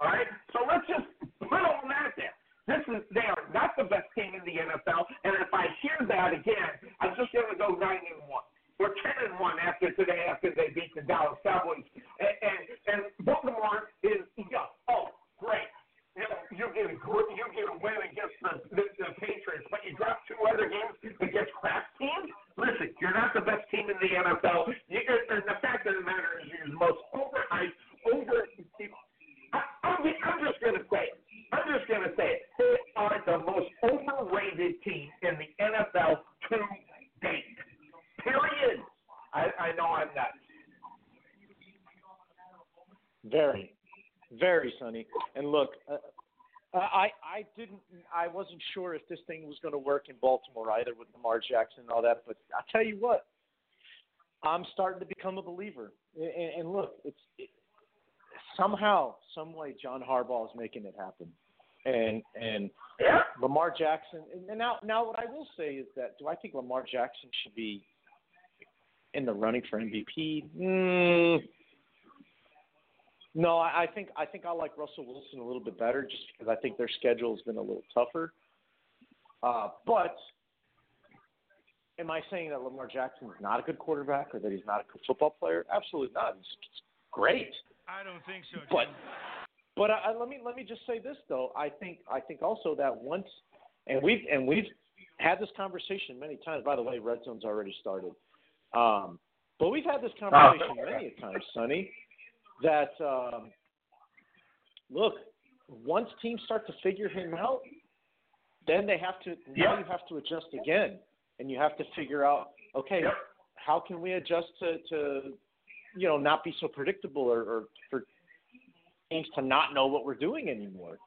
[0.00, 0.28] All right?
[0.52, 1.04] So let's just
[1.44, 2.32] put all that there.
[2.68, 6.06] This is they are not the best team in the NFL, and if I hear
[6.06, 6.72] that again,
[7.04, 8.44] I'm just going to go nine and one.
[8.80, 13.00] We're ten and one after today, after they beat the Dallas Cowboys, and and, and
[13.28, 15.68] Baltimore is yeah, oh great.
[16.16, 19.68] You know, you get a gr- you get a win against the, the the Patriots,
[19.68, 22.32] but you drop two other games against crap teams.
[22.56, 24.72] Listen, you're not the best team in the NFL.
[24.88, 27.76] You, and the fact of the matter is, you're the most overhyped,
[28.16, 28.48] over.
[29.52, 31.20] I, I'm, I'm just going to say it.
[31.52, 32.42] I'm just going to say it.
[32.58, 36.20] They are the most overrated team in the NFL
[36.50, 36.56] to
[37.22, 37.44] date.
[38.22, 38.80] Period.
[39.32, 40.38] I, I know I'm nuts.
[43.24, 43.72] Very,
[44.38, 45.06] very sunny.
[45.34, 45.96] And look, uh,
[46.72, 47.80] I I didn't
[48.14, 51.40] I wasn't sure if this thing was going to work in Baltimore either with Lamar
[51.40, 52.22] Jackson and all that.
[52.26, 53.26] But I tell you what,
[54.42, 55.92] I'm starting to become a believer.
[56.16, 57.50] And, and look, it's it,
[58.56, 61.28] somehow, some way, John Harbaugh is making it happen.
[61.84, 62.70] And and.
[63.40, 64.20] Lamar Jackson.
[64.48, 67.54] And now now what I will say is that do I think Lamar Jackson should
[67.54, 67.84] be
[69.14, 70.44] in the running for MVP?
[70.58, 71.42] Mm,
[73.34, 76.22] no, I I think I think I like Russell Wilson a little bit better just
[76.32, 78.32] because I think their schedule has been a little tougher.
[79.42, 80.16] Uh, but
[82.00, 84.80] am I saying that Lamar Jackson is not a good quarterback or that he's not
[84.80, 85.66] a good football player?
[85.72, 86.34] Absolutely not.
[86.36, 87.52] He's, he's great.
[87.88, 88.58] I don't think so.
[88.58, 88.66] Jim.
[88.70, 88.86] But
[89.76, 91.52] but I, I, let me let me just say this though.
[91.56, 93.26] I think I think also that once
[93.86, 94.66] and we've and we've
[95.18, 96.64] had this conversation many times.
[96.64, 98.12] By the way, Red Zone's already started.
[98.74, 99.18] Um,
[99.58, 101.90] but we've had this conversation many a times, Sonny
[102.62, 103.50] that um,
[104.90, 105.14] look,
[105.68, 107.60] once teams start to figure him out,
[108.66, 110.98] then they have to now you have to adjust again,
[111.40, 113.14] and you have to figure out okay, Yep.
[113.56, 115.32] how can we adjust to to
[115.96, 118.04] you know not be so predictable or, or for
[119.10, 120.98] teams to not know what we're doing anymore.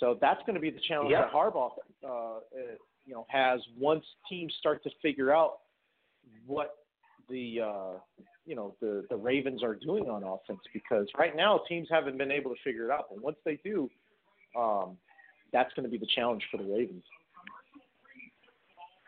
[0.00, 1.26] So that's going to be the challenge Yep.
[1.26, 1.70] that Harbaugh
[2.02, 2.40] uh, uh,
[3.04, 5.58] you know has once teams start to figure out
[6.46, 6.76] what
[7.28, 7.98] the uh,
[8.46, 12.32] you know the the Ravens are doing on offense because right now teams haven't been
[12.32, 13.88] able to figure it out, but once they do,
[14.58, 14.96] um,
[15.52, 17.04] that's going to be the challenge for the Ravens.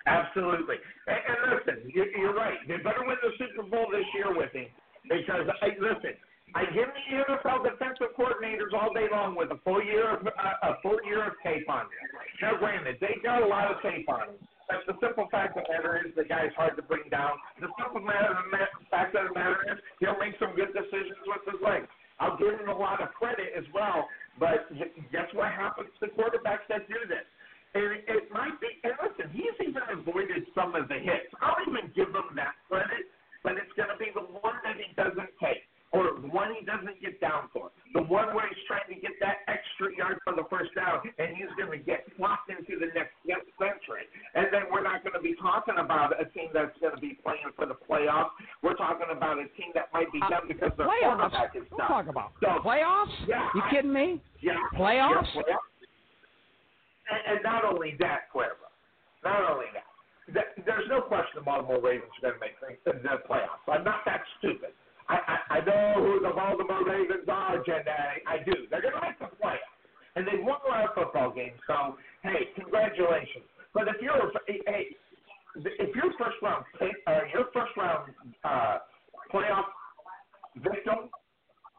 [0.06, 0.76] Absolutely.
[1.06, 2.58] And, and listen, you, you're right.
[2.66, 4.66] They better win the Super Bowl this year with him
[5.06, 6.18] because, I, listen,
[6.54, 10.68] I give the NFL defensive coordinators all day long with a full year of uh,
[10.68, 12.04] a full year of tape on them.
[12.42, 14.40] Now, granted, they got a lot of tape on them.
[14.68, 17.36] But the simple fact of the matter is, the guy's hard to bring down.
[17.60, 21.44] The simple matter, the fact of the matter is, he'll make some good decisions with
[21.44, 21.88] his legs.
[22.20, 24.08] I'll give him a lot of credit as well.
[24.38, 24.68] But
[25.12, 27.26] guess what happens to quarterbacks that do this?
[27.74, 31.32] And it, it might be, and listen, he's even avoided some of the hits.
[31.40, 33.08] I'll even give him that credit,
[33.42, 36.64] but it's going to be the one that he doesn't take or the one he
[36.64, 37.68] doesn't get down for.
[37.92, 41.36] The one where he's trying to get that extra yard for the first down, and
[41.36, 43.12] he's going to get flopped into the next
[43.60, 44.08] century.
[44.32, 47.20] And then we're not going to be talking about a team that's going to be
[47.20, 48.32] playing for the playoffs.
[48.64, 51.28] We're talking about a team that might be uh, done because their playoffs.
[51.28, 51.88] quarterback is done.
[51.88, 53.12] talk about So, playoffs?
[53.28, 54.20] Yeah, you I- kidding me?
[54.40, 54.56] Yeah.
[54.72, 55.28] Playoffs?
[55.36, 55.71] Yeah, playoffs.
[57.12, 58.72] And, and not only that, Cuervo,
[59.22, 59.84] not only that,
[60.32, 63.60] th- there's no question the Baltimore Ravens are going to make the, the playoffs.
[63.68, 64.72] I'm not that stupid.
[65.08, 67.84] I, I, I know who the Baltimore Ravens are, Jen.
[67.84, 68.64] I, I do.
[68.70, 69.76] They're going to make the playoffs.
[70.16, 71.58] And they won of football games.
[71.66, 73.44] So, hey, congratulations.
[73.74, 74.96] But if you're, hey,
[75.56, 78.12] if your first round pick, uh, your first round
[78.44, 78.78] uh,
[79.32, 79.64] playoff
[80.56, 81.08] victim,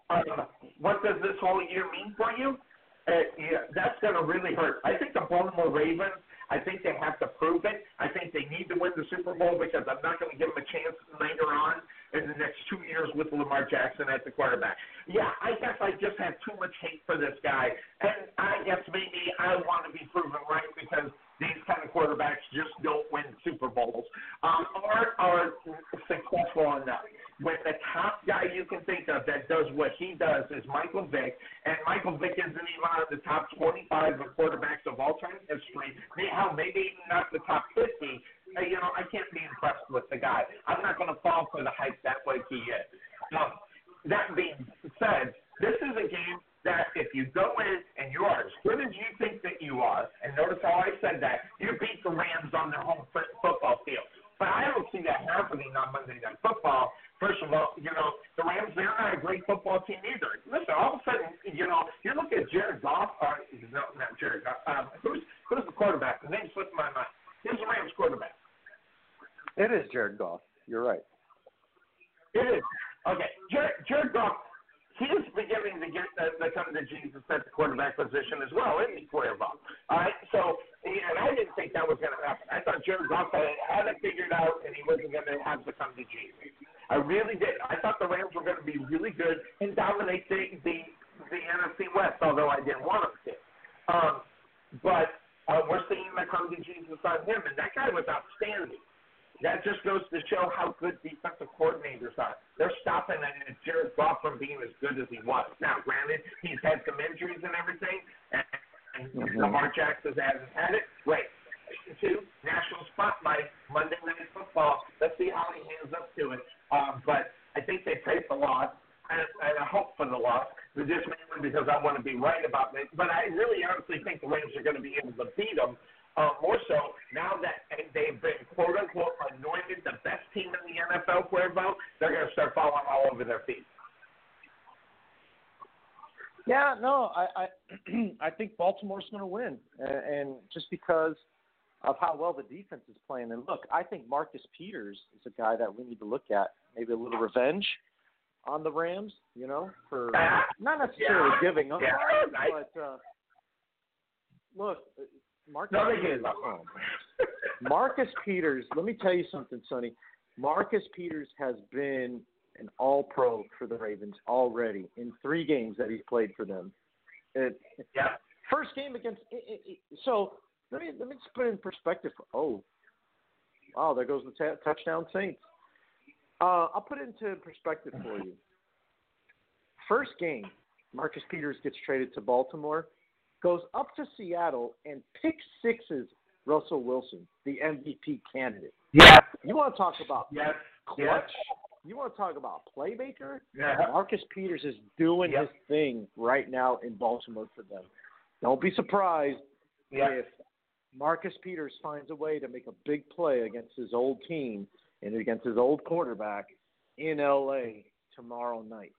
[0.09, 0.45] uh,
[0.79, 2.57] what does this whole year mean for you?
[3.03, 4.79] Uh, yeah, that's going to really hurt.
[4.85, 6.23] I think the Baltimore Ravens.
[6.51, 7.83] I think they have to prove it.
[7.97, 10.53] I think they need to win the Super Bowl because I'm not going to give
[10.53, 11.81] them a chance later on
[12.13, 14.77] in the next two years with Lamar Jackson at the quarterback.
[15.07, 17.73] Yeah, I guess I just have too much hate for this guy,
[18.05, 21.09] and I guess maybe I want to be proven right because
[21.43, 24.07] these kind of quarterbacks just don't win Super Bowls
[24.41, 25.59] um, or are
[25.91, 27.03] successful enough.
[27.41, 31.03] When the top guy you can think of that does what he does is Michael
[31.03, 35.41] Vick, and Michael Vick isn't even on the top 25 of quarterbacks of all time
[35.51, 35.91] history.
[36.31, 37.89] Hell, maybe even not the top 50.
[37.91, 40.45] Uh, you know, I can't be impressed with the guy.
[40.67, 42.87] I'm not going to fall for the hype that way he is.
[43.35, 43.57] Um,
[44.05, 44.61] that being
[45.01, 48.79] said, this is a game that if you go in and you are as good
[48.79, 52.11] as you think that you are, and notice how I said that, you beat the
[52.11, 54.07] Rams on their home football field.
[54.39, 56.91] But I don't see that happening on Monday Night Football.
[57.19, 60.43] First of all, you know, the Rams, they're not a great football team either.
[60.49, 63.39] Listen, all of a sudden, you know, you look at Jared Goff, or,
[63.71, 66.23] no, not Jared Goff, um, who's, who's the quarterback?
[66.23, 67.07] The name slipped my mind.
[67.47, 68.35] Who's the Rams quarterback?
[69.55, 70.41] It is Jared Goff.
[70.67, 71.03] You're right.
[72.33, 72.63] It is.
[73.07, 73.29] Okay.
[73.51, 74.33] Jared, Jared Goff,
[75.01, 78.53] he is beginning to get the, the come to Jesus at the quarterback position as
[78.53, 79.57] well, isn't he, Cuervo?
[79.89, 80.13] All right.
[80.29, 82.45] So, and I didn't think that was going to happen.
[82.53, 85.73] I thought Jared Goff had, it figured out and he wasn't going to have to
[85.73, 86.53] come to Jesus.
[86.93, 87.57] I really did.
[87.65, 90.85] I thought the Rams were going to be really good and dominate the, the,
[91.33, 93.33] the NFC West, although I didn't want them to.
[93.89, 94.15] Um,
[94.85, 95.09] but
[95.49, 98.83] uh, we're seeing the come to Jesus on him, and that guy was outstanding.
[99.41, 102.37] That just goes to show how good defensive coordinators are.
[102.57, 103.17] They're stopping
[103.65, 105.49] Jared Goff from being as good as he was.
[105.59, 107.99] Now, granted, he's had some injuries and everything,
[108.31, 108.45] and,
[108.95, 109.41] and Mhm.
[109.41, 110.87] Lamar Jackson hasn't had it.
[111.03, 111.25] Great.
[111.99, 114.85] Two, national spotlight, Monday Night Football.
[115.01, 116.39] Let's see how he hands up to it.
[116.71, 118.69] Um, but I think they paid the loss,
[119.09, 122.15] and, and I hope for the loss, but just mainly because I want to be
[122.15, 122.87] right about it.
[122.95, 125.77] But I really honestly think the Rams are going to be able to beat them.
[126.15, 126.75] Uh, more so
[127.13, 132.11] now that they've been quote unquote anointed the best team in the NFL, Cuervo, they're
[132.13, 133.65] going to start falling all over their feet.
[136.45, 137.47] Yeah, no, I I,
[138.21, 141.15] I think Baltimore's going to win, and, and just because
[141.83, 143.31] of how well the defense is playing.
[143.31, 146.47] And look, I think Marcus Peters is a guy that we need to look at.
[146.77, 147.65] Maybe a little revenge
[148.45, 150.11] on the Rams, you know, for
[150.59, 151.49] not necessarily Yeah.
[151.49, 152.51] giving up, Yeah, on it, right.
[152.73, 152.97] but uh,
[154.57, 154.77] look,
[155.51, 156.17] Marcus No, they Peters.
[156.17, 156.35] gave up.
[157.61, 159.93] Marcus Peters, let me tell you something, Sonny.
[160.37, 162.21] Marcus Peters has been
[162.59, 166.71] an all pro for the Ravens already in three games that he's played for them.
[167.35, 167.59] It,
[167.95, 168.09] yeah.
[168.51, 170.33] First game against it, it, so
[170.71, 172.11] let me let me just put it in perspective.
[172.33, 172.63] Oh,
[173.75, 175.39] wow, there goes the ta- touchdown Saints.
[176.41, 178.33] Uh, I'll put it into perspective for you.
[179.87, 180.45] First game,
[180.93, 182.87] Marcus Peters gets traded to Baltimore,
[183.43, 186.07] goes up to Seattle and pick sixes
[186.45, 188.73] Russell Wilson, the MVP candidate.
[188.93, 189.19] Yeah.
[189.43, 190.55] You want to talk about Yes.
[190.85, 191.29] clutch?
[191.85, 193.41] You want to talk about playmaker?
[193.53, 193.75] Yeah.
[193.91, 195.51] Marcus Peters is doing Yep.
[195.51, 197.83] his thing right now in Baltimore for them.
[198.41, 199.41] Don't be surprised
[199.91, 200.09] Yeah.
[200.09, 200.25] if
[200.95, 204.67] Marcus Peters finds a way to make a big play against his old team
[205.01, 206.55] and against his old quarterback
[206.97, 207.83] in LA
[208.15, 208.93] tomorrow night.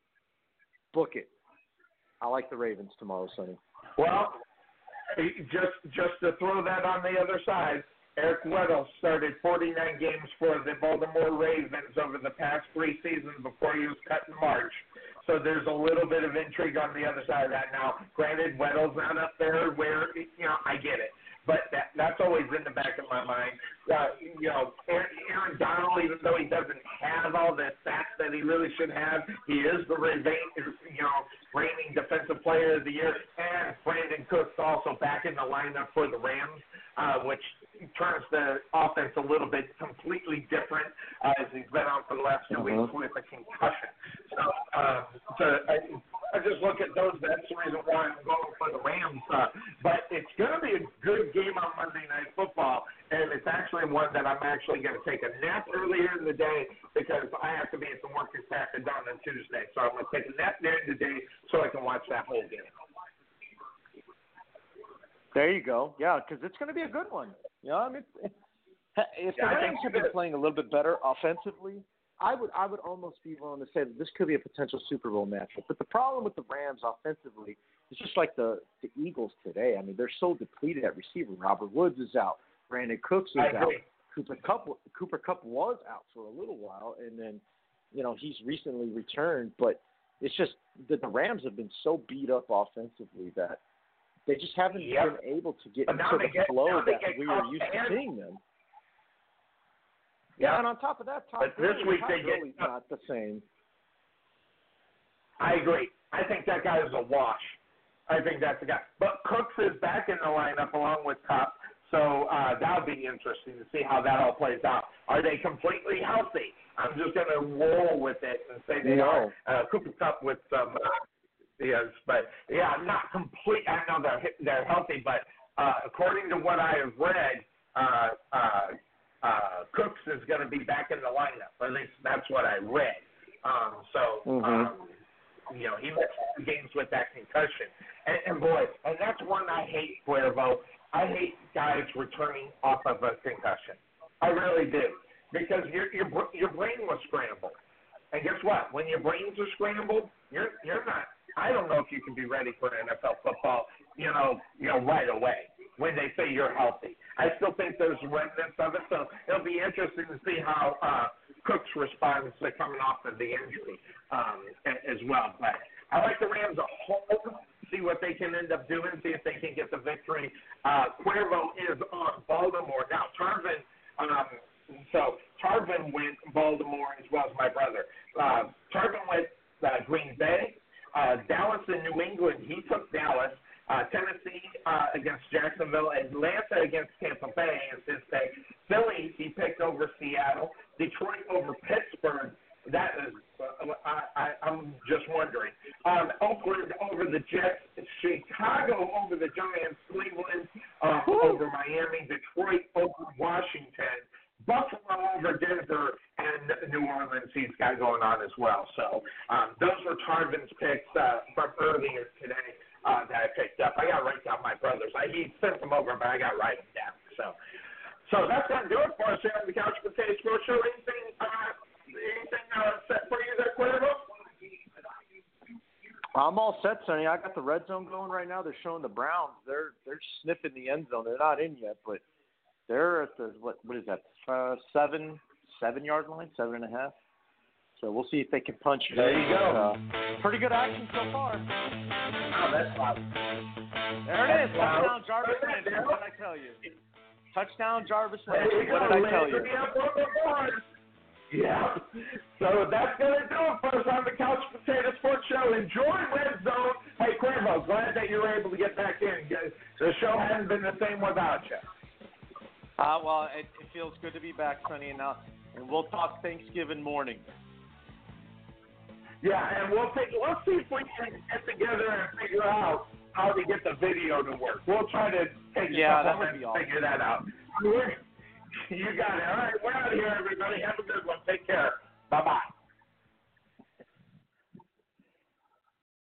[0.93, 1.31] Book it.
[2.21, 3.59] I like the Ravens tomorrow, Sonny.
[3.99, 4.35] Well,
[5.51, 7.85] just just to throw that on the other side,
[8.17, 13.75] Eric Weddle started 49 games for the Baltimore Ravens over the past three seasons before
[13.75, 14.73] he was cut in March.
[15.27, 17.73] So there's a little bit of intrigue on the other side of that.
[17.73, 21.11] Now, granted, Weddle's not up there where you know I get it,
[21.47, 23.59] but that that's always in the back of my mind.
[23.85, 28.41] Uh, you know, Aaron, Donald, even though he doesn't have all the stats that he
[28.41, 31.21] really should have, he is the reigning, you know,
[31.55, 36.09] reigning defensive player of the year, and Brandin Cooks also back in the lineup for
[36.09, 36.61] the Rams,
[36.97, 37.43] uh, which
[37.99, 40.89] turns the offense a little bit completely different
[41.25, 43.91] uh, as he's been out for the last 2 weeks with a concussion.
[44.33, 44.43] So,
[44.75, 45.01] uh,
[45.39, 45.77] so I,
[46.35, 47.15] I just look at those.
[47.23, 49.23] That's the reason why I'm going for the Rams.
[49.31, 53.47] Uh, but it's going to be a good game on Monday Night Football, and it's
[53.47, 57.29] actually one that I'm actually going to take a nap earlier in the day because
[57.43, 59.69] I have to be at the work at Sack and Dawn on Tuesday.
[59.75, 61.21] So I'm going to take a nap during the day
[61.53, 62.65] so I can watch that whole game.
[65.35, 65.95] There you go.
[65.99, 67.29] Yeah, because it's going to be a good one.
[67.63, 70.97] You know, I mean, if the Yeah, Rams had been playing a little bit better
[71.05, 71.83] offensively,
[72.21, 74.81] I would I would almost be willing to say that this could be a potential
[74.89, 75.65] Super Bowl matchup.
[75.67, 77.57] But the problem with the Rams offensively
[77.91, 79.77] is just like the the Eagles today.
[79.79, 81.33] I mean, they're so depleted at receiver.
[81.37, 82.39] Robert Woods is out.
[82.71, 83.73] Brandin Cooks is I out.
[84.15, 87.41] Cooper Kupp Cooper Kupp was out for a little while, and then
[87.93, 89.53] you know he's recently returned.
[89.59, 89.81] But
[90.21, 90.53] it's just
[90.89, 93.59] that the Rams have been so beat up offensively that
[94.27, 95.21] they just haven't Yep.
[95.23, 98.39] been able to get into the get- flow that we are used to seeing them.
[100.39, 102.99] Yeah, and on top of that, Todd But this week Todd they get- not the
[103.09, 103.43] same.
[105.41, 105.91] I agree.
[106.13, 107.43] I think that guy is a wash.
[108.09, 108.81] I think that's the guy.
[108.99, 111.59] But Cooks is back in the lineup along with Kupp,
[111.95, 114.85] so uh, that'll be interesting to see how that all plays out.
[115.07, 116.51] Are they completely healthy?
[116.77, 119.09] I'm just going to roll with it and say they No.
[119.09, 119.35] are.
[119.47, 120.89] Uh, Cooper Kupp with some, uh,
[121.61, 123.63] yes, but yeah, not complete.
[123.69, 125.21] I know they're they're healthy, but
[125.57, 127.45] uh, according to what I have read,
[127.77, 128.67] uh, uh,
[129.23, 131.55] uh, Cooks is going to be back in the lineup.
[131.65, 132.97] At least that's what I read.
[133.45, 134.23] Um, so.
[134.27, 134.45] Mhm.
[134.45, 134.89] Um,
[135.55, 137.69] you know, he missed games with that concussion.
[138.07, 140.57] And, and boy, and that's one I hate, Cuervo.
[140.95, 143.77] I hate guys returning off of a concussion.
[144.23, 144.95] I really do.
[145.33, 147.59] Because your your your brain was scrambled.
[148.13, 148.73] And guess what?
[148.73, 152.27] When your brains are scrambled, you're you're not I don't know if you can be
[152.27, 153.67] ready for NFL football,
[153.97, 156.97] you know, you know, right away when they say you're healthy.
[157.19, 161.07] I still think there's remnants of it, so it'll be interesting to see how uh,
[161.45, 163.79] Cooks responds to coming off of the injury
[164.11, 165.35] um, as well.
[165.41, 165.59] But
[165.95, 167.39] I like the Rams at home.
[167.71, 168.91] See what they can end up doing.
[169.03, 170.31] See if they can get the victory.
[170.65, 173.15] Uh, Cuervo is on Baltimore now.
[173.15, 173.63] Tarvin.
[174.03, 174.27] Um,
[174.91, 177.87] so Tarvin went Baltimore as well as my brother.
[178.19, 179.27] Uh, Tarvin went
[179.63, 180.59] uh, Green Bay.
[180.95, 182.43] Uh, Dallas and New England.
[182.47, 183.33] He took Dallas.
[183.69, 188.29] Uh, Tennessee uh, against Jacksonville, Atlanta against Tampa Bay is his pick.
[188.69, 190.51] Philly, he picked over Seattle.
[190.79, 192.33] Detroit over Pittsburgh.
[192.73, 195.53] That is, uh, I, I, I'm just wondering.
[195.85, 197.61] Um, Oakland over the Jets.
[198.01, 199.77] Chicago over the Giants.
[199.93, 200.49] Cleveland
[200.81, 202.09] uh, over Miami.
[202.09, 204.01] Detroit over Washington.
[204.47, 207.33] Buffalo over Denver and New Orleans.
[207.33, 208.69] He's got going on as well.
[208.77, 209.01] So
[209.33, 212.49] um, those were Tarvin's picks uh, from earlier today
[212.85, 213.73] uh, that I picked up.
[213.81, 214.93] I got to write down my brothers.
[214.93, 216.95] I, he sent them over, but I got to write them down.
[217.17, 217.33] So,
[218.13, 220.61] so that's gonna do it for us here on the Couch Potato Sports Show.
[220.61, 221.57] Anything, uh,
[222.01, 223.89] anything uh, set for you there, Cuervo?
[226.17, 227.07] I'm all set, Sonny.
[227.07, 228.41] I got the red zone going right now.
[228.41, 229.33] They're showing the Browns.
[229.47, 231.05] They're they're sniffing the end zone.
[231.05, 231.99] They're not in yet, but
[232.69, 234.03] they're at the what what is that?
[234.29, 235.19] Uh, seven
[235.61, 236.93] seven yard line, seven and a half.
[237.81, 238.97] So we'll see if they can punch it.
[238.97, 239.75] There you go.
[239.75, 241.35] Uh, pretty good action so far.
[241.35, 243.13] Oh, that's awesome.
[244.07, 244.57] There it is.
[244.57, 244.83] Wow.
[244.83, 245.75] Touchdown Jarvis Landry.
[245.85, 246.51] What did I tell you?
[247.35, 248.71] Touchdown Jarvis Landry.
[248.71, 249.43] What did I tell you?
[251.35, 251.75] Yeah.
[252.39, 255.55] So that's going to do it for us on the Couch Potato Sports Show.
[255.55, 256.79] Enjoy Red Zone.
[256.99, 259.29] Hey, Cuervo, glad that you were able to get back in.
[259.81, 261.59] The show hasn't been the same without you.
[262.79, 265.19] Uh, well, it, it feels good to be back, Sonny, and now
[265.57, 267.19] and we'll talk Thanksgiving morning.
[269.23, 273.33] Yeah, and we'll take, let's see if we can get together and figure out how
[273.33, 274.61] to get the video to work.
[274.67, 276.63] We'll try to take Yeah, that would be awesome.
[276.63, 277.25] figure that out.
[277.63, 277.95] We're,
[278.71, 279.25] you got it.
[279.29, 280.63] All right, we're out of here, everybody.
[280.63, 281.19] Have a good one.
[281.29, 281.73] Take care.
[282.11, 282.54] Bye bye.